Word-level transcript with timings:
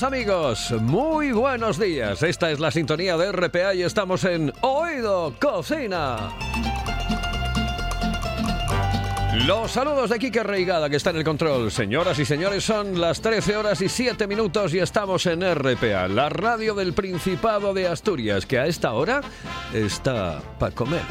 Amigos, 0.00 0.72
muy 0.80 1.32
buenos 1.32 1.78
días. 1.78 2.22
Esta 2.22 2.50
es 2.50 2.58
la 2.58 2.70
sintonía 2.70 3.18
de 3.18 3.30
RPA 3.30 3.74
y 3.74 3.82
estamos 3.82 4.24
en 4.24 4.50
Oído 4.62 5.34
Cocina. 5.38 6.30
Los 9.46 9.72
saludos 9.72 10.08
de 10.08 10.18
Kike 10.18 10.42
Reigada 10.44 10.88
que 10.88 10.96
está 10.96 11.10
en 11.10 11.16
el 11.16 11.24
control. 11.24 11.70
Señoras 11.70 12.18
y 12.18 12.24
señores, 12.24 12.64
son 12.64 12.98
las 12.98 13.20
13 13.20 13.54
horas 13.54 13.82
y 13.82 13.90
7 13.90 14.26
minutos 14.26 14.72
y 14.72 14.78
estamos 14.78 15.26
en 15.26 15.42
RPA, 15.42 16.08
la 16.08 16.30
radio 16.30 16.74
del 16.74 16.94
Principado 16.94 17.74
de 17.74 17.86
Asturias, 17.86 18.46
que 18.46 18.58
a 18.58 18.66
esta 18.66 18.94
hora 18.94 19.20
está 19.74 20.40
para 20.58 20.74
comer. 20.74 21.02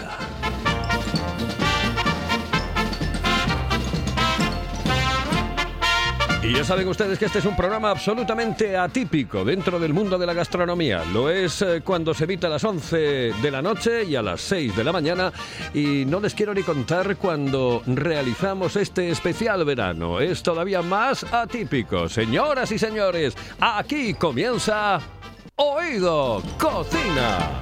Y 6.52 6.54
ya 6.54 6.66
saben 6.66 6.86
ustedes 6.90 7.18
que 7.18 7.24
este 7.24 7.40
es 7.40 7.46
un 7.46 7.56
programa 7.56 7.92
absolutamente 7.92 8.76
atípico 8.76 9.46
dentro 9.46 9.80
del 9.80 9.94
mundo 9.94 10.18
de 10.18 10.26
la 10.26 10.34
gastronomía. 10.34 11.06
Lo 11.06 11.30
es 11.30 11.62
eh, 11.62 11.82
cuando 11.82 12.14
se 12.14 12.26
evita 12.26 12.48
a 12.48 12.50
las 12.50 12.66
11 12.66 12.98
de 13.42 13.52
la 13.52 13.62
noche 13.62 14.04
y 14.04 14.18
a 14.18 14.22
las 14.22 14.42
6 14.42 14.76
de 14.76 14.84
la 14.84 14.92
mañana. 14.92 15.32
Y 15.74 16.04
no 16.04 16.20
les 16.20 16.36
quiero 16.36 16.54
ni 16.54 16.64
contar 16.64 17.16
cuando 17.16 17.82
realizamos 17.86 18.76
este 18.76 19.12
especial 19.12 19.64
verano. 19.64 20.20
Es 20.20 20.44
todavía 20.44 20.82
más 20.82 21.24
atípico. 21.32 22.10
Señoras 22.10 22.70
y 22.74 22.78
señores, 22.78 23.34
aquí 23.62 24.14
comienza 24.16 25.00
Oído 25.56 26.44
Cocina. 26.60 27.62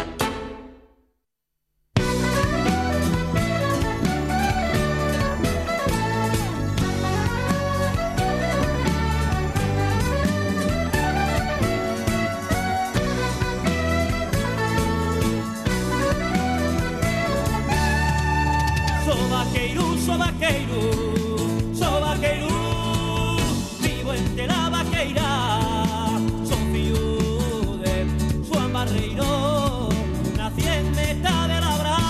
Vaqueiro, 20.41 20.81
sou 21.75 22.01
vaqueiro, 22.01 22.49
vivo 23.79 24.11
entre 24.13 24.47
la 24.47 24.69
vaqueira, 24.69 25.21
sou 26.43 26.57
filho 26.73 27.77
de 27.83 28.05
Juan 28.49 28.73
Barreiro, 28.73 29.89
nací 30.35 30.67
en 30.67 30.91
meta 30.95 31.47
de 31.47 31.61
la 31.61 31.77
braña. 31.77 32.01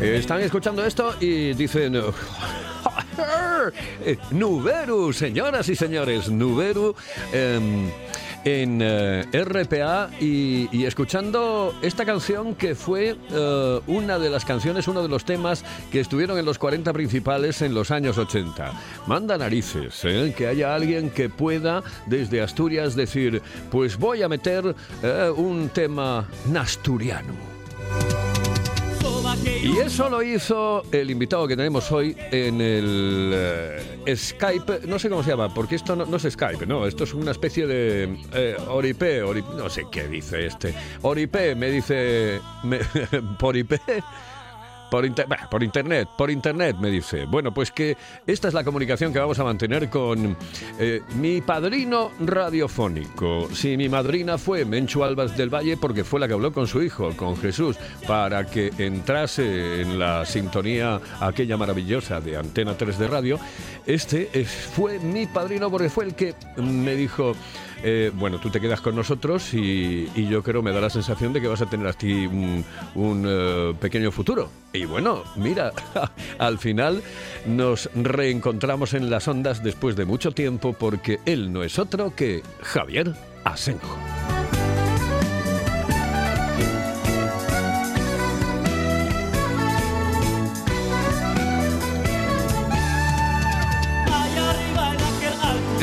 Y 0.00 0.04
Están 0.16 0.40
escuchando 0.40 0.82
esto 0.82 1.14
y 1.20 1.52
dicen... 1.52 1.94
eh, 4.04 4.18
Nuberu, 4.30 5.12
señoras 5.12 5.68
y 5.68 5.76
señores, 5.76 6.28
Nuberu 6.28 6.94
em, 7.32 7.90
en 8.44 8.80
eh, 8.82 9.24
RPA 9.32 10.10
y, 10.20 10.68
y 10.76 10.84
escuchando 10.84 11.74
esta 11.82 12.04
canción 12.04 12.54
que 12.54 12.74
fue 12.74 13.16
eh, 13.30 13.80
una 13.86 14.18
de 14.18 14.30
las 14.30 14.44
canciones, 14.44 14.88
uno 14.88 15.02
de 15.02 15.08
los 15.08 15.24
temas 15.24 15.64
que 15.90 16.00
estuvieron 16.00 16.38
en 16.38 16.44
los 16.44 16.58
40 16.58 16.92
principales 16.92 17.62
en 17.62 17.74
los 17.74 17.90
años 17.90 18.18
80. 18.18 18.72
Manda 19.06 19.38
narices, 19.38 20.00
que 20.36 20.46
haya 20.46 20.74
alguien 20.74 21.10
que 21.10 21.28
pueda 21.28 21.82
desde 22.06 22.40
Asturias 22.40 22.96
decir, 22.96 23.42
pues 23.70 23.96
voy 23.96 24.22
a 24.22 24.28
meter 24.28 24.74
un 25.36 25.68
tema 25.68 26.26
nasturiano. 26.46 27.51
Y 29.44 29.78
eso 29.78 30.08
lo 30.08 30.22
hizo 30.22 30.82
el 30.92 31.10
invitado 31.10 31.46
que 31.48 31.56
tenemos 31.56 31.90
hoy 31.92 32.16
en 32.30 32.60
el 32.60 33.30
eh, 33.34 34.16
Skype, 34.16 34.80
no 34.86 34.98
sé 34.98 35.08
cómo 35.08 35.22
se 35.22 35.30
llama, 35.30 35.52
porque 35.52 35.76
esto 35.76 35.96
no, 35.96 36.16
es 36.16 36.22
Skype, 36.30 36.66
no, 36.66 36.86
esto 36.86 37.04
es 37.04 37.14
una 37.14 37.30
especie 37.32 37.66
de 37.66 38.16
eh, 38.34 38.56
Oripe, 38.68 39.22
Ori- 39.22 39.44
no 39.56 39.68
sé 39.70 39.84
qué 39.90 40.06
dice 40.08 40.46
este. 40.46 40.74
Oripe 41.02 41.54
me 41.54 41.70
dice, 41.70 42.40
me- 42.64 42.80
por 43.38 43.56
IP. 43.56 43.72
Por, 44.92 45.06
inter- 45.06 45.26
por 45.50 45.62
internet, 45.62 46.06
por 46.18 46.30
internet 46.30 46.76
me 46.78 46.90
dice. 46.90 47.24
Bueno, 47.24 47.52
pues 47.54 47.70
que 47.72 47.96
esta 48.26 48.48
es 48.48 48.52
la 48.54 48.62
comunicación 48.62 49.10
que 49.10 49.18
vamos 49.18 49.38
a 49.38 49.44
mantener 49.44 49.88
con 49.88 50.36
eh, 50.78 51.00
mi 51.16 51.40
padrino 51.40 52.10
radiofónico. 52.20 53.48
Si 53.54 53.76
mi 53.78 53.88
madrina 53.88 54.36
fue 54.36 54.66
Menchu 54.66 55.02
Albas 55.02 55.34
del 55.34 55.48
Valle, 55.48 55.78
porque 55.78 56.04
fue 56.04 56.20
la 56.20 56.28
que 56.28 56.34
habló 56.34 56.52
con 56.52 56.66
su 56.66 56.82
hijo, 56.82 57.16
con 57.16 57.38
Jesús, 57.38 57.76
para 58.06 58.44
que 58.46 58.70
entrase 58.78 59.80
en 59.80 59.98
la 59.98 60.26
sintonía 60.26 61.00
aquella 61.20 61.56
maravillosa 61.56 62.20
de 62.20 62.36
Antena 62.36 62.76
3 62.76 62.98
de 62.98 63.08
radio, 63.08 63.38
este 63.86 64.28
es- 64.38 64.50
fue 64.50 64.98
mi 64.98 65.26
padrino 65.26 65.70
porque 65.70 65.88
fue 65.88 66.04
el 66.04 66.14
que 66.14 66.34
me 66.58 66.94
dijo... 66.96 67.32
eh, 67.82 68.10
bueno, 68.14 68.38
tú 68.38 68.50
te 68.50 68.60
quedas 68.60 68.80
con 68.80 68.94
nosotros 68.94 69.54
y, 69.54 70.08
y 70.14 70.28
yo 70.28 70.42
creo 70.42 70.62
me 70.62 70.72
da 70.72 70.80
la 70.80 70.90
sensación 70.90 71.32
de 71.32 71.40
que 71.40 71.48
vas 71.48 71.62
a 71.62 71.66
tener 71.66 71.86
aquí 71.86 72.26
un, 72.26 72.64
un, 72.94 73.24
eh, 73.26 73.74
pequeño 73.80 74.10
futuro. 74.10 74.50
Y 74.72 74.84
bueno, 74.84 75.24
mira, 75.36 75.72
al 76.38 76.58
final 76.58 77.02
nos 77.46 77.90
reencontramos 77.94 78.94
en 78.94 79.10
las 79.10 79.28
ondas 79.28 79.62
después 79.62 79.96
de 79.96 80.04
mucho 80.04 80.32
tiempo 80.32 80.72
porque 80.72 81.20
él 81.26 81.52
no 81.52 81.62
es 81.62 81.78
otro 81.78 82.14
que 82.14 82.42
Javier 82.62 83.14
Asenjo. 83.44 83.98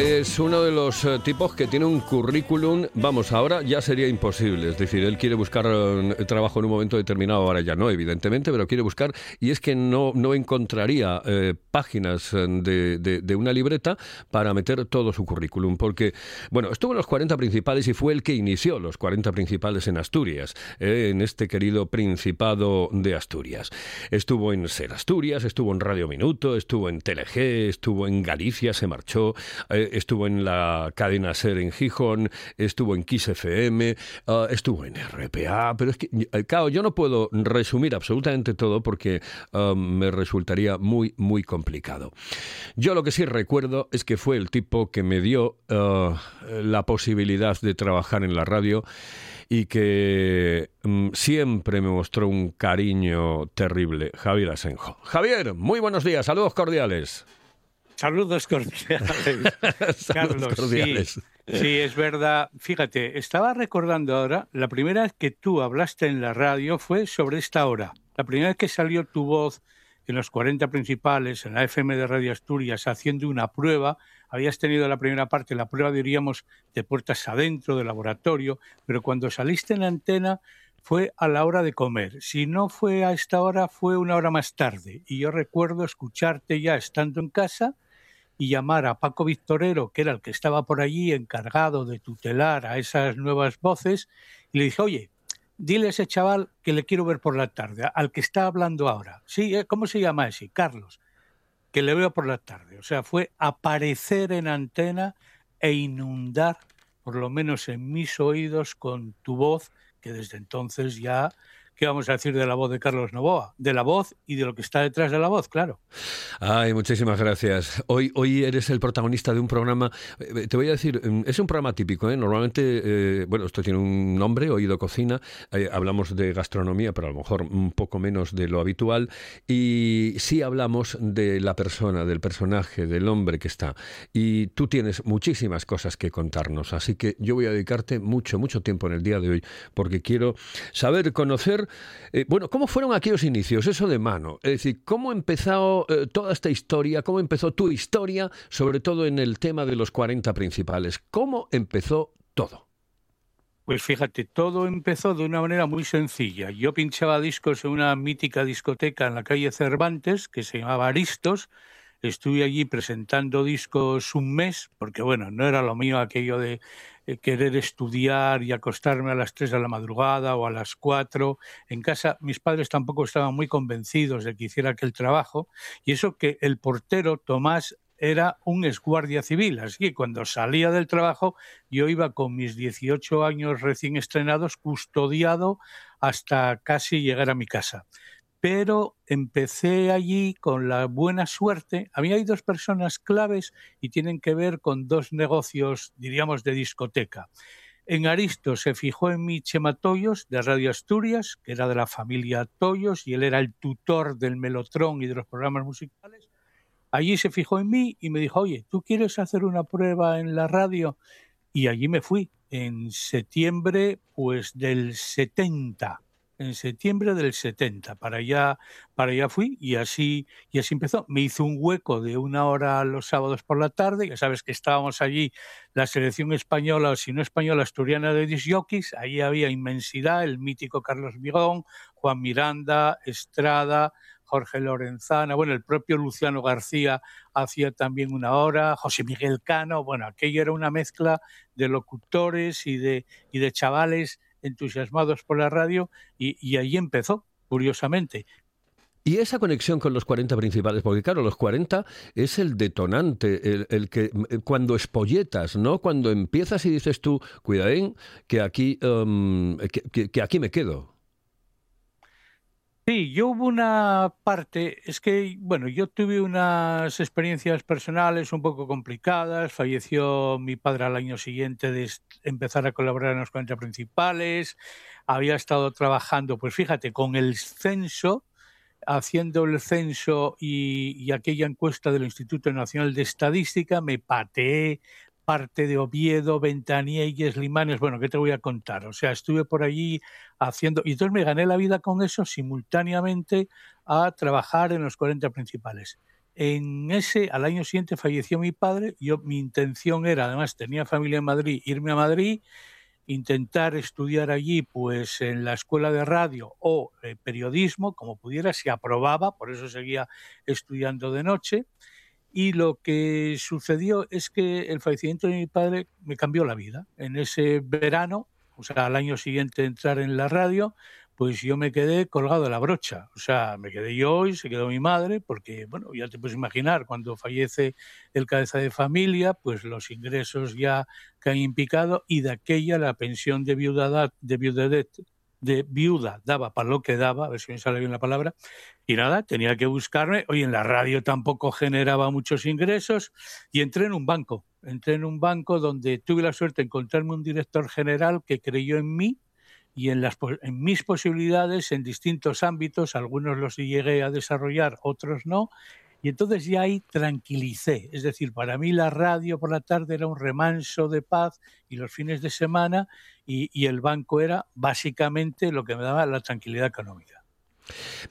Es 0.01 0.39
uno 0.39 0.61
de 0.63 0.71
los 0.71 1.03
eh, 1.03 1.19
tipos 1.25 1.53
que 1.53 1.67
tiene 1.67 1.83
un 1.85 1.99
currículum, 1.99 2.85
vamos, 2.93 3.33
ahora 3.33 3.61
ya 3.61 3.81
sería 3.81 4.07
imposible. 4.07 4.69
Es 4.69 4.77
decir, 4.77 5.03
él 5.03 5.17
quiere 5.17 5.35
buscar 5.35 5.65
eh, 5.67 6.15
trabajo 6.25 6.59
en 6.59 6.65
un 6.65 6.71
momento 6.71 6.95
determinado, 6.95 7.41
ahora 7.41 7.59
ya 7.59 7.75
no, 7.75 7.89
evidentemente, 7.89 8.49
pero 8.49 8.65
quiere 8.65 8.81
buscar, 8.81 9.11
y 9.41 9.51
es 9.51 9.59
que 9.59 9.75
no, 9.75 10.13
no 10.15 10.33
encontraría 10.33 11.21
eh, 11.25 11.53
páginas 11.71 12.31
de, 12.31 12.97
de- 12.97 13.35
una 13.35 13.51
libreta 13.51 13.97
para 14.31 14.53
meter 14.53 14.85
todo 14.85 15.11
su 15.11 15.25
currículum, 15.25 15.75
porque, 15.75 16.13
bueno, 16.49 16.69
estuvo 16.71 16.93
en 16.93 16.97
los 16.97 17.07
40 17.07 17.35
principales 17.35 17.87
y 17.89 17.93
fue 17.93 18.13
el 18.13 18.23
que 18.23 18.33
inició 18.33 18.79
los 18.79 18.97
40 18.97 19.31
principales 19.33 19.87
en 19.87 19.97
Asturias, 19.97 20.53
en 20.79 21.21
este 21.21 21.47
querido 21.47 21.87
Principado 21.87 22.89
de 22.93 23.15
Asturias. 23.15 23.69
Estuvo 24.11 24.53
en 24.53 24.67
Ser 24.69 24.93
Asturias, 24.93 25.43
estuvo 25.43 25.73
en 25.73 25.79
Radio 25.81 26.07
Minuto, 26.07 26.55
estuvo 26.55 26.87
en 26.89 26.99
TLG, 27.01 27.37
estuvo 27.69 28.07
en 28.07 28.23
Galicia, 28.23 28.73
se 28.73 28.87
marchó, 28.87 29.35
estuvo 29.91 30.27
en 30.27 30.43
la 30.43 30.91
cadena 30.95 31.33
Ser 31.33 31.57
en 31.57 31.71
Gijón, 31.71 32.29
estuvo 32.57 32.95
en 32.95 33.03
Kiss 33.03 33.27
FM, 33.29 33.95
ah, 34.27 34.47
estuvo 34.49 34.85
en 34.85 34.95
RPA, 34.95 35.75
pero 35.77 35.91
es 35.91 35.97
que, 35.97 36.09
eh, 36.11 36.43
claro, 36.45 36.69
yo 36.69 36.83
no 36.83 36.95
puedo 36.95 37.29
resumir 37.31 37.95
absolutamente 37.95 38.53
todo 38.53 38.81
porque 38.81 39.21
ah, 39.53 39.73
me 39.75 40.11
resultaría 40.11 40.77
muy, 40.77 41.13
muy 41.17 41.43
complicado. 41.43 42.11
Yo 42.75 42.93
lo 42.95 43.03
que 43.03 43.11
sí 43.11 43.25
recuerdo 43.25 43.89
es 43.91 44.03
que 44.03 44.17
fue 44.17 44.37
el 44.37 44.49
tipo 44.49 44.91
que 44.91 45.03
me 45.03 45.21
dio 45.21 45.57
ah, 45.69 46.21
la 46.61 46.83
posibilidad 46.83 47.59
de 47.61 47.75
trabajar 47.75 48.23
en 48.23 48.35
la 48.35 48.45
radio 48.45 48.83
y 49.49 49.65
que 49.65 50.69
mm, 50.83 51.09
siempre 51.13 51.81
me 51.81 51.89
mostró 51.89 52.27
un 52.27 52.51
cariño 52.51 53.47
terrible, 53.47 54.11
Javier 54.15 54.51
Asenjo. 54.51 54.97
Javier, 55.03 55.55
muy 55.55 55.79
buenos 55.79 56.03
días, 56.03 56.27
saludos 56.27 56.53
cordiales. 56.53 57.25
Saludos 57.99 58.47
cordiales. 58.47 58.87
Carlos, 60.13 60.55
cordiales. 60.55 61.19
Sí, 61.45 61.57
sí, 61.57 61.79
es 61.79 61.97
verdad. 61.97 62.49
Fíjate, 62.57 63.19
estaba 63.19 63.53
recordando 63.53 64.15
ahora, 64.15 64.47
la 64.53 64.69
primera 64.69 65.01
vez 65.01 65.11
que 65.17 65.31
tú 65.31 65.61
hablaste 65.61 66.07
en 66.07 66.21
la 66.21 66.33
radio 66.33 66.79
fue 66.79 67.07
sobre 67.07 67.39
esta 67.39 67.65
hora. 67.65 67.91
La 68.15 68.23
primera 68.23 68.51
vez 68.51 68.55
que 68.55 68.69
salió 68.69 69.03
tu 69.03 69.25
voz 69.25 69.61
en 70.07 70.15
los 70.15 70.31
40 70.31 70.69
principales, 70.69 71.45
en 71.45 71.55
la 71.55 71.65
FM 71.65 71.97
de 71.97 72.07
Radio 72.07 72.31
Asturias, 72.31 72.87
haciendo 72.87 73.27
una 73.27 73.49
prueba, 73.49 73.97
habías 74.29 74.59
tenido 74.59 74.87
la 74.87 74.95
primera 74.95 75.25
parte, 75.25 75.53
la 75.53 75.67
prueba 75.67 75.91
diríamos 75.91 76.45
de 76.73 76.85
puertas 76.85 77.27
adentro, 77.27 77.75
de 77.75 77.83
laboratorio, 77.83 78.59
pero 78.85 79.01
cuando 79.01 79.29
saliste 79.29 79.73
en 79.73 79.81
la 79.81 79.87
antena 79.87 80.39
fue 80.81 81.11
a 81.17 81.27
la 81.27 81.43
hora 81.43 81.63
de 81.63 81.73
comer. 81.73 82.21
Si 82.21 82.45
no 82.45 82.69
fue 82.69 83.03
a 83.03 83.11
esta 83.11 83.41
hora, 83.41 83.67
fue 83.67 83.97
una 83.97 84.15
hora 84.15 84.31
más 84.31 84.55
tarde. 84.55 85.03
Y 85.05 85.19
yo 85.19 85.31
recuerdo 85.31 85.83
escucharte 85.83 86.61
ya 86.61 86.77
estando 86.77 87.19
en 87.19 87.27
casa 87.27 87.75
y 88.39 88.47
llamar 88.47 88.85
a 88.85 88.99
Paco 88.99 89.25
Victorero, 89.25 89.91
que 89.91 90.01
era 90.01 90.13
el 90.13 90.21
que 90.21 90.31
estaba 90.31 90.65
por 90.65 90.79
allí 90.79 91.11
encargado 91.11 91.83
de 91.83 91.99
tutelar 91.99 92.65
a 92.65 92.77
esas 92.77 93.17
nuevas 93.17 93.59
voces, 93.59 94.07
y 94.53 94.59
le 94.59 94.63
dije, 94.63 94.81
oye, 94.81 95.11
dile 95.57 95.87
a 95.87 95.89
ese 95.89 96.07
chaval 96.07 96.49
que 96.61 96.71
le 96.71 96.85
quiero 96.85 97.03
ver 97.03 97.19
por 97.19 97.35
la 97.35 97.53
tarde, 97.53 97.91
al 97.93 98.13
que 98.13 98.21
está 98.21 98.45
hablando 98.45 98.87
ahora. 98.87 99.21
Sí, 99.25 99.53
¿eh? 99.53 99.65
¿cómo 99.65 99.87
se 99.87 99.99
llama 99.99 100.29
ese? 100.29 100.47
Carlos, 100.49 101.01
que 101.73 101.81
le 101.81 101.93
veo 101.93 102.13
por 102.13 102.25
la 102.25 102.37
tarde. 102.37 102.79
O 102.79 102.81
sea, 102.81 103.03
fue 103.03 103.33
aparecer 103.37 104.31
en 104.31 104.47
antena 104.47 105.15
e 105.59 105.73
inundar, 105.73 106.59
por 107.03 107.15
lo 107.15 107.29
menos 107.29 107.67
en 107.67 107.91
mis 107.91 108.21
oídos, 108.21 108.73
con 108.73 109.15
tu 109.21 109.35
voz, 109.35 109.69
que 109.99 110.13
desde 110.13 110.37
entonces 110.37 110.95
ya... 110.95 111.29
¿Qué 111.79 111.87
vamos 111.87 112.09
a 112.09 112.11
decir 112.11 112.35
de 112.35 112.45
la 112.45 112.55
voz 112.55 112.69
de 112.69 112.77
Carlos 112.77 113.13
Novoa? 113.13 113.55
De 113.57 113.73
la 113.73 113.83
voz 113.83 114.13
y 114.25 114.35
de 114.35 114.43
lo 114.43 114.53
que 114.53 114.61
está 114.61 114.81
detrás 114.81 115.13
de 115.13 115.17
la 115.17 115.29
voz, 115.29 115.47
claro. 115.47 115.79
Ay, 116.41 116.73
muchísimas 116.73 117.17
gracias. 117.17 117.81
Hoy, 117.87 118.11
hoy 118.15 118.43
eres 118.43 118.69
el 118.69 118.81
protagonista 118.81 119.33
de 119.33 119.39
un 119.39 119.47
programa. 119.47 119.89
eh, 120.19 120.47
Te 120.47 120.57
voy 120.57 120.67
a 120.67 120.71
decir, 120.71 120.99
mm, 121.01 121.23
es 121.25 121.39
un 121.39 121.47
programa 121.47 121.71
típico, 121.71 122.11
¿eh? 122.11 122.17
Normalmente, 122.17 122.61
eh, 122.83 123.25
bueno, 123.29 123.45
esto 123.45 123.63
tiene 123.63 123.79
un 123.79 124.17
nombre, 124.17 124.49
Oído 124.49 124.77
Cocina. 124.77 125.21
eh, 125.53 125.69
hablamos 125.71 126.17
de 126.17 126.33
gastronomía, 126.33 126.91
pero 126.91 127.07
a 127.07 127.11
lo 127.11 127.19
mejor 127.19 127.43
un 127.43 127.71
poco 127.71 127.97
menos 127.97 128.35
de 128.35 128.49
lo 128.49 128.59
habitual. 128.59 129.07
Y 129.47 130.15
sí 130.17 130.41
hablamos 130.41 130.97
de 130.99 131.39
la 131.39 131.55
persona, 131.55 132.03
del 132.03 132.19
personaje, 132.19 132.87
del 132.87 133.07
hombre 133.07 133.39
que 133.39 133.47
está. 133.47 133.73
Y 134.11 134.47
tú 134.47 134.67
tienes 134.67 135.05
muchísimas 135.05 135.65
cosas 135.65 135.95
que 135.95 136.11
contarnos. 136.11 136.73
Así 136.73 136.95
que 136.95 137.15
yo 137.19 137.35
voy 137.35 137.45
a 137.45 137.51
dedicarte 137.51 137.99
mucho, 137.99 138.37
mucho 138.37 138.59
tiempo 138.59 138.87
en 138.87 138.93
el 138.95 139.01
día 139.01 139.21
de 139.21 139.29
hoy, 139.29 139.43
porque 139.73 140.01
quiero 140.01 140.35
saber, 140.73 141.13
conocer, 141.13 141.68
eh, 142.11 142.25
bueno, 142.27 142.49
cómo 142.49 142.67
fueron 142.67 142.93
aquellos 142.93 143.23
inicios, 143.23 143.67
eso 143.67 143.87
de 143.87 143.99
mano. 143.99 144.39
Es 144.43 144.51
decir, 144.51 144.83
cómo 144.83 145.11
empezó 145.11 145.85
eh, 145.89 146.07
toda 146.07 146.33
esta 146.33 146.49
historia, 146.49 147.01
cómo 147.01 147.19
empezó 147.19 147.53
tu 147.53 147.71
historia, 147.71 148.29
sobre 148.49 148.79
todo 148.79 149.05
en 149.05 149.19
el 149.19 149.39
tema 149.39 149.65
de 149.65 149.75
los 149.75 149.91
40 149.91 150.33
principales. 150.33 150.99
¿Cómo 151.11 151.47
empezó 151.51 152.13
todo? 152.33 152.69
Pues 153.69 153.83
fíjate, 153.83 154.25
todo 154.25 154.65
empezó 154.65 155.13
de 155.13 155.23
una 155.23 155.41
manera 155.41 155.67
muy 155.67 155.83
sencilla. 155.83 156.49
Yo 156.49 156.73
pinchaba 156.73 157.21
discos 157.21 157.63
en 157.65 157.69
una 157.69 157.95
mítica 157.95 158.43
discoteca 158.43 159.05
en 159.05 159.13
la 159.13 159.23
calle 159.23 159.51
Cervantes 159.51 160.27
que 160.27 160.41
se 160.41 160.57
llamaba 160.57 160.87
Aristos. 160.87 161.51
Estuve 162.01 162.43
allí 162.43 162.65
presentando 162.65 163.43
discos 163.43 164.15
un 164.15 164.33
mes, 164.33 164.71
porque 164.79 165.03
bueno, 165.03 165.29
no 165.29 165.47
era 165.47 165.61
lo 165.61 165.75
mío 165.75 165.99
aquello 165.99 166.39
de 166.39 166.61
querer 167.17 167.55
estudiar 167.55 168.43
y 168.43 168.51
acostarme 168.51 169.11
a 169.11 169.15
las 169.15 169.33
3 169.33 169.51
de 169.51 169.59
la 169.59 169.67
madrugada 169.67 170.35
o 170.35 170.45
a 170.45 170.51
las 170.51 170.75
4. 170.75 171.39
En 171.67 171.81
casa 171.81 172.17
mis 172.21 172.39
padres 172.39 172.69
tampoco 172.69 173.03
estaban 173.03 173.33
muy 173.33 173.47
convencidos 173.47 174.23
de 174.23 174.35
que 174.35 174.45
hiciera 174.45 174.71
aquel 174.71 174.93
trabajo. 174.93 175.47
Y 175.83 175.93
eso 175.93 176.17
que 176.17 176.37
el 176.41 176.59
portero 176.59 177.17
Tomás 177.17 177.75
era 177.97 178.37
un 178.45 178.63
exguardia 178.65 179.21
civil, 179.21 179.59
así 179.59 179.77
que 179.79 179.93
cuando 179.93 180.23
salía 180.25 180.71
del 180.71 180.87
trabajo 180.87 181.35
yo 181.69 181.89
iba 181.89 182.13
con 182.13 182.35
mis 182.35 182.55
18 182.55 183.25
años 183.25 183.61
recién 183.61 183.97
estrenados 183.97 184.55
custodiado 184.57 185.59
hasta 185.99 186.61
casi 186.63 187.01
llegar 187.01 187.29
a 187.29 187.35
mi 187.35 187.45
casa. 187.45 187.85
Pero 188.39 188.95
empecé 189.05 189.91
allí 189.91 190.33
con 190.33 190.69
la 190.69 190.85
buena 190.85 191.25
suerte. 191.25 191.89
A 191.93 192.01
mí 192.01 192.13
hay 192.13 192.23
dos 192.23 192.41
personas 192.41 192.99
claves 192.99 193.53
y 193.81 193.89
tienen 193.89 194.19
que 194.19 194.33
ver 194.33 194.61
con 194.61 194.87
dos 194.87 195.11
negocios, 195.11 195.93
diríamos, 195.97 196.43
de 196.43 196.53
discoteca. 196.53 197.29
En 197.85 198.05
Aristo 198.05 198.55
se 198.55 198.75
fijó 198.75 199.09
en 199.09 199.25
mí 199.25 199.41
Chema 199.41 199.73
Toyos, 199.73 200.27
de 200.29 200.41
Radio 200.43 200.69
Asturias, 200.69 201.37
que 201.41 201.53
era 201.53 201.67
de 201.67 201.73
la 201.73 201.87
familia 201.87 202.47
Toyos, 202.59 203.07
y 203.07 203.15
él 203.15 203.23
era 203.23 203.39
el 203.39 203.53
tutor 203.55 204.17
del 204.17 204.37
Melotrón 204.37 205.01
y 205.01 205.07
de 205.07 205.15
los 205.15 205.25
programas 205.25 205.65
musicales. 205.65 206.29
Allí 206.91 207.17
se 207.17 207.31
fijó 207.31 207.59
en 207.59 207.69
mí 207.69 207.97
y 207.99 208.11
me 208.11 208.19
dijo, 208.19 208.41
oye, 208.41 208.63
¿tú 208.69 208.83
quieres 208.83 209.17
hacer 209.17 209.43
una 209.43 209.63
prueba 209.63 210.19
en 210.19 210.35
la 210.35 210.47
radio? 210.47 210.97
Y 211.51 211.67
allí 211.67 211.87
me 211.87 212.01
fui, 212.01 212.29
en 212.51 212.91
septiembre 212.91 213.99
pues 214.13 214.57
del 214.57 214.95
70, 214.95 216.01
en 216.39 216.55
septiembre 216.55 217.13
del 217.13 217.33
70, 217.33 217.95
para 217.95 218.17
allá, 218.17 218.57
para 218.95 219.11
allá 219.11 219.27
fui 219.27 219.57
y 219.59 219.75
así, 219.75 220.25
y 220.49 220.59
así 220.59 220.73
empezó. 220.73 221.05
Me 221.09 221.21
hizo 221.21 221.43
un 221.43 221.57
hueco 221.59 221.99
de 222.01 222.17
una 222.17 222.45
hora 222.45 222.83
los 222.85 223.07
sábados 223.07 223.43
por 223.43 223.59
la 223.59 223.69
tarde, 223.69 224.07
ya 224.07 224.17
sabes 224.17 224.41
que 224.41 224.53
estábamos 224.53 225.01
allí, 225.01 225.33
la 225.73 225.85
selección 225.85 226.31
española, 226.31 226.91
o 226.91 226.95
si 226.95 227.11
no 227.11 227.21
española, 227.21 227.63
asturiana 227.63 228.13
de 228.13 228.25
disjockeys, 228.25 228.93
ahí 228.93 229.19
había 229.19 229.49
inmensidad, 229.49 230.23
el 230.23 230.39
mítico 230.39 230.81
Carlos 230.81 231.15
Migón, 231.17 231.65
Juan 231.93 232.21
Miranda, 232.21 232.99
Estrada, 233.05 233.91
Jorge 234.23 234.61
Lorenzana, 234.61 235.35
bueno, 235.35 235.53
el 235.53 235.63
propio 235.63 235.97
Luciano 235.97 236.41
García 236.41 237.01
hacía 237.33 237.71
también 237.71 238.13
una 238.13 238.33
hora, 238.33 238.75
José 238.77 239.03
Miguel 239.03 239.41
Cano, 239.43 239.83
bueno, 239.83 240.05
aquello 240.05 240.41
era 240.41 240.51
una 240.51 240.71
mezcla 240.71 241.19
de 241.55 241.67
locutores 241.67 242.65
y 242.65 242.77
de, 242.77 243.05
y 243.31 243.39
de 243.39 243.51
chavales 243.51 244.19
entusiasmados 244.41 245.23
por 245.23 245.37
la 245.37 245.49
radio 245.49 245.89
y, 246.17 246.57
ahí 246.57 246.77
empezó, 246.77 247.25
curiosamente. 247.47 248.25
Y 249.03 249.17
esa 249.17 249.39
conexión 249.39 249.79
con 249.79 249.93
los 249.93 250.05
40 250.05 250.35
principales, 250.35 250.83
porque 250.83 251.01
claro, 251.01 251.23
los 251.23 251.35
40 251.35 251.85
es 252.15 252.37
el 252.37 252.57
detonante, 252.57 253.65
el, 253.69 253.89
que 253.89 254.11
cuando 254.43 254.75
espolletas, 254.75 255.55
¿no? 255.55 255.79
Cuando 255.79 256.11
empiezas 256.11 256.65
y 256.65 256.69
dices 256.69 257.01
tú, 257.01 257.19
cuidadín, 257.41 257.95
que 258.27 258.41
aquí, 258.41 258.77
um, 258.83 259.57
que 259.57 260.21
aquí 260.21 260.39
me 260.39 260.51
quedo. 260.51 260.98
Sí, 262.89 263.13
yo 263.13 263.27
hubo 263.27 263.45
una 263.45 264.15
parte, 264.23 264.81
es 264.89 264.99
que, 264.99 265.35
bueno, 265.37 265.67
yo 265.67 265.85
tuve 265.85 266.21
unas 266.21 266.99
experiencias 266.99 267.61
personales 267.61 268.33
un 268.33 268.41
poco 268.41 268.65
complicadas. 268.65 269.53
Falleció 269.53 270.39
mi 270.39 270.55
padre 270.55 270.85
al 270.85 270.95
año 270.95 271.15
siguiente 271.19 271.71
de 271.71 271.87
empezar 272.23 272.65
a 272.65 272.71
colaborar 272.71 273.11
en 273.11 273.19
los 273.19 273.29
40 273.29 273.57
principales. 273.57 274.57
Había 275.05 275.35
estado 275.35 275.71
trabajando, 275.71 276.39
pues 276.39 276.55
fíjate, 276.55 276.91
con 276.91 277.15
el 277.15 277.37
censo, 277.37 278.25
haciendo 278.87 279.43
el 279.43 279.59
censo 279.59 280.35
y, 280.39 280.95
y 280.97 281.11
aquella 281.11 281.45
encuesta 281.45 281.91
del 281.91 282.05
Instituto 282.05 282.51
Nacional 282.51 282.95
de 282.95 283.03
Estadística. 283.03 283.81
Me 283.81 283.99
pateé 283.99 284.81
parte 285.29 285.67
de 285.67 285.77
Oviedo, 285.77 286.39
Ventanielles, 286.39 287.37
Limanes, 287.37 287.79
bueno, 287.79 287.99
¿qué 287.99 288.09
te 288.09 288.17
voy 288.17 288.31
a 288.31 288.39
contar? 288.39 288.87
O 288.87 288.93
sea, 288.93 289.11
estuve 289.11 289.45
por 289.45 289.61
allí 289.61 290.01
haciendo, 290.39 290.81
y 290.83 290.93
entonces 290.93 291.13
me 291.13 291.23
gané 291.23 291.45
la 291.45 291.55
vida 291.55 291.77
con 291.77 292.01
eso 292.01 292.25
simultáneamente 292.25 293.47
a 293.85 294.11
trabajar 294.13 294.71
en 294.71 294.81
los 294.81 294.97
40 294.97 295.29
principales. 295.29 295.99
en 296.33 296.89
ese, 296.89 297.29
al 297.31 297.45
año 297.45 297.63
siguiente 297.63 297.95
falleció 297.95 298.39
mi 298.39 298.51
padre. 298.51 298.95
Yo, 298.99 299.19
mi 299.19 299.37
intención 299.37 300.07
era, 300.07 300.25
además 300.25 300.55
tenía 300.55 300.83
familia 300.87 301.19
en 301.19 301.25
Madrid, 301.25 301.61
irme 301.63 301.91
a 301.91 301.95
Madrid, 301.95 302.41
intentar 303.05 303.75
estudiar 303.75 304.31
allí, 304.31 304.63
pues 304.63 305.21
en 305.21 305.45
la 305.45 305.53
escuela 305.53 305.91
de 305.91 306.05
radio 306.05 306.55
o 306.57 306.89
eh, 307.03 307.15
periodismo, 307.21 307.93
como 307.93 308.17
pudiera, 308.17 308.51
se 308.51 308.71
aprobaba, 308.71 309.37
por 309.37 309.51
eso 309.51 309.69
seguía 309.69 310.07
estudiando 310.47 311.11
de 311.11 311.21
noche. 311.21 311.65
Y 312.31 312.53
lo 312.53 312.75
que 312.75 313.35
sucedió 313.39 314.07
es 314.11 314.29
que 314.29 314.61
el 314.71 314.81
fallecimiento 314.81 315.27
de 315.27 315.35
mi 315.35 315.47
padre 315.47 315.87
me 316.03 316.15
cambió 316.15 316.45
la 316.45 316.55
vida. 316.55 316.87
En 316.97 317.15
ese 317.17 317.61
verano, 317.63 318.27
o 318.55 318.63
sea, 318.63 318.85
al 318.85 318.95
año 318.95 319.17
siguiente 319.17 319.63
de 319.63 319.67
entrar 319.69 319.99
en 319.99 320.15
la 320.17 320.27
radio, 320.27 320.75
pues 321.15 321.41
yo 321.41 321.57
me 321.57 321.71
quedé 321.73 322.07
colgado 322.07 322.43
de 322.43 322.49
la 322.49 322.59
brocha. 322.59 323.09
O 323.15 323.19
sea, 323.19 323.57
me 323.57 323.71
quedé 323.71 323.95
yo 323.95 324.25
y 324.27 324.35
se 324.37 324.49
quedó 324.49 324.67
mi 324.69 324.79
madre, 324.79 325.19
porque, 325.19 325.65
bueno, 325.65 325.89
ya 325.93 326.07
te 326.07 326.17
puedes 326.17 326.35
imaginar, 326.35 326.85
cuando 326.85 327.17
fallece 327.17 327.75
el 328.13 328.25
cabeza 328.25 328.57
de 328.59 328.71
familia, 328.71 329.33
pues 329.33 329.65
los 329.65 329.91
ingresos 329.91 330.55
ya 330.55 330.85
caen 331.19 331.39
en 331.43 331.53
picado 331.53 332.05
y 332.07 332.21
de 332.21 332.31
aquella 332.31 332.77
la 332.77 332.93
pensión 332.93 333.43
de 333.43 333.55
viudedad, 333.55 334.13
de 334.21 334.37
viudedad 334.37 334.85
de 335.41 335.65
viuda 335.67 336.21
daba 336.25 336.53
para 336.53 336.69
lo 336.69 336.81
que 336.81 336.97
daba, 336.97 337.25
a 337.25 337.29
ver 337.29 337.39
si 337.39 337.51
me 337.51 337.57
sale 337.57 337.79
bien 337.79 337.91
la 337.91 337.99
palabra, 337.99 338.35
y 338.85 338.95
nada, 338.95 339.23
tenía 339.23 339.55
que 339.55 339.65
buscarme. 339.65 340.25
Hoy 340.27 340.43
en 340.43 340.51
la 340.51 340.63
radio 340.63 341.03
tampoco 341.03 341.51
generaba 341.51 342.11
muchos 342.11 342.45
ingresos 342.45 343.11
y 343.51 343.61
entré 343.61 343.85
en 343.85 343.93
un 343.93 344.05
banco. 344.05 344.45
Entré 344.63 344.95
en 344.95 345.05
un 345.05 345.19
banco 345.19 345.59
donde 345.59 345.99
tuve 345.99 346.23
la 346.23 346.33
suerte 346.33 346.61
de 346.61 346.65
encontrarme 346.65 347.13
un 347.13 347.23
director 347.23 347.69
general 347.69 348.21
que 348.25 348.41
creyó 348.41 348.77
en 348.77 348.95
mí 348.95 349.19
y 349.73 349.89
en, 349.91 350.01
las, 350.01 350.17
en 350.41 350.61
mis 350.61 350.83
posibilidades 350.83 351.71
en 351.71 351.83
distintos 351.83 352.43
ámbitos. 352.43 352.95
Algunos 352.95 353.37
los 353.37 353.55
llegué 353.55 354.03
a 354.03 354.11
desarrollar, 354.11 354.77
otros 354.81 355.25
no. 355.25 355.49
Y 356.01 356.09
entonces 356.09 356.45
ya 356.45 356.61
ahí 356.61 356.79
tranquilicé. 356.79 357.89
Es 357.91 358.03
decir, 358.03 358.33
para 358.33 358.57
mí 358.57 358.71
la 358.71 358.89
radio 358.89 359.39
por 359.39 359.51
la 359.51 359.59
tarde 359.59 359.95
era 359.95 360.07
un 360.07 360.17
remanso 360.17 360.87
de 360.87 361.01
paz 361.01 361.41
y 361.67 361.75
los 361.75 361.91
fines 361.91 362.21
de 362.21 362.29
semana 362.29 362.87
y, 363.25 363.67
el 363.67 363.81
banco 363.81 364.21
era 364.21 364.47
básicamente 364.55 365.51
lo 365.51 365.63
que 365.63 365.75
me 365.75 365.83
daba 365.83 366.05
la 366.05 366.21
tranquilidad 366.21 366.65
económica. 366.65 367.18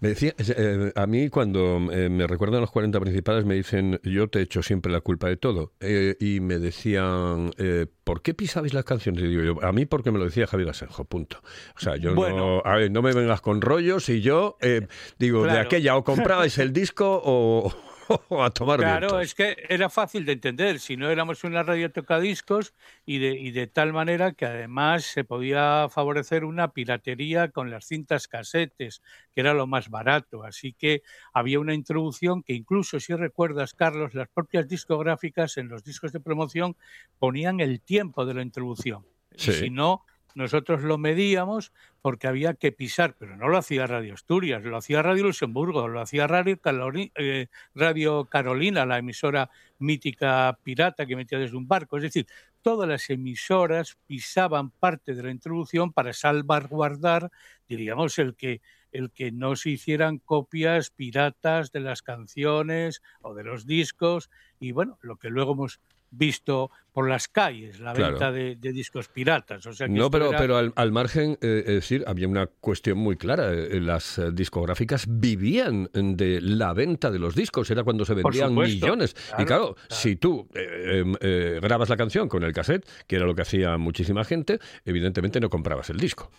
Me 0.01 0.11
decía, 0.11 0.35
eh, 0.39 0.93
a 0.95 1.07
mí 1.07 1.29
cuando 1.29 1.89
eh, 1.93 2.09
me 2.09 2.27
recuerdan 2.27 2.61
los 2.61 2.71
40 2.71 3.01
principales 3.01 3.45
me 3.45 3.55
dicen, 3.55 4.01
yo 4.03 4.29
te 4.29 4.41
echo 4.41 4.63
siempre 4.63 4.93
la 4.93 5.01
culpa 5.01 5.29
de 5.29 5.37
todo. 5.37 5.73
Eh, 5.81 6.17
y 6.21 6.41
me 6.41 6.59
decían, 6.59 7.53
¿por 8.05 8.23
qué 8.23 8.35
pisabais 8.35 8.75
las 8.75 8.85
canciones? 8.85 9.23
Y 9.23 9.29
digo 9.29 9.43
yo, 9.43 9.65
a 9.65 9.73
mí 9.73 9.87
porque 9.87 10.11
me 10.11 10.19
lo 10.19 10.25
decía 10.25 10.47
Javier 10.47 10.71
Asenjo, 10.71 11.05
punto. 11.05 11.41
O 11.77 11.81
sea, 11.81 11.97
yo 11.97 12.15
no, 12.15 12.63
a 12.65 12.77
ver, 12.77 12.91
no 12.91 13.03
me 13.03 13.13
vengas 13.13 13.41
con 13.41 13.61
rollos 13.61 14.09
y 14.09 14.21
yo 14.21 14.57
digo, 15.19 15.45
de 15.45 15.59
aquella 15.59 15.97
o 15.97 16.05
comprabais 16.05 16.59
el 16.59 16.73
disco 16.73 17.21
o, 17.25 17.73
a 18.31 18.51
tomar 18.51 18.79
Claro, 18.79 19.21
es 19.21 19.35
que 19.35 19.57
era 19.69 19.89
fácil 19.89 20.25
de 20.25 20.33
entender. 20.33 20.81
Si 20.81 20.97
no 20.97 21.11
éramos 21.11 21.45
una 21.45 21.63
radio 21.63 21.91
tocadiscos 21.91 22.75
y 23.05 23.19
de, 23.19 23.33
y 23.39 23.51
de 23.51 23.67
tal 23.67 23.93
manera 23.93 24.33
que 24.33 24.47
además 24.47 25.05
se 25.05 25.25
podía 25.25 25.89
favorecer 25.91 26.45
una 26.45 26.73
piratería 26.73 27.49
con 27.49 27.71
las 27.71 27.87
cintas 27.87 28.29
casetes, 28.29 29.03
que 29.35 29.41
era 29.41 29.55
lo 29.55 29.67
más 29.67 29.91
barato. 29.91 30.45
Así 30.45 30.73
que 30.73 31.03
había 31.33 31.61
una 31.61 31.75
introducción 31.75 32.43
que 32.43 32.55
incluso, 32.55 33.01
si 33.01 33.15
recuerdas, 33.15 33.75
Carlos, 33.75 34.15
las 34.15 34.29
propias 34.29 34.69
discográficas 34.69 35.57
en 35.57 35.69
los 35.69 35.85
discos 35.85 36.13
de 36.13 36.21
promoción 36.21 36.77
ponían 37.19 37.61
el 37.61 37.81
tiempo 37.81 38.25
de 38.25 38.35
la 38.35 38.43
introducción. 38.43 39.05
si 39.37 39.71
no, 39.71 40.05
nosotros 40.35 40.83
lo 40.83 40.99
medíamos 40.99 41.73
porque 42.01 42.29
había 42.29 42.55
que 42.55 42.73
pisar, 42.73 43.17
pero 43.19 43.37
no 43.37 43.49
lo 43.49 43.59
hacía 43.59 43.87
Radio 43.87 44.15
Asturias, 44.15 44.63
lo 44.65 44.77
hacía 44.77 45.03
Radio 45.03 45.25
Luxemburgo, 45.25 45.89
lo 45.89 46.01
hacía 46.01 46.27
Radio, 46.27 46.59
eh, 47.17 47.47
Radio 47.75 48.25
Carolina, 48.27 48.87
la 48.87 48.99
emisora 48.99 49.51
mítica 49.79 50.59
pirata 50.63 51.07
que 51.07 51.17
metía 51.17 51.39
desde 51.39 51.57
un 51.57 51.67
barco. 51.67 51.97
Es 51.97 52.05
decir, 52.05 52.27
todas 52.63 52.89
las 52.89 53.09
emisoras 53.11 53.97
pisaban 54.07 54.71
parte 54.71 55.15
de 55.15 55.23
la 55.23 55.31
introducción 55.31 55.93
para 55.93 56.13
salvaguardar, 56.13 57.31
diríamos, 57.69 58.19
el 58.19 58.35
que 58.35 58.61
el 58.93 59.11
que 59.11 59.31
no 59.33 59.55
se 59.55 59.71
hicieran 59.71 60.19
copias 60.19 60.91
piratas 60.91 61.73
de 61.73 61.81
las 61.81 62.01
canciones 62.03 63.03
o 63.21 63.35
de 63.35 63.45
los 63.45 63.67
discos 63.67 64.31
y 64.61 64.73
bueno, 64.73 64.99
lo 65.03 65.17
que 65.17 65.29
luego 65.29 65.53
hemos 65.53 65.81
visto 66.11 66.71
por 66.93 67.09
las 67.09 67.29
calles, 67.29 67.79
la 67.79 67.93
venta 67.93 68.33
de, 68.33 68.57
discos 68.57 69.09
piratas. 69.09 69.65
O 69.67 69.73
sea 69.73 69.87
no, 69.87 70.11
pero, 70.11 70.31
pero 70.37 70.57
al, 70.57 70.93
margen, 70.93 71.39
eh, 71.41 71.63
es 71.67 71.75
decir, 71.75 72.03
había 72.07 72.27
una 72.27 72.47
cuestión 72.47 72.99
muy 72.99 73.17
clara. 73.17 73.53
Eh, 73.53 73.81
las 73.81 74.19
eh, 74.19 74.33
discográficas 74.33 75.07
vivían 75.09 75.89
de 75.93 76.41
la 76.41 76.73
venta 76.73 77.11
de 77.11 77.21
los 77.21 77.35
discos, 77.37 77.71
era 77.71 77.85
cuando 77.85 78.05
se 78.05 78.15
vendían 78.15 78.55
millones. 78.55 79.15
y 79.39 79.45
claro, 79.45 79.77
si 79.89 80.17
tú 80.17 80.49
em, 80.55 81.13
grabas 81.61 81.89
la 81.89 81.97
canción 81.97 82.29
con 82.29 82.43
el 82.43 82.53
cassette, 82.53 82.85
que 83.07 83.17
era 83.17 83.27
lo 83.27 83.35
que 83.35 83.43
hacía 83.43 83.77
muchísima 83.79 84.25
gente, 84.25 84.59
evidentemente 84.85 85.39
no 85.39 85.51
comprabas 85.51 85.91
el 85.91 85.99
disco. 85.99 86.31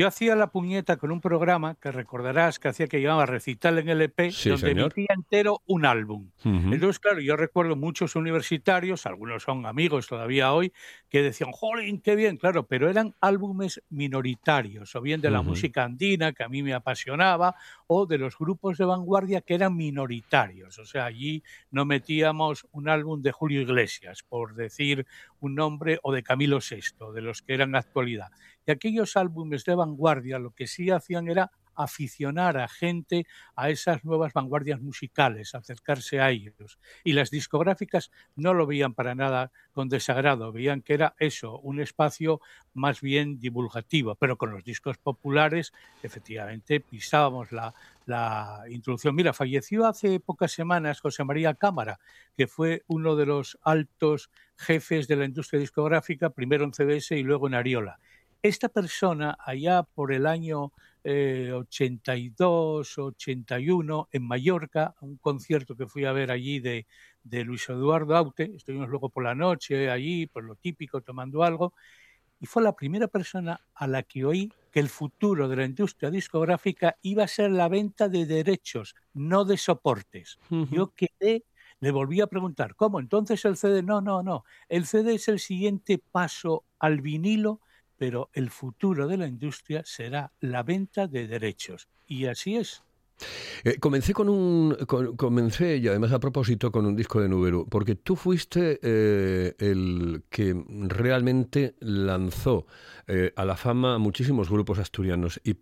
Yo 0.00 0.06
hacía 0.06 0.34
la 0.34 0.46
puñeta 0.46 0.96
con 0.96 1.12
un 1.12 1.20
programa 1.20 1.74
que 1.74 1.92
recordarás 1.92 2.58
que 2.58 2.68
hacía 2.68 2.86
que 2.86 3.02
llamaba 3.02 3.26
Recital 3.26 3.80
en 3.80 3.90
LP, 3.90 4.30
donde 4.46 4.70
emitía 4.70 5.08
entero 5.14 5.60
un 5.66 5.84
álbum. 5.84 6.30
Entonces, 6.42 6.98
claro, 6.98 7.20
yo 7.20 7.36
recuerdo 7.36 7.76
muchos 7.76 8.16
universitarios, 8.16 9.04
algunos 9.04 9.42
son 9.42 9.66
amigos 9.66 10.06
todavía 10.06 10.54
hoy, 10.54 10.72
que 11.10 11.20
decían, 11.20 11.52
¡jolín, 11.52 12.00
qué 12.00 12.16
bien! 12.16 12.38
Claro, 12.38 12.66
pero 12.66 12.88
eran 12.88 13.14
álbumes 13.20 13.82
minoritarios, 13.90 14.96
o 14.96 15.02
bien 15.02 15.20
de 15.20 15.30
la 15.30 15.42
música 15.42 15.84
andina, 15.84 16.32
que 16.32 16.44
a 16.44 16.48
mí 16.48 16.62
me 16.62 16.72
apasionaba, 16.72 17.54
o 17.86 18.06
de 18.06 18.16
los 18.16 18.38
grupos 18.38 18.78
de 18.78 18.86
vanguardia 18.86 19.42
que 19.42 19.54
eran 19.54 19.76
minoritarios. 19.76 20.78
O 20.78 20.86
sea, 20.86 21.04
allí 21.04 21.42
no 21.70 21.84
metíamos 21.84 22.66
un 22.72 22.88
álbum 22.88 23.20
de 23.20 23.32
Julio 23.32 23.60
Iglesias, 23.60 24.22
por 24.26 24.54
decir 24.54 25.06
un 25.40 25.56
nombre, 25.56 25.98
o 26.02 26.10
de 26.10 26.22
Camilo 26.22 26.60
VI, 26.60 27.12
de 27.12 27.20
los 27.20 27.42
que 27.42 27.52
eran 27.52 27.74
actualidad. 27.74 28.30
Aquellos 28.70 29.16
álbumes 29.16 29.64
de 29.64 29.74
vanguardia 29.74 30.38
lo 30.38 30.52
que 30.52 30.66
sí 30.66 30.90
hacían 30.90 31.28
era 31.28 31.50
aficionar 31.74 32.58
a 32.58 32.68
gente 32.68 33.26
a 33.56 33.70
esas 33.70 34.04
nuevas 34.04 34.32
vanguardias 34.32 34.80
musicales, 34.80 35.54
acercarse 35.54 36.20
a 36.20 36.30
ellos. 36.30 36.78
Y 37.04 37.12
las 37.12 37.30
discográficas 37.30 38.10
no 38.36 38.54
lo 38.54 38.66
veían 38.66 38.94
para 38.94 39.14
nada 39.14 39.50
con 39.72 39.88
desagrado, 39.88 40.52
veían 40.52 40.82
que 40.82 40.94
era 40.94 41.14
eso, 41.18 41.58
un 41.60 41.80
espacio 41.80 42.40
más 42.74 43.00
bien 43.00 43.38
divulgativo, 43.38 44.14
pero 44.14 44.36
con 44.36 44.50
los 44.50 44.64
discos 44.64 44.98
populares 44.98 45.72
efectivamente 46.02 46.80
pisábamos 46.80 47.52
la, 47.52 47.74
la 48.06 48.64
introducción. 48.68 49.14
Mira, 49.14 49.32
falleció 49.32 49.86
hace 49.86 50.20
pocas 50.20 50.52
semanas 50.52 51.00
José 51.00 51.24
María 51.24 51.54
Cámara, 51.54 51.98
que 52.36 52.46
fue 52.46 52.82
uno 52.88 53.16
de 53.16 53.26
los 53.26 53.58
altos 53.62 54.30
jefes 54.56 55.08
de 55.08 55.16
la 55.16 55.24
industria 55.24 55.60
discográfica, 55.60 56.30
primero 56.30 56.64
en 56.64 56.72
CBS 56.72 57.16
y 57.16 57.22
luego 57.22 57.46
en 57.46 57.54
Ariola. 57.54 57.98
Esta 58.42 58.70
persona, 58.70 59.36
allá 59.38 59.82
por 59.82 60.12
el 60.12 60.26
año 60.26 60.72
82, 61.04 62.98
eh, 62.98 63.00
81, 63.00 64.08
en 64.12 64.22
Mallorca, 64.26 64.94
un 65.02 65.18
concierto 65.18 65.76
que 65.76 65.86
fui 65.86 66.06
a 66.06 66.12
ver 66.12 66.30
allí 66.30 66.58
de, 66.58 66.86
de 67.22 67.44
Luis 67.44 67.68
Eduardo 67.68 68.16
Aute, 68.16 68.50
estuvimos 68.56 68.88
luego 68.88 69.10
por 69.10 69.24
la 69.24 69.34
noche 69.34 69.90
allí, 69.90 70.26
por 70.26 70.44
lo 70.44 70.54
típico, 70.56 71.02
tomando 71.02 71.42
algo, 71.42 71.74
y 72.38 72.46
fue 72.46 72.62
la 72.62 72.74
primera 72.74 73.08
persona 73.08 73.60
a 73.74 73.86
la 73.86 74.02
que 74.02 74.24
oí 74.24 74.50
que 74.72 74.80
el 74.80 74.88
futuro 74.88 75.46
de 75.46 75.56
la 75.56 75.64
industria 75.66 76.10
discográfica 76.10 76.96
iba 77.02 77.24
a 77.24 77.28
ser 77.28 77.50
la 77.50 77.68
venta 77.68 78.08
de 78.08 78.24
derechos, 78.24 78.94
no 79.12 79.44
de 79.44 79.58
soportes. 79.58 80.38
Yo 80.70 80.94
quedé, 80.94 81.44
le 81.80 81.90
volví 81.90 82.22
a 82.22 82.26
preguntar, 82.26 82.74
¿cómo? 82.74 83.00
Entonces 83.00 83.44
el 83.44 83.56
CD, 83.58 83.82
no, 83.82 84.00
no, 84.00 84.22
no, 84.22 84.44
el 84.70 84.86
CD 84.86 85.14
es 85.14 85.28
el 85.28 85.40
siguiente 85.40 85.98
paso 85.98 86.64
al 86.78 87.02
vinilo 87.02 87.60
pero 88.00 88.30
el 88.32 88.48
futuro 88.48 89.06
de 89.06 89.18
la 89.18 89.26
industria 89.26 89.82
será 89.84 90.32
la 90.40 90.62
venta 90.62 91.06
de 91.06 91.28
derechos. 91.28 91.86
Y 92.06 92.24
así 92.24 92.56
es. 92.56 92.82
Eh, 93.62 93.76
comencé 93.78 94.14
con 94.14 94.30
un 94.30 94.74
comencé 95.18 95.76
y 95.76 95.86
además 95.86 96.10
a 96.12 96.18
propósito 96.18 96.72
con 96.72 96.86
un 96.86 96.96
disco 96.96 97.20
de 97.20 97.28
Nuberu 97.28 97.68
porque 97.68 97.94
tú 97.94 98.16
fuiste 98.16 98.80
eh, 98.82 99.54
el 99.58 100.22
que 100.30 100.56
realmente 100.88 101.74
lanzó 101.80 102.66
eh, 103.06 103.34
a 103.36 103.44
la 103.44 103.58
fama 103.58 103.98
muchísimos 103.98 104.48
grupos 104.48 104.78
asturianos 104.78 105.38
y 105.44 105.54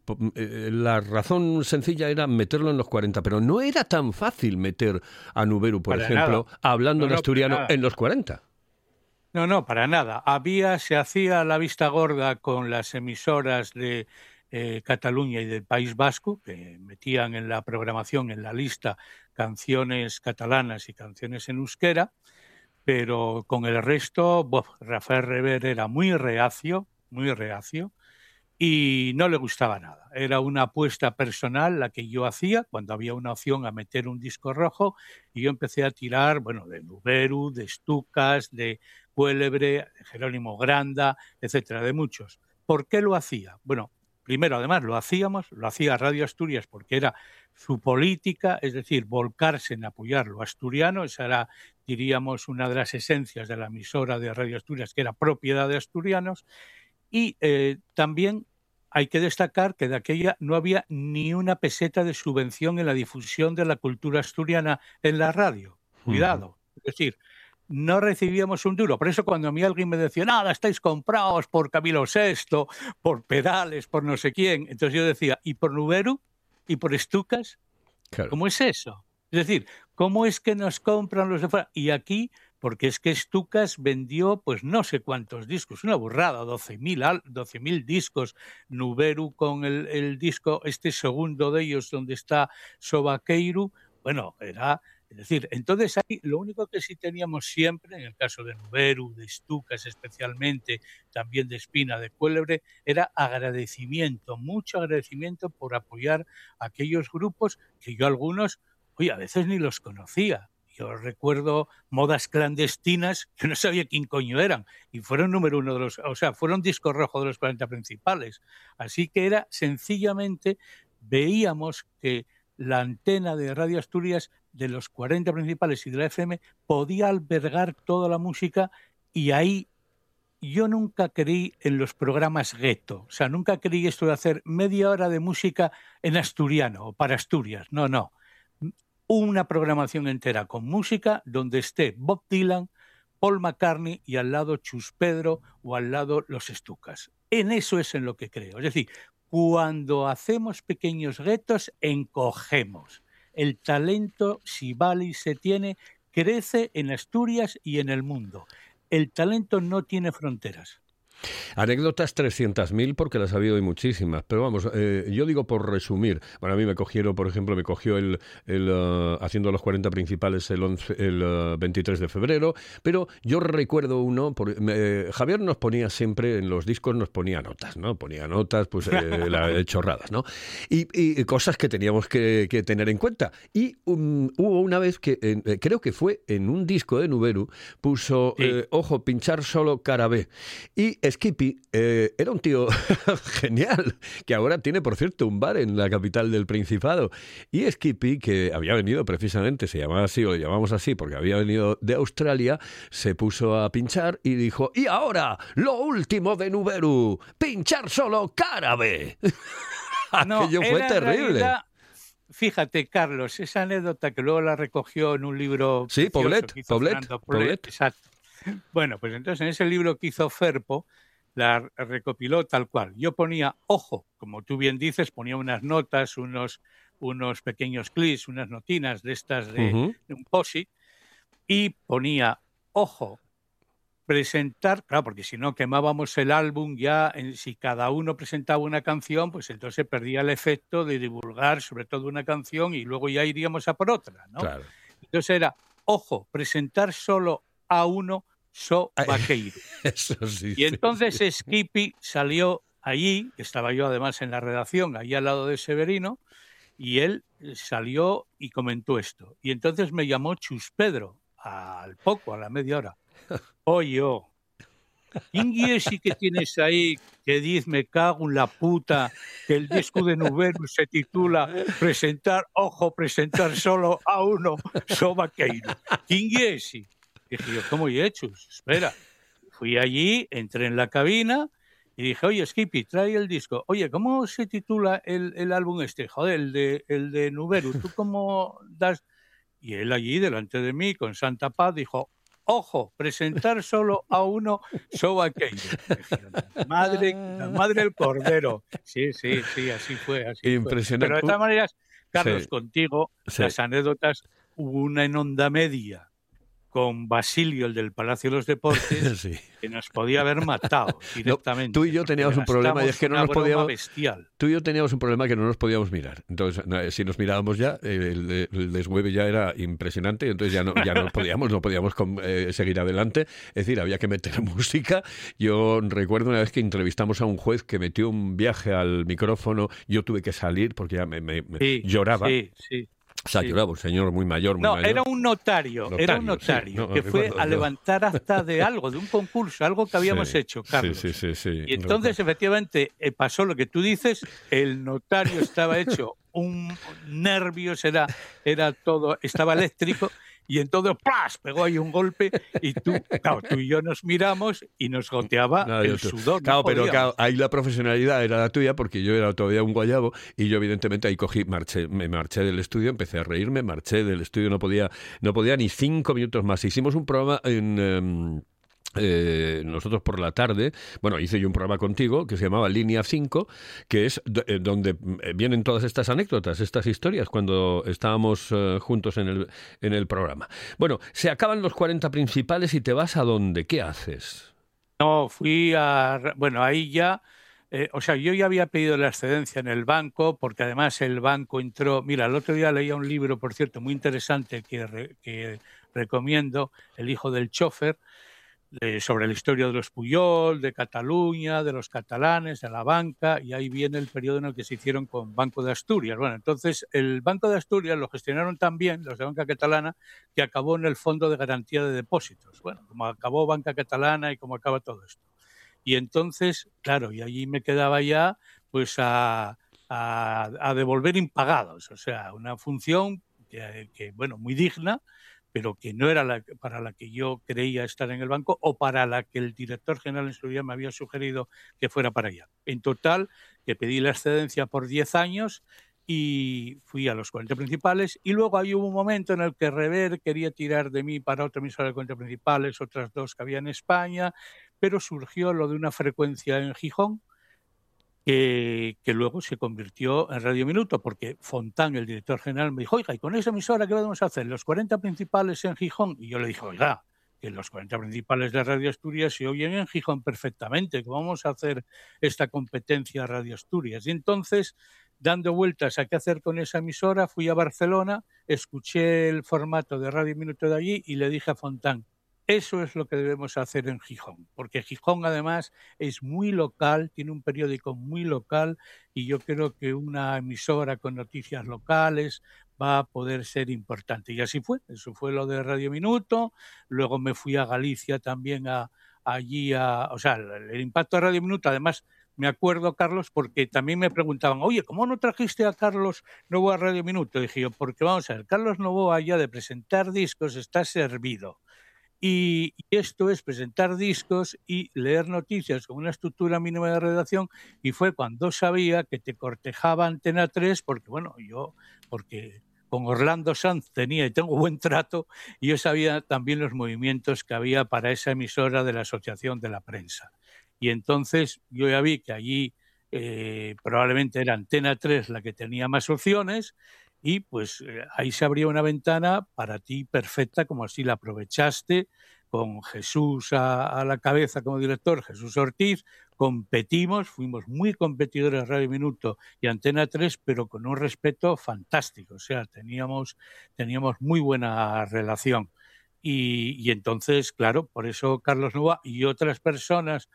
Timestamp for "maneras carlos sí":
301.41-302.49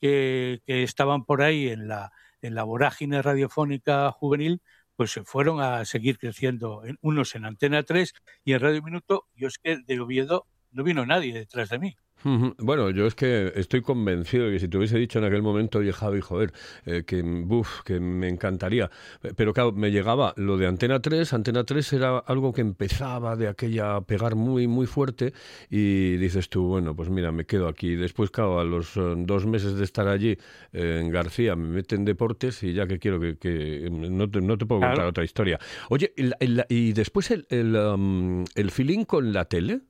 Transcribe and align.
que, 0.00 0.62
que 0.64 0.82
estaban 0.82 1.24
por 1.24 1.42
ahí 1.42 1.68
en 1.68 1.88
la, 1.88 2.12
en 2.42 2.54
la 2.54 2.64
vorágine 2.64 3.22
radiofónica 3.22 4.10
juvenil, 4.12 4.62
pues 4.98 5.12
se 5.12 5.22
fueron 5.22 5.60
a 5.60 5.84
seguir 5.84 6.18
creciendo, 6.18 6.84
en, 6.84 6.98
unos 7.02 7.36
en 7.36 7.44
Antena 7.44 7.84
3 7.84 8.12
y 8.44 8.54
en 8.54 8.58
Radio 8.58 8.82
Minuto. 8.82 9.28
Yo 9.36 9.46
es 9.46 9.58
que 9.58 9.76
de 9.86 10.00
Oviedo 10.00 10.48
no 10.72 10.82
vino 10.82 11.06
nadie 11.06 11.32
detrás 11.32 11.68
de 11.68 11.78
mí. 11.78 11.96
Bueno, 12.24 12.90
yo 12.90 13.06
es 13.06 13.14
que 13.14 13.52
estoy 13.54 13.80
convencido 13.82 14.46
de 14.46 14.52
que 14.52 14.58
si 14.58 14.68
te 14.68 14.76
hubiese 14.76 14.98
dicho 14.98 15.18
en 15.18 15.24
aquel 15.24 15.42
momento, 15.42 15.78
oye 15.78 15.92
Javi, 15.92 16.20
joder, 16.20 16.52
eh, 16.84 17.04
que, 17.06 17.22
buf, 17.22 17.82
que 17.84 18.00
me 18.00 18.28
encantaría. 18.28 18.90
Pero 19.36 19.52
claro, 19.52 19.72
me 19.72 19.90
llegaba 19.90 20.34
lo 20.36 20.56
de 20.56 20.66
Antena 20.66 21.00
3. 21.00 21.32
Antena 21.32 21.64
3 21.64 21.92
era 21.92 22.18
algo 22.18 22.52
que 22.52 22.60
empezaba 22.60 23.36
de 23.36 23.48
aquella 23.48 23.96
a 23.96 24.00
pegar 24.00 24.34
muy, 24.34 24.66
muy 24.66 24.86
fuerte. 24.86 25.32
Y 25.70 26.16
dices 26.16 26.48
tú, 26.48 26.64
bueno, 26.64 26.94
pues 26.96 27.08
mira, 27.08 27.30
me 27.30 27.44
quedo 27.44 27.68
aquí. 27.68 27.94
Después, 27.94 28.30
claro, 28.30 28.58
a 28.58 28.64
los 28.64 28.96
uh, 28.96 29.14
dos 29.16 29.46
meses 29.46 29.74
de 29.74 29.84
estar 29.84 30.08
allí 30.08 30.36
eh, 30.72 31.00
en 31.02 31.10
García 31.10 31.54
me 31.56 31.68
meten 31.68 32.04
deportes 32.04 32.62
y 32.62 32.72
ya 32.72 32.86
que 32.86 32.98
quiero 32.98 33.20
que. 33.20 33.36
que 33.36 33.88
no, 33.90 34.28
te, 34.28 34.40
no, 34.40 34.58
te, 34.58 34.66
puedo 34.66 34.80
contar 34.80 34.94
claro. 34.94 35.10
otra 35.10 35.24
historia. 35.24 35.58
Oye, 35.88 36.12
el, 36.16 36.34
el, 36.40 36.64
y 36.68 36.92
después 36.92 37.30
el, 37.30 37.46
el, 37.50 37.76
um, 37.76 38.44
el 38.54 38.70
feeling 38.70 39.04
con 39.04 39.32
la 39.32 39.44
tele. 39.44 39.80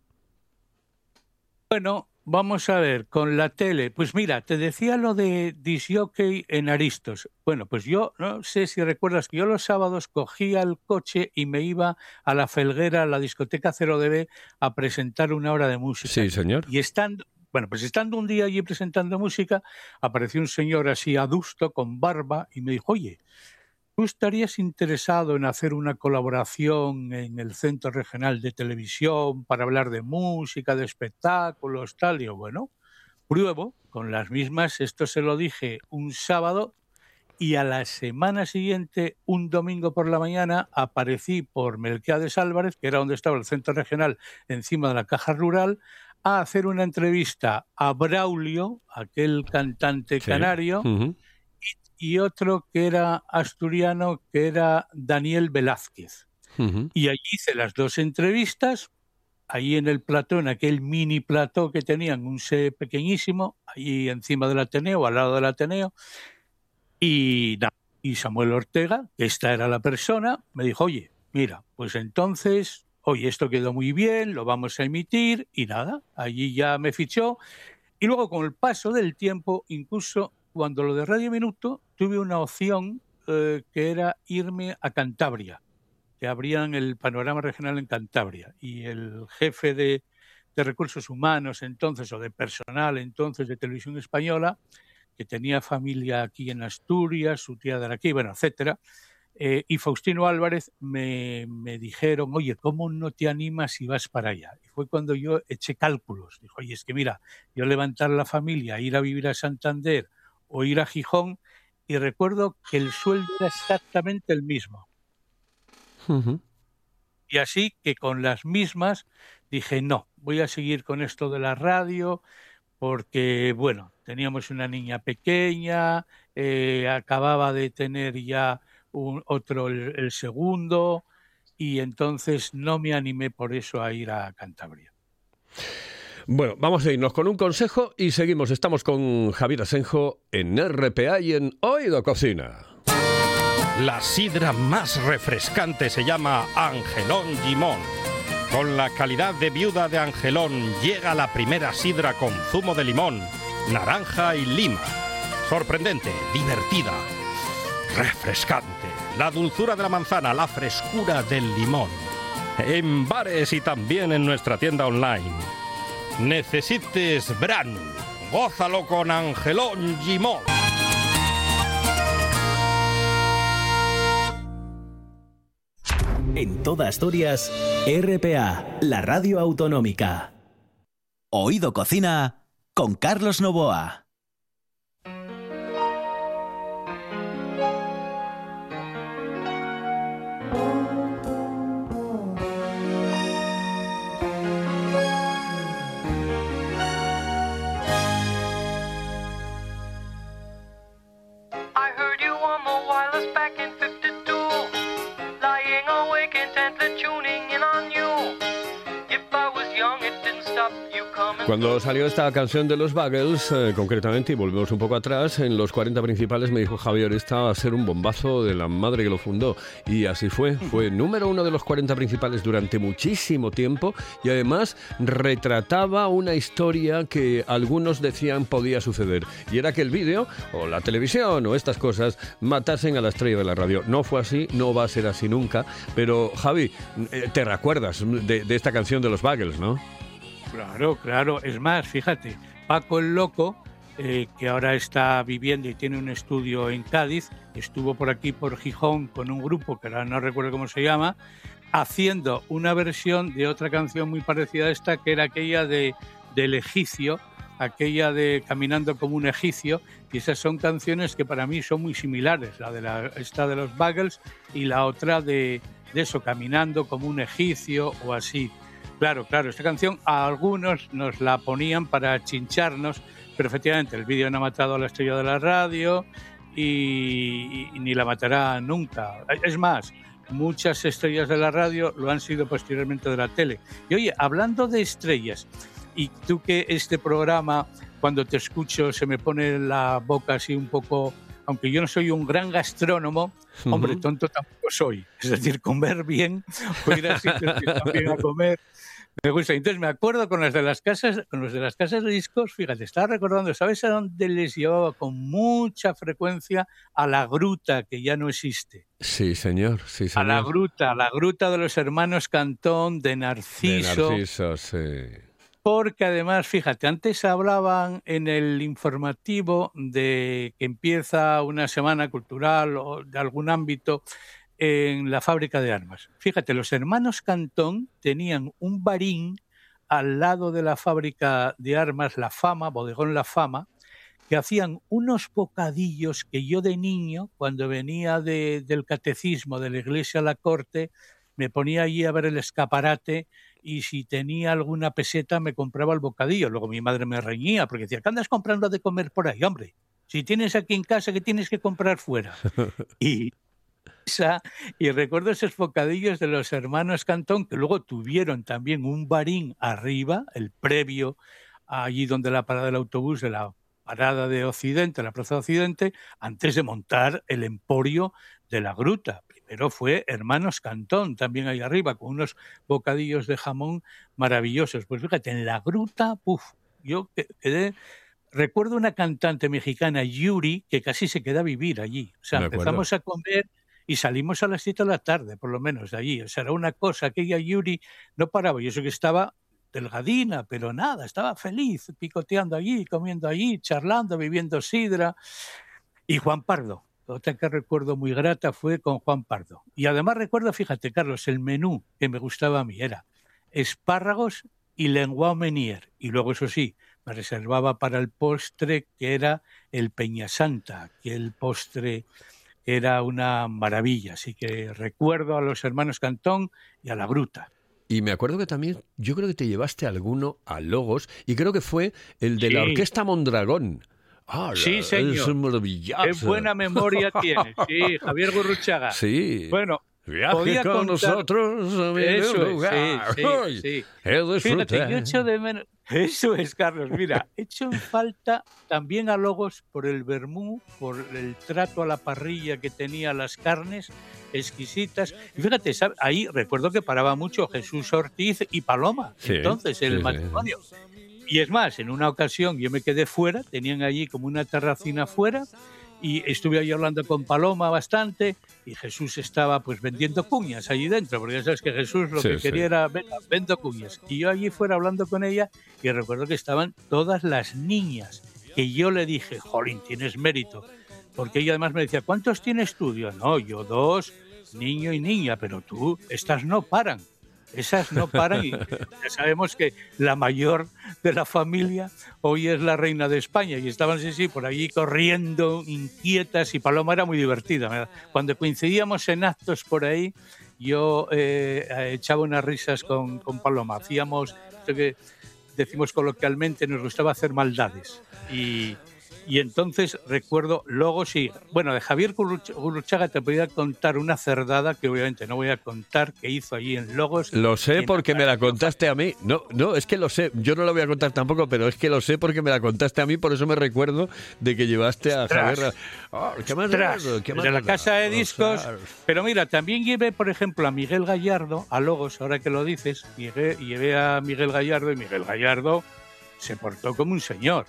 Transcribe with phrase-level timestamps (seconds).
[1.71, 3.91] Bueno, Vamos a ver, con la tele.
[3.91, 7.31] Pues mira, te decía lo de disjockey en Aristos.
[7.47, 11.47] Bueno, pues yo no sé si recuerdas que yo los sábados cogía el coche y
[11.47, 14.29] me iba a la Felguera, a la discoteca 0DB,
[14.61, 16.13] a presentar una hora de música.
[16.13, 16.67] Sí, señor.
[16.69, 19.63] Y estando, bueno, pues estando un día allí presentando música,
[20.03, 23.21] apareció un señor así adusto, con barba, y me dijo, oye,
[23.99, 29.91] ¿tú estarías interesado en hacer una colaboración en el Centro Regional de Televisión para hablar
[29.91, 32.23] de música, de espectáculos, tal?
[32.23, 32.71] Y yo, bueno,
[33.27, 36.77] pruebo con las mismas, esto se lo dije un sábado,
[37.41, 42.87] y a la semana siguiente, un domingo por la mañana, aparecí por Melquiades Álvarez, que
[42.87, 45.81] era donde estaba el centro regional, encima de la caja rural,
[46.23, 50.31] a hacer una entrevista a Braulio, aquel cantante Sí.
[50.31, 50.85] canario.
[51.99, 56.27] Y otro que era asturiano, que era Daniel Velázquez.
[56.93, 58.91] Y allí hice las dos entrevistas,
[59.47, 64.49] ahí en el plató, en aquel mini plató que tenían, un set pequeñísimo, allí encima
[64.49, 65.95] del Ateneo, al lado del Ateneo.
[66.99, 67.59] Y,
[68.03, 73.29] y Samuel Ortega, que esta era la persona, me dijo, oye, mira, pues entonces, oye,
[73.29, 77.39] esto quedó muy bien, lo vamos a emitir, y nada, allí ya me fichó.
[78.01, 82.39] Y luego, con el paso del tiempo, incluso cuando lo de Radio Minuto, tuve una
[82.39, 85.61] opción eh, que era irme a Cantabria
[86.19, 88.55] que abrían el panorama regional en Cantabria.
[88.61, 90.03] Y el jefe de,
[90.57, 94.59] de recursos humanos entonces, o de personal entonces de televisión española,
[95.17, 98.79] que tenía familia aquí en Asturias, su tía de aquí, bueno, etcétera,
[99.41, 104.31] eh, y Faustino Álvarez me, me dijeron, oye, ¿cómo no te animas si vas para
[104.31, 104.51] allá?
[104.65, 106.41] Y fue cuando yo eché cálculos.
[106.41, 107.21] Dijo, oye, es que mira,
[107.55, 110.09] yo levantar la familia, ir a vivir a Santander
[110.49, 111.39] o ir a Gijón,
[111.87, 114.89] y recuerdo que el sueldo era exactamente el mismo.
[117.29, 119.07] Y así que con las mismas
[119.51, 122.23] dije, no, voy a seguir con esto de la radio,
[122.79, 128.61] porque, bueno, teníamos una niña pequeña, eh, acababa de tener ya
[128.93, 131.05] un, otro, el, el segundo,
[131.57, 134.93] y entonces no me animé por eso a ir a Cantabria.
[136.31, 138.51] Bueno, vamos a irnos con un consejo y seguimos.
[138.51, 142.67] Estamos con Javier Asenjo en RPA y en Oído Cocina.
[143.81, 147.79] La sidra más refrescante se llama Angelón Gimón.
[148.53, 153.23] Con la calidad de viuda de Angelón llega la primera sidra con zumo de limón,
[153.73, 154.83] naranja y lima.
[155.49, 156.93] Sorprendente, divertida,
[157.97, 158.69] refrescante.
[159.17, 161.89] La dulzura de la manzana, la frescura del limón.
[162.59, 165.58] En bares y también en nuestra tienda online.
[166.19, 167.77] Necesites Bran.
[168.33, 170.43] Gózalo con Angelón Gimón.
[176.35, 177.53] En toda Asturias,
[177.87, 180.33] RPA, la radio autonómica.
[181.31, 182.43] Oído Cocina
[182.75, 184.08] con Carlos Novoa.
[206.69, 207.28] gently tuning.
[211.47, 215.57] Cuando salió esta canción de los Buggles, eh, concretamente, y volvemos un poco atrás, en
[215.57, 219.05] los 40 principales me dijo Javier, esta va a ser un bombazo de la madre
[219.05, 219.57] que lo fundó.
[219.87, 220.55] Y así fue.
[220.55, 227.05] Fue número uno de los 40 principales durante muchísimo tiempo y además retrataba una historia
[227.05, 229.25] que algunos decían podía suceder.
[229.51, 233.39] Y era que el vídeo, o la televisión, o estas cosas, matasen a la estrella
[233.39, 233.83] de la radio.
[233.87, 235.65] No fue así, no va a ser así nunca.
[235.95, 236.71] Pero, Javi,
[237.11, 239.79] eh, te recuerdas de, de esta canción de los Buggles, ¿no?
[240.53, 241.43] Claro, claro.
[241.43, 243.57] Es más, fíjate, Paco el Loco,
[243.99, 248.57] eh, que ahora está viviendo y tiene un estudio en Cádiz, estuvo por aquí, por
[248.57, 251.17] Gijón, con un grupo que ahora no recuerdo cómo se llama,
[251.73, 255.95] haciendo una versión de otra canción muy parecida a esta, que era aquella de
[256.35, 257.19] del egipcio,
[257.59, 259.81] aquella de Caminando como un egipcio,
[260.13, 263.57] y esas son canciones que para mí son muy similares, la de la, esta de
[263.57, 264.21] los Buggles
[264.55, 265.61] y la otra de,
[265.93, 268.51] de eso, Caminando como un egipcio o así.
[268.99, 273.01] Claro, claro, esta canción a algunos nos la ponían para chincharnos,
[273.37, 276.05] pero efectivamente el vídeo no ha matado a la estrella de la radio
[276.57, 279.25] y, ni la matará nunca.
[279.45, 279.93] Es más,
[280.31, 283.61] muchas estrellas de la radio lo han sido posteriormente de la tele.
[283.89, 285.47] Y oye, hablando de estrellas,
[285.95, 287.69] y tú que este programa,
[288.01, 291.15] cuando te escucho, se me pone la boca así un poco,
[291.49, 293.33] aunque yo no soy un gran gastrónomo,
[293.65, 295.07] hombre, tonto tampoco soy.
[295.19, 296.45] Es decir, comer bien,
[296.87, 298.61] o ir a sitios que bien a comer.
[299.23, 299.55] Me gusta.
[299.55, 302.53] Entonces me acuerdo con los de las casas, con los de las casas de discos,
[302.53, 306.69] fíjate, estaba recordando, ¿sabes a dónde les llevaba con mucha frecuencia?
[306.93, 308.87] A la gruta, que ya no existe.
[309.01, 310.27] Sí, señor, sí, A señor.
[310.27, 314.11] la gruta, a la gruta de los hermanos Cantón, de De Narciso.
[314.11, 314.77] Narciso, sí.
[315.63, 323.05] Porque además, fíjate, antes hablaban en el informativo de que empieza una semana cultural o
[323.05, 324.03] de algún ámbito
[324.57, 326.11] en la fábrica de armas.
[326.19, 329.37] Fíjate, los hermanos Cantón tenían un barín
[329.89, 333.69] al lado de la fábrica de armas, La Fama, Bodegón La Fama,
[334.29, 339.79] que hacían unos bocadillos que yo de niño, cuando venía de- del catecismo de la
[339.79, 340.91] iglesia a la corte,
[341.37, 343.27] me ponía allí a ver el escaparate
[343.63, 346.51] y si tenía alguna peseta me compraba el bocadillo.
[346.51, 349.75] Luego mi madre me reñía porque decía, ¿qué andas comprando de comer por ahí, hombre?
[350.07, 352.35] Si tienes aquí en casa, que tienes que comprar fuera?
[353.01, 353.31] Y,
[354.07, 354.43] esa-
[354.79, 360.25] y recuerdo esos bocadillos de los hermanos Cantón, que luego tuvieron también un barín arriba,
[360.35, 361.17] el previo,
[361.67, 363.53] allí donde la parada del autobús de la
[363.85, 368.13] parada de Occidente, la Plaza de Occidente, antes de montar el emporio
[368.51, 369.23] de la gruta.
[369.49, 373.83] Primero fue Hermanos Cantón, también ahí arriba, con unos bocadillos de jamón
[374.15, 374.85] maravillosos.
[374.85, 376.43] Pues fíjate, en la gruta, puf,
[376.83, 377.75] yo que- quedé...
[378.31, 382.13] Recuerdo una cantante mexicana, Yuri, que casi se queda a vivir allí.
[382.21, 382.63] O sea, Me acuerdo.
[382.63, 383.49] empezamos a comer
[383.87, 386.21] y salimos a las 7 de la tarde, por lo menos, de allí.
[386.21, 387.81] O sea, era una cosa, aquella Yuri
[388.17, 388.61] no paraba.
[388.63, 389.33] Y eso que estaba
[389.73, 395.17] delgadina, pero nada, estaba feliz, picoteando allí, comiendo allí, charlando, bebiendo sidra.
[396.07, 399.63] Y Juan Pardo, otra que recuerdo muy grata fue con Juan Pardo.
[399.75, 403.07] Y además recuerdo, fíjate, Carlos, el menú que me gustaba a mí era
[403.51, 404.45] espárragos
[404.77, 405.91] y lenguao menier.
[405.99, 409.43] Y luego, eso sí, me reservaba para el postre que era
[409.73, 412.05] el Peñasanta, que el postre
[412.65, 414.15] era una maravilla.
[414.15, 416.51] Así que recuerdo a los hermanos Cantón
[416.83, 417.51] y a la Gruta.
[417.89, 421.55] Y me acuerdo que también, yo creo que te llevaste alguno a Logos, y creo
[421.55, 422.65] que fue el de la.
[422.65, 423.83] Orquesta Mondragón.
[424.31, 425.15] Ah, Sí, señor.
[425.31, 426.03] Es maravilloso.
[426.03, 427.55] Qué buena memoria tienes.
[427.67, 428.93] Sí, Javier Gurruchaga.
[428.93, 429.49] Sí.
[429.51, 433.15] Bueno, Viaje podía con contar- nosotros a mi Eso es, lugar.
[433.15, 433.85] sí, Ay, sí,
[434.41, 435.65] Fíjate, yo echo de menos.
[435.91, 436.91] Eso es, Carlos.
[436.91, 441.97] Mira, echo en falta también a Logos por el vermú, por el trato a la
[441.97, 443.91] parrilla que tenía las carnes
[444.35, 445.15] exquisitas.
[445.37, 449.15] Y fíjate, ahí recuerdo que paraba mucho Jesús Ortiz y Paloma.
[449.17, 450.59] Sí, entonces, el matrimonio.
[451.29, 455.07] Y es más, en una ocasión yo me quedé fuera, tenían allí como una terracina
[455.07, 455.45] fuera
[456.01, 461.21] y estuve ahí hablando con Paloma bastante y Jesús estaba pues vendiendo cuñas allí dentro,
[461.21, 462.43] porque ya sabes que Jesús lo Sí, que sí.
[462.43, 464.01] quería era "Venga, vendo cuñas.
[464.09, 465.51] Y yo allí fuera hablando con ella
[465.83, 468.23] y recuerdo que estaban todas las niñas
[468.55, 470.65] que yo le dije, jolín, tienes mérito.
[471.15, 472.95] Porque ella además me decía, ¿cuántos tienes tú?
[472.95, 474.13] Yo, no, yo dos,
[474.55, 477.01] niño y niña, pero tú, estas no paran.
[477.55, 480.69] Esas no paran y ya sabemos que la mayor
[481.03, 484.69] de la familia hoy es la reina de España y estaban sí, sí, por allí
[484.69, 487.89] corriendo, inquietas y Paloma era muy divertida.
[488.13, 490.13] Cuando coincidíamos en actos por ahí,
[490.59, 493.77] yo eh, echaba unas risas con, con Paloma.
[493.77, 494.35] Hacíamos,
[494.67, 494.97] que
[495.57, 498.03] decimos coloquialmente, nos gustaba hacer maldades.
[498.31, 498.77] Y,
[499.29, 504.89] y entonces recuerdo, luego sí, bueno, de Javier Gurruchaga te podía contar una cerdada que
[504.89, 507.33] obviamente no voy a contar que hizo allí en Logos.
[507.33, 509.15] Lo sé porque me la contaste a mí.
[509.23, 510.31] No, no, es que lo sé.
[510.35, 512.61] Yo no lo voy a contar tampoco, pero es que lo sé porque me la
[512.61, 513.17] contaste a mí.
[513.17, 514.09] Por eso me recuerdo
[514.41, 515.59] de que llevaste a Ostras.
[515.59, 515.75] Javier.
[516.13, 517.23] Ah, ¿Qué más Ostras, raro?
[517.23, 518.61] ¿Qué más de la casa de discos.
[518.61, 518.81] Ostras.
[519.05, 523.05] Pero mira, también llevé, por ejemplo, a Miguel Gallardo, a Logos, ahora que lo dices,
[523.17, 525.85] llevé, llevé a Miguel Gallardo y Miguel Gallardo
[526.39, 527.67] se portó como un señor.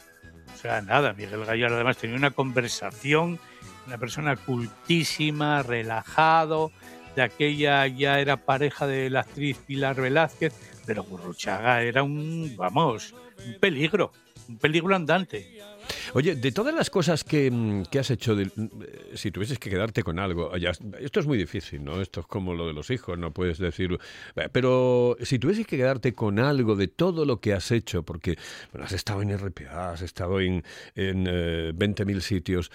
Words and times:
Sea, 0.61 0.81
nada, 0.81 1.13
Miguel 1.13 1.45
Gallardo 1.45 1.75
además 1.75 1.95
tenía 1.95 2.17
una 2.17 2.31
conversación, 2.31 3.39
una 3.87 3.97
persona 3.97 4.35
cultísima, 4.35 5.63
relajado, 5.63 6.73
de 7.15 7.21
aquella 7.21 7.87
ya 7.87 8.19
era 8.19 8.35
pareja 8.35 8.85
de 8.85 9.09
la 9.09 9.21
actriz 9.21 9.57
Pilar 9.65 9.95
Velázquez, 10.01 10.53
pero 10.85 11.03
Gurruchaga 11.03 11.81
era 11.81 12.03
un, 12.03 12.55
vamos, 12.57 13.15
un 13.45 13.57
peligro, 13.59 14.11
un 14.49 14.57
peligro 14.57 14.93
andante. 14.93 15.61
Oye, 16.15 16.35
de 16.35 16.51
todas 16.51 16.73
las 16.73 16.89
cosas 16.89 17.23
que, 17.23 17.51
mm, 17.51 17.83
que 17.83 17.99
has 17.99 18.09
hecho, 18.09 18.35
mm, 18.35 18.67
si 19.13 19.29
tuvieses 19.31 19.59
que 19.59 19.69
quedarte 19.69 20.01
con 20.01 20.17
algo, 20.17 20.51
esto 20.99 21.19
es 21.19 21.27
muy 21.27 21.37
difícil, 21.37 21.83
¿no? 21.83 22.01
Esto 22.01 22.21
es 22.21 22.25
como 22.27 22.53
lo 22.55 22.65
de 22.67 22.73
los 22.73 22.89
hijos, 22.89 23.17
no 23.19 23.31
puedes 23.31 23.59
decir... 23.59 23.97
eh, 24.35 24.49
Pero 24.51 25.17
si 25.21 25.37
tuvieses 25.37 25.67
que 25.67 25.77
quedarte 25.77 26.13
con 26.13 26.39
algo 26.39 26.75
de 26.75 26.87
todo 26.87 27.25
lo 27.25 27.39
que 27.39 27.53
has 27.53 27.71
hecho, 27.71 28.03
porque 28.03 28.37
has 28.79 28.91
estado 28.91 29.21
en 29.21 29.29
RPA, 29.31 29.91
has 29.91 30.01
estado 30.01 30.39
en, 30.39 30.63
en 30.95 31.27
eh, 31.29 31.73
20.000 31.75 32.21
sitios, 32.21 32.71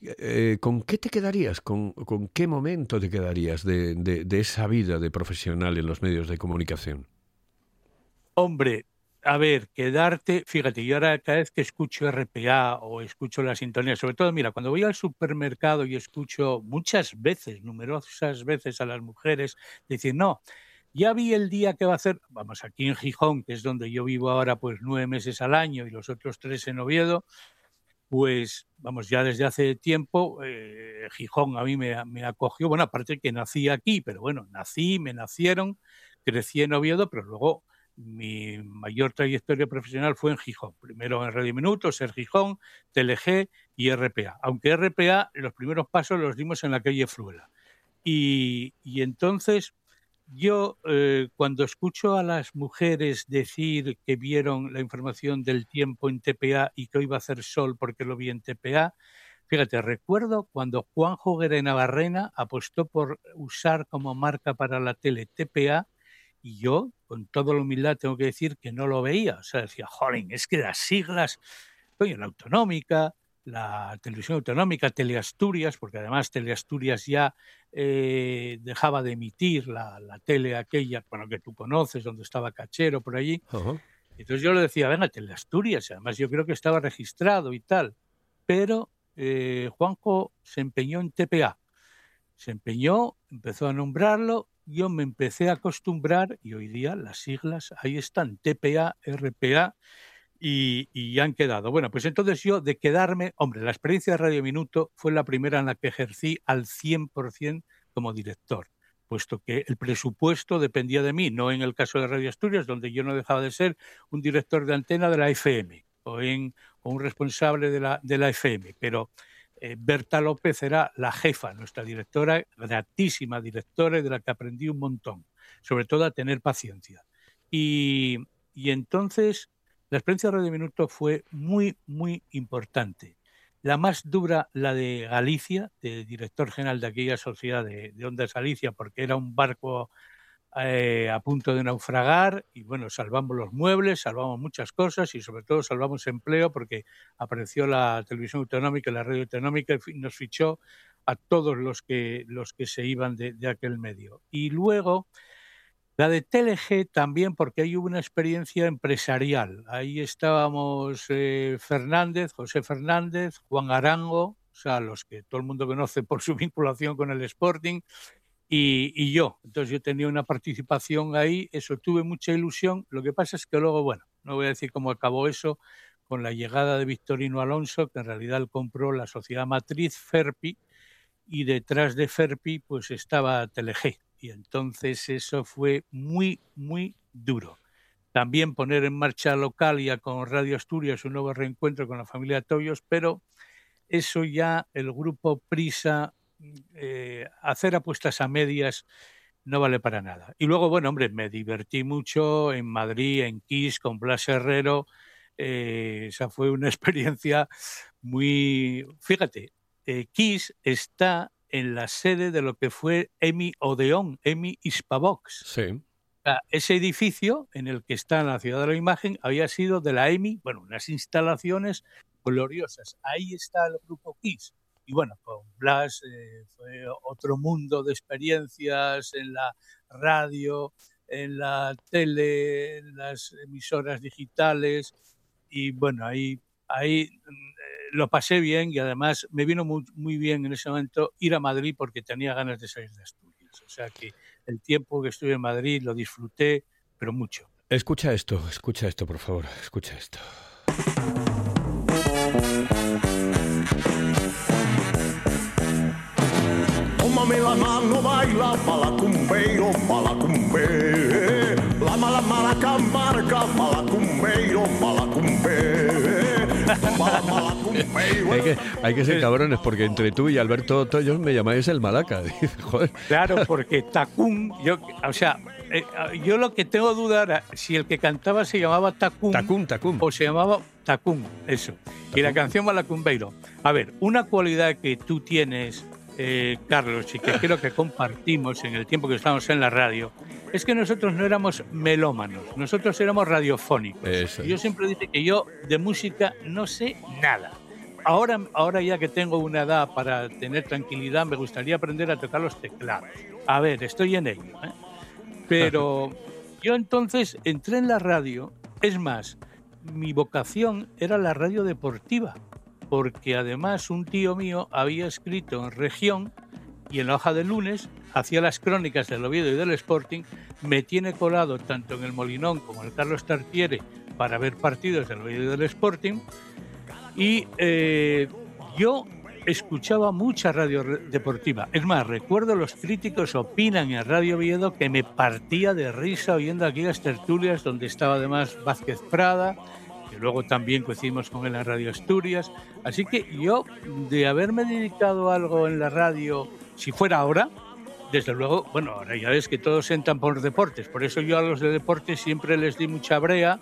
eh, 0.00 0.58
¿con 0.60 0.82
qué 0.82 0.98
te 0.98 1.08
quedarías? 1.08 1.60
¿Con, 1.60 1.94
qué 2.32 2.46
momento 2.48 2.98
te 2.98 3.10
quedarías 3.10 3.64
de- 3.64 3.94
de 3.94 4.40
esa 4.40 4.66
vida 4.66 4.98
de 4.98 5.10
profesional 5.10 5.78
en 5.78 5.86
los 5.86 6.02
medios 6.02 6.26
de 6.26 6.36
comunicación? 6.36 7.06
Hombre, 8.34 8.86
a 9.24 9.36
ver, 9.38 9.68
quedarte, 9.70 10.42
fíjate, 10.46 10.84
yo 10.84 10.96
ahora 10.96 11.18
cada 11.20 11.38
vez 11.38 11.50
que 11.52 11.60
escucho 11.60 12.08
RPA 12.08 12.76
o 12.78 13.00
escucho 13.00 13.42
la 13.42 13.54
sintonía, 13.54 13.94
sobre 13.96 14.14
todo, 14.14 14.32
mira, 14.32 14.50
cuando 14.52 14.70
voy 14.70 14.82
al 14.82 14.94
supermercado 14.94 15.84
y 15.86 15.94
escucho 15.96 16.60
muchas 16.64 17.20
veces, 17.20 17.62
numerosas 17.62 18.44
veces 18.44 18.80
a 18.80 18.86
las 18.86 19.00
mujeres 19.00 19.56
decir, 19.88 20.14
no, 20.14 20.40
ya 20.92 21.12
vi 21.14 21.34
el 21.34 21.50
día 21.50 21.74
que 21.74 21.84
va 21.86 21.92
a 21.92 21.96
hacer, 21.96 22.20
vamos, 22.30 22.64
aquí 22.64 22.88
en 22.88 22.96
Gijón, 22.96 23.44
que 23.44 23.52
es 23.54 23.62
donde 23.62 23.90
yo 23.92 24.04
vivo 24.04 24.30
ahora, 24.30 24.56
pues 24.56 24.78
nueve 24.82 25.06
meses 25.06 25.40
al 25.42 25.54
año 25.54 25.86
y 25.86 25.90
los 25.90 26.08
otros 26.08 26.38
tres 26.40 26.66
en 26.68 26.80
Oviedo, 26.80 27.24
pues 28.08 28.66
vamos, 28.78 29.08
ya 29.08 29.24
desde 29.24 29.44
hace 29.44 29.74
tiempo, 29.76 30.40
eh, 30.44 31.08
Gijón 31.12 31.56
a 31.56 31.64
mí 31.64 31.76
me, 31.76 32.04
me 32.04 32.24
acogió, 32.24 32.68
bueno, 32.68 32.84
aparte 32.84 33.18
que 33.18 33.32
nací 33.32 33.68
aquí, 33.68 34.00
pero 34.02 34.20
bueno, 34.20 34.46
nací, 34.50 34.98
me 34.98 35.14
nacieron, 35.14 35.78
crecí 36.24 36.62
en 36.62 36.74
Oviedo, 36.74 37.08
pero 37.10 37.22
luego 37.24 37.64
mi 37.96 38.58
mayor 38.58 39.12
trayectoria 39.12 39.66
profesional 39.66 40.16
fue 40.16 40.32
en 40.32 40.38
Gijón. 40.38 40.74
Primero 40.80 41.24
en 41.24 41.32
Radio 41.32 41.54
Minuto, 41.54 41.92
Ser 41.92 42.12
Gijón, 42.12 42.58
TLG 42.92 43.48
y 43.76 43.90
RPA. 43.94 44.38
Aunque 44.42 44.76
RPA, 44.76 45.30
los 45.34 45.52
primeros 45.52 45.86
pasos 45.90 46.20
los 46.20 46.36
dimos 46.36 46.64
en 46.64 46.70
la 46.70 46.80
calle 46.80 47.06
Fruela. 47.06 47.50
Y, 48.04 48.74
y 48.82 49.02
entonces 49.02 49.74
yo, 50.34 50.78
eh, 50.84 51.28
cuando 51.36 51.64
escucho 51.64 52.16
a 52.16 52.22
las 52.22 52.54
mujeres 52.54 53.26
decir 53.28 53.98
que 54.06 54.16
vieron 54.16 54.72
la 54.72 54.80
información 54.80 55.42
del 55.42 55.66
tiempo 55.66 56.08
en 56.08 56.20
TPA 56.20 56.72
y 56.74 56.86
que 56.86 56.98
hoy 56.98 57.06
va 57.06 57.16
a 57.16 57.18
hacer 57.18 57.42
sol 57.42 57.76
porque 57.76 58.04
lo 58.04 58.16
vi 58.16 58.30
en 58.30 58.40
TPA, 58.40 58.94
fíjate, 59.46 59.82
recuerdo 59.82 60.48
cuando 60.50 60.88
Juan 60.94 61.16
Joguera 61.16 61.60
Navarrena 61.60 62.32
apostó 62.34 62.86
por 62.86 63.20
usar 63.34 63.86
como 63.88 64.14
marca 64.14 64.54
para 64.54 64.80
la 64.80 64.94
tele 64.94 65.26
TPA 65.26 65.86
y 66.42 66.58
yo, 66.58 66.90
con 67.06 67.26
toda 67.26 67.54
la 67.54 67.60
humildad, 67.60 67.96
tengo 67.96 68.16
que 68.16 68.24
decir 68.24 68.56
que 68.58 68.72
no 68.72 68.86
lo 68.86 69.00
veía. 69.00 69.36
O 69.36 69.42
sea, 69.42 69.62
decía, 69.62 69.86
jolín, 69.86 70.32
es 70.32 70.46
que 70.46 70.58
las 70.58 70.78
siglas, 70.78 71.38
coño, 71.96 72.16
la 72.16 72.26
autonómica, 72.26 73.14
la 73.44 73.98
televisión 74.02 74.36
autonómica, 74.36 74.90
Teleasturias, 74.90 75.76
porque 75.76 75.98
además 75.98 76.30
Teleasturias 76.30 77.06
ya 77.06 77.34
eh, 77.72 78.58
dejaba 78.60 79.02
de 79.02 79.12
emitir 79.12 79.68
la, 79.68 79.98
la, 80.00 80.18
tele 80.18 80.56
aquella, 80.56 81.04
bueno, 81.08 81.28
que 81.28 81.38
tú 81.38 81.54
conoces, 81.54 82.04
donde 82.04 82.22
estaba 82.22 82.52
Cachero 82.52 83.00
por 83.00 83.16
allí. 83.16 83.42
Uh 83.52 83.56
-huh. 83.56 83.80
Entonces 84.18 84.42
yo 84.42 84.52
le 84.52 84.60
decía, 84.60 84.88
venga, 84.88 85.08
Teleasturias, 85.08 85.90
además 85.90 86.18
yo 86.18 86.28
creo 86.28 86.44
que 86.44 86.52
estaba 86.52 86.80
registrado 86.80 87.52
y 87.52 87.60
tal. 87.60 87.94
Pero 88.46 88.90
eh, 89.16 89.70
Juanjo 89.76 90.32
se 90.42 90.60
empeñó 90.60 91.00
en 91.00 91.12
TPA. 91.12 91.58
Se 92.36 92.50
empeñó, 92.50 93.16
empezó 93.30 93.68
a 93.68 93.72
nombrarlo, 93.72 94.48
yo 94.66 94.88
me 94.88 95.02
empecé 95.02 95.48
a 95.48 95.54
acostumbrar 95.54 96.38
y 96.42 96.54
hoy 96.54 96.68
día 96.68 96.96
las 96.96 97.18
siglas 97.18 97.74
ahí 97.78 97.98
están, 97.98 98.38
TPA, 98.38 98.96
RPA, 99.04 99.76
y, 100.44 100.88
y, 100.92 101.20
han 101.20 101.34
quedado. 101.34 101.70
Bueno, 101.70 101.90
pues 101.90 102.04
entonces 102.04 102.42
yo 102.42 102.60
de 102.60 102.76
quedarme, 102.76 103.32
hombre, 103.36 103.62
la 103.62 103.70
experiencia 103.70 104.14
de 104.14 104.16
Radio 104.16 104.42
Minuto 104.42 104.90
fue 104.96 105.12
la 105.12 105.22
primera 105.22 105.60
en 105.60 105.66
la 105.66 105.76
que 105.76 105.86
ejercí 105.86 106.40
al 106.46 106.66
100% 106.66 107.62
como 107.92 108.12
director, 108.12 108.68
puesto 109.06 109.38
que 109.38 109.64
el 109.68 109.76
presupuesto 109.76 110.58
dependía 110.58 111.02
de 111.02 111.12
mí, 111.12 111.30
no 111.30 111.52
en 111.52 111.62
el 111.62 111.74
caso 111.74 112.00
de 112.00 112.08
Radio 112.08 112.28
Asturias, 112.28 112.66
donde 112.66 112.90
yo 112.90 113.04
no 113.04 113.14
dejaba 113.14 113.40
de 113.40 113.52
ser 113.52 113.76
un 114.10 114.20
director 114.20 114.66
de 114.66 114.74
antena 114.74 115.10
de 115.10 115.18
la 115.18 115.30
FM 115.30 115.86
o, 116.02 116.20
en, 116.20 116.54
o 116.82 116.90
un 116.90 117.00
responsable 117.00 117.70
de 117.70 117.78
la, 117.78 118.00
de 118.02 118.18
la 118.18 118.28
FM, 118.28 118.74
pero 118.80 119.10
eh, 119.64 119.76
Berta 119.78 120.20
López 120.20 120.60
era 120.64 120.90
la 120.96 121.12
jefa, 121.12 121.54
nuestra 121.54 121.84
directora, 121.84 122.44
gratísima 122.56 123.40
directora 123.40 124.02
de 124.02 124.10
la 124.10 124.18
que 124.18 124.32
aprendí 124.32 124.68
un 124.68 124.80
montón, 124.80 125.24
sobre 125.60 125.84
todo 125.84 126.04
a 126.04 126.10
tener 126.10 126.40
paciencia. 126.40 127.04
Y, 127.48 128.18
entonces 128.56 129.50
la 129.88 129.98
experiencia 129.98 130.32
de 130.32 130.38
Radio 130.38 130.50
Minuto 130.50 130.88
fue 130.88 131.22
muy, 131.30 131.76
muy 131.86 132.24
importante. 132.30 133.16
La 133.62 133.76
más 133.76 134.10
dura, 134.10 134.50
la 134.52 134.74
de 134.74 135.06
Galicia, 135.08 135.70
de 135.80 136.04
director 136.06 136.50
general 136.50 136.80
de 136.80 136.88
aquella 136.88 137.16
sociedad 137.16 137.64
de, 137.64 137.92
de 137.92 138.04
Ondas 138.04 138.34
Galicia, 138.34 138.72
porque 138.72 139.04
era 139.04 139.14
un 139.14 139.36
barco 139.36 139.90
eh, 140.56 141.10
a 141.10 141.20
punto 141.20 141.54
de 141.54 141.64
naufragar 141.64 142.44
y 142.52 142.62
bueno, 142.62 142.90
salvamos 142.90 143.36
los 143.36 143.52
muebles, 143.52 144.02
salvamos 144.02 144.38
muchas 144.38 144.72
cosas 144.72 145.14
y 145.14 145.22
sobre 145.22 145.44
todo 145.44 145.62
salvamos 145.62 146.06
empleo 146.06 146.52
porque 146.52 146.84
apareció 147.16 147.66
la 147.66 148.04
televisión 148.06 148.40
autonómica 148.40 148.90
la 148.90 149.02
radio 149.02 149.22
autonómica 149.22 149.78
y 149.86 149.94
nos 149.94 150.14
fichó 150.14 150.60
a 151.06 151.16
todos 151.16 151.56
los 151.56 151.82
que, 151.82 152.24
los 152.28 152.52
que 152.52 152.66
se 152.66 152.84
iban 152.86 153.16
de, 153.16 153.32
de 153.32 153.48
aquel 153.48 153.78
medio. 153.78 154.22
Y 154.30 154.50
luego 154.50 155.08
la 155.96 156.08
de 156.08 156.22
TLG 156.22 156.90
también 156.90 157.34
porque 157.34 157.62
ahí 157.62 157.76
hubo 157.76 157.86
una 157.86 157.98
experiencia 157.98 158.66
empresarial. 158.66 159.64
Ahí 159.68 160.00
estábamos 160.00 161.04
eh, 161.10 161.58
Fernández, 161.60 162.32
José 162.32 162.62
Fernández, 162.62 163.38
Juan 163.48 163.70
Arango, 163.70 164.22
o 164.24 164.54
sea, 164.54 164.80
los 164.80 165.04
que 165.04 165.22
todo 165.22 165.40
el 165.40 165.46
mundo 165.46 165.66
conoce 165.66 166.02
por 166.02 166.22
su 166.22 166.34
vinculación 166.36 166.96
con 166.96 167.10
el 167.10 167.22
Sporting, 167.22 167.80
y, 168.54 169.12
yo. 169.12 169.38
Entonces 169.44 169.70
yo 169.70 169.80
tenía 169.80 170.08
una 170.08 170.24
participación 170.24 171.16
ahí, 171.16 171.48
eso 171.52 171.78
tuve 171.78 172.02
mucha 172.02 172.32
ilusión. 172.32 172.86
Lo 172.90 173.02
que 173.02 173.14
pasa 173.14 173.36
es 173.36 173.46
que 173.46 173.58
luego, 173.58 173.82
bueno, 173.82 174.04
no 174.24 174.34
voy 174.34 174.44
a 174.44 174.50
decir 174.50 174.70
cómo 174.72 174.90
acabó 174.90 175.26
eso, 175.26 175.58
con 176.04 176.22
la 176.22 176.32
llegada 176.32 176.78
de 176.78 176.84
Victorino 176.84 177.40
Alonso, 177.40 177.88
que 177.88 178.00
en 178.00 178.04
realidad 178.04 178.46
compró 178.50 178.92
la 178.92 179.06
sociedad 179.06 179.46
matriz 179.46 179.96
Ferpi, 179.96 180.58
y 181.26 181.44
detrás 181.44 181.96
de 181.96 182.08
Ferpi 182.08 182.58
pues 182.58 182.90
estaba 182.90 183.46
TLG, 183.46 183.96
y 184.18 184.30
entonces 184.30 185.08
eso 185.08 185.44
fue 185.44 185.84
muy, 185.90 186.38
muy 186.54 186.94
duro. 187.14 187.58
También 188.12 188.54
poner 188.54 188.84
en 188.84 188.92
marcha 188.92 189.34
Localia 189.34 189.96
con 189.96 190.26
Radio 190.26 190.56
Asturias 190.56 191.06
un 191.06 191.14
nuevo 191.14 191.32
reencuentro 191.32 191.88
con 191.88 191.96
la 191.96 192.04
familia 192.04 192.42
Toyos, 192.42 192.84
pero 192.86 193.22
eso 193.88 194.24
ya 194.24 194.68
el 194.74 194.92
grupo 194.92 195.38
Prisa, 195.48 196.12
eh, 196.74 197.26
hacer 197.42 197.74
apuestas 197.74 198.20
a 198.20 198.28
medias 198.28 198.86
no 199.44 199.60
vale 199.60 199.80
para 199.80 200.02
nada. 200.02 200.34
Y 200.38 200.46
luego, 200.46 200.68
bueno, 200.68 200.88
hombre, 200.88 201.08
me 201.08 201.28
divertí 201.28 201.84
mucho 201.84 202.52
en 202.52 202.66
Madrid, 202.66 203.22
en 203.22 203.40
Kiss, 203.40 203.78
con 203.78 203.98
Blas 203.98 204.28
Herrero. 204.28 204.86
Eh, 205.36 206.06
esa 206.08 206.30
fue 206.30 206.50
una 206.50 206.68
experiencia 206.68 207.48
muy... 208.00 208.86
Fíjate, 209.00 209.52
eh, 209.86 210.06
Kiss 210.12 210.54
está 210.62 211.32
en 211.48 211.74
la 211.74 211.88
sede 211.88 212.30
de 212.30 212.42
lo 212.42 212.54
que 212.54 212.70
fue 212.70 213.10
EMI 213.20 213.52
Odeón, 213.58 214.18
EMI 214.22 214.58
Hispavox. 214.62 215.44
Sí. 215.46 215.62
O 215.62 216.22
sea, 216.24 216.40
ese 216.50 216.76
edificio 216.76 217.48
en 217.52 217.66
el 217.66 217.82
que 217.82 217.94
está 217.94 218.22
la 218.22 218.38
ciudad 218.38 218.60
de 218.60 218.68
la 218.68 218.76
imagen 218.76 219.18
había 219.22 219.48
sido 219.48 219.80
de 219.80 219.92
la 219.92 220.08
EMI, 220.10 220.40
bueno, 220.44 220.60
unas 220.60 220.88
instalaciones 220.88 221.84
gloriosas. 222.24 222.96
Ahí 223.02 223.34
está 223.34 223.66
el 223.66 223.78
grupo 223.84 224.16
Kiss. 224.22 224.54
Y 224.86 224.92
bueno, 224.92 225.14
con 225.22 225.44
Blas 225.58 226.02
eh, 226.04 226.44
fue 226.56 226.84
otro 227.02 227.36
mundo 227.36 227.82
de 227.82 227.92
experiencias 227.92 229.14
en 229.14 229.32
la 229.32 229.54
radio, 229.88 230.72
en 231.08 231.38
la 231.38 231.76
tele, 231.90 232.78
en 232.78 232.96
las 232.96 233.34
emisoras 233.44 234.00
digitales. 234.00 234.94
Y 235.48 235.70
bueno, 235.72 236.06
ahí, 236.06 236.40
ahí 236.68 237.20
lo 237.92 238.08
pasé 238.08 238.40
bien 238.40 238.72
y 238.72 238.78
además 238.78 239.26
me 239.30 239.44
vino 239.44 239.64
muy, 239.64 239.84
muy, 239.94 240.16
bien 240.16 240.46
en 240.46 240.54
ese 240.54 240.70
momento 240.70 241.12
ir 241.18 241.34
a 241.34 241.40
Madrid 241.40 241.74
porque 241.76 242.02
tenía 242.02 242.34
ganas 242.34 242.58
de 242.60 242.68
salir 242.68 242.90
de 242.90 243.02
Asturias. 243.02 243.62
O 243.64 243.68
sea 243.68 243.90
que 243.90 244.10
el 244.46 244.60
tiempo 244.60 245.02
que 245.02 245.10
estuve 245.10 245.32
en 245.32 245.40
Madrid 245.40 245.82
lo 245.82 245.94
disfruté, 245.94 246.64
pero 246.98 247.12
mucho. 247.12 247.48
Escucha 247.68 248.12
esto, 248.12 248.46
escucha 248.48 248.88
esto, 248.88 249.06
por 249.06 249.18
favor, 249.18 249.46
escucha 249.60 249.96
esto. 249.96 250.18
Tómame 257.22 257.40
la 257.40 257.54
mano, 257.54 258.02
baila, 258.02 258.56
malacumbeiro, 258.66 259.70
malacumbe. 259.88 261.54
La 261.80 261.96
mala 261.96 262.20
maraca 262.20 262.78
marca, 262.78 263.46
malacumbeiro, 263.46 264.64
malacumbe. 264.80 265.92
hay, 268.32 268.40
que, 268.40 268.56
hay 268.82 268.94
que 268.96 269.04
ser 269.04 269.20
cabrones 269.20 269.60
porque 269.60 269.84
entre 269.84 270.10
tú 270.10 270.30
y 270.30 270.38
Alberto 270.38 270.86
Toyos 270.86 271.20
me 271.20 271.32
llamáis 271.32 271.68
el 271.68 271.80
Malaca. 271.80 272.24
Joder. 272.60 272.90
Claro, 273.06 273.36
porque 273.46 273.82
Tacún, 273.82 274.52
yo, 274.64 274.78
o 275.06 275.12
sea, 275.12 275.38
eh, 275.70 275.84
yo 276.24 276.38
lo 276.38 276.54
que 276.54 276.64
tengo 276.64 276.92
duda 276.92 277.22
era 277.22 277.44
si 277.52 277.76
el 277.76 277.86
que 277.86 277.98
cantaba 277.98 278.44
se 278.44 278.58
llamaba 278.58 278.90
Tacún, 278.90 279.30
Tacún, 279.30 279.68
Tacún. 279.68 279.98
o 280.00 280.10
se 280.10 280.24
llamaba 280.24 280.58
Tacún, 280.82 281.24
eso. 281.46 281.72
Y 282.16 282.20
la 282.20 282.32
canción 282.32 282.64
Malacumbeiro. 282.64 283.32
A 283.62 283.70
ver, 283.70 283.94
una 284.00 284.24
cualidad 284.24 284.76
que 284.76 284.96
tú 284.96 285.20
tienes, 285.20 285.86
eh, 286.18 286.58
Carlos, 286.68 287.14
y 287.14 287.18
que 287.18 287.32
creo 287.40 287.60
que 287.60 287.70
compartimos 287.70 288.64
en 288.64 288.74
el 288.74 288.86
tiempo 288.86 289.08
que 289.08 289.16
estamos 289.16 289.48
en 289.50 289.60
la 289.60 289.70
radio, 289.70 290.12
es 290.52 290.64
que 290.64 290.74
nosotros 290.74 291.14
no 291.14 291.24
éramos 291.24 291.64
melómanos, 291.72 292.56
nosotros 292.56 293.00
éramos 293.00 293.26
radiofónicos. 293.26 294.08
Eso. 294.08 294.42
Yo 294.44 294.58
siempre 294.58 294.86
dije 294.86 295.08
que 295.08 295.24
yo 295.24 295.46
de 295.68 295.78
música 295.78 296.34
no 296.44 296.66
sé 296.66 296.96
nada. 297.20 297.52
Ahora, 298.04 298.40
ahora 298.52 298.82
ya 298.82 298.98
que 298.98 299.08
tengo 299.08 299.38
una 299.38 299.62
edad 299.62 299.94
para 299.94 300.28
tener 300.28 300.64
tranquilidad, 300.64 301.24
me 301.24 301.36
gustaría 301.36 301.76
aprender 301.76 302.10
a 302.10 302.18
tocar 302.18 302.40
los 302.40 302.60
teclados. 302.60 303.08
A 303.46 303.60
ver, 303.60 303.82
estoy 303.82 304.16
en 304.16 304.26
ello. 304.26 304.42
¿eh? 304.64 304.72
Pero 305.48 306.10
yo 306.62 306.74
entonces 306.74 307.38
entré 307.44 307.78
en 307.78 307.88
la 307.88 307.98
radio, 307.98 308.52
es 308.80 308.98
más, 308.98 309.38
mi 309.94 310.12
vocación 310.12 310.88
era 310.98 311.16
la 311.18 311.32
radio 311.32 311.64
deportiva, 311.64 312.34
porque 312.92 313.36
además 313.36 313.88
un 313.88 314.04
tío 314.04 314.36
mío 314.36 314.68
había 314.70 315.06
escrito 315.06 315.64
en 315.64 315.70
región 315.70 316.30
y 316.90 317.00
en 317.00 317.06
la 317.06 317.14
hoja 317.14 317.32
de 317.32 317.42
lunes 317.42 317.88
hacía 318.12 318.42
las 318.42 318.60
crónicas 318.60 319.06
del 319.06 319.24
Oviedo 319.24 319.48
y 319.48 319.54
del 319.54 319.70
Sporting, 319.70 320.24
me 320.60 320.82
tiene 320.82 321.14
colado 321.14 321.56
tanto 321.56 321.94
en 321.94 322.04
el 322.04 322.12
Molinón 322.12 322.60
como 322.60 322.82
en 322.82 322.88
el 322.88 322.94
Carlos 322.94 323.24
Tartiere 323.24 323.80
para 324.18 324.36
ver 324.36 324.58
partidos 324.58 325.08
del 325.08 325.22
Oviedo 325.22 325.44
y 325.44 325.46
del 325.46 325.62
Sporting. 325.62 326.18
Y 327.16 327.48
eh, 327.56 328.28
yo 328.76 329.06
escuchaba 329.46 330.12
mucha 330.12 330.52
radio 330.52 330.84
deportiva. 330.84 331.70
Es 331.72 331.86
más, 331.86 332.06
recuerdo 332.06 332.56
los 332.56 332.74
críticos 332.74 333.34
opinan 333.34 333.90
en 333.90 334.04
Radio 334.04 334.36
Oviedo 334.36 334.74
que 334.74 334.90
me 334.90 335.02
partía 335.02 335.72
de 335.72 335.92
risa 335.92 336.34
oyendo 336.34 336.66
aquellas 336.66 337.00
tertulias 337.00 337.64
donde 337.64 337.86
estaba 337.86 338.16
además 338.16 338.58
Vázquez 338.66 339.00
Prada, 339.10 339.56
que 340.12 340.18
luego 340.20 340.42
también 340.44 340.82
coincidimos 340.82 341.30
con 341.30 341.46
él 341.46 341.54
en 341.54 341.64
Radio 341.64 341.90
Asturias. 341.90 342.52
Así 342.84 343.04
que 343.04 343.26
yo, 343.36 343.64
de 344.10 344.26
haberme 344.26 344.64
dedicado 344.64 345.30
a 345.30 345.36
algo 345.36 345.66
en 345.66 345.78
la 345.78 345.88
radio, 345.90 346.46
si 346.76 346.92
fuera 346.92 347.18
ahora, 347.18 347.48
desde 348.12 348.34
luego, 348.34 348.64
bueno, 348.72 348.92
ahora 348.92 349.16
ya 349.16 349.30
ves 349.30 349.48
que 349.48 349.56
todos 349.58 349.90
entran 349.90 350.20
por 350.20 350.40
deportes, 350.42 350.88
por 350.88 351.02
eso 351.02 351.20
yo 351.22 351.38
a 351.38 351.42
los 351.42 351.60
de 351.60 351.70
deportes 351.70 352.20
siempre 352.20 352.56
les 352.58 352.76
di 352.76 352.86
mucha 352.86 353.18
brea, 353.18 353.58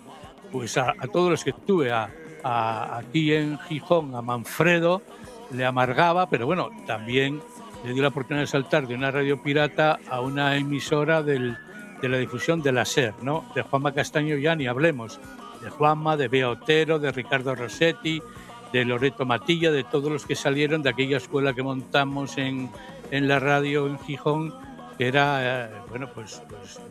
pues 0.51 0.77
a, 0.77 0.89
a 0.99 1.07
todos 1.07 1.29
los 1.29 1.43
que 1.45 1.53
tuve, 1.53 1.91
a, 1.91 2.09
a- 2.43 2.97
aquí 2.97 3.33
en 3.33 3.57
Gijón, 3.59 4.13
a 4.13 4.21
Manfredo, 4.21 5.01
le 5.53 5.65
amargaba, 5.65 6.29
pero 6.29 6.45
bueno, 6.45 6.69
también 6.85 7.39
le 7.85 7.93
dio 7.93 8.01
la 8.03 8.09
oportunidad 8.09 8.43
de 8.43 8.47
saltar 8.47 8.87
de 8.87 8.95
una 8.95 9.09
radio 9.11 9.41
pirata 9.41 9.99
a 10.09 10.19
una 10.21 10.57
emisora 10.57 11.23
del- 11.23 11.57
de 12.01 12.09
la 12.09 12.17
difusión 12.17 12.61
de 12.61 12.71
la 12.71 12.83
SER, 12.83 13.13
¿no? 13.21 13.45
De 13.55 13.61
Juanma 13.61 13.93
Castaño 13.93 14.35
ya 14.35 14.55
ni 14.55 14.65
hablemos, 14.67 15.19
de 15.61 15.69
Juanma, 15.69 16.17
de 16.17 16.27
Bea 16.27 16.49
Otero, 16.49 16.99
de 16.99 17.11
Ricardo 17.11 17.55
Rossetti, 17.55 18.21
de 18.71 18.85
Loreto 18.85 19.25
Matilla, 19.25 19.71
de 19.71 19.83
todos 19.83 20.11
los 20.11 20.25
que 20.25 20.35
salieron 20.35 20.81
de 20.81 20.89
aquella 20.89 21.17
escuela 21.17 21.53
que 21.53 21.63
montamos 21.63 22.37
en, 22.37 22.69
en 23.11 23.27
la 23.27 23.39
radio 23.39 23.87
en 23.87 23.99
Gijón, 23.99 24.53
que 24.97 25.07
era, 25.07 25.65
eh, 25.65 25.71
bueno, 25.89 26.09
pues, 26.13 26.41
pues, 26.47 26.77
eh, 26.77 26.81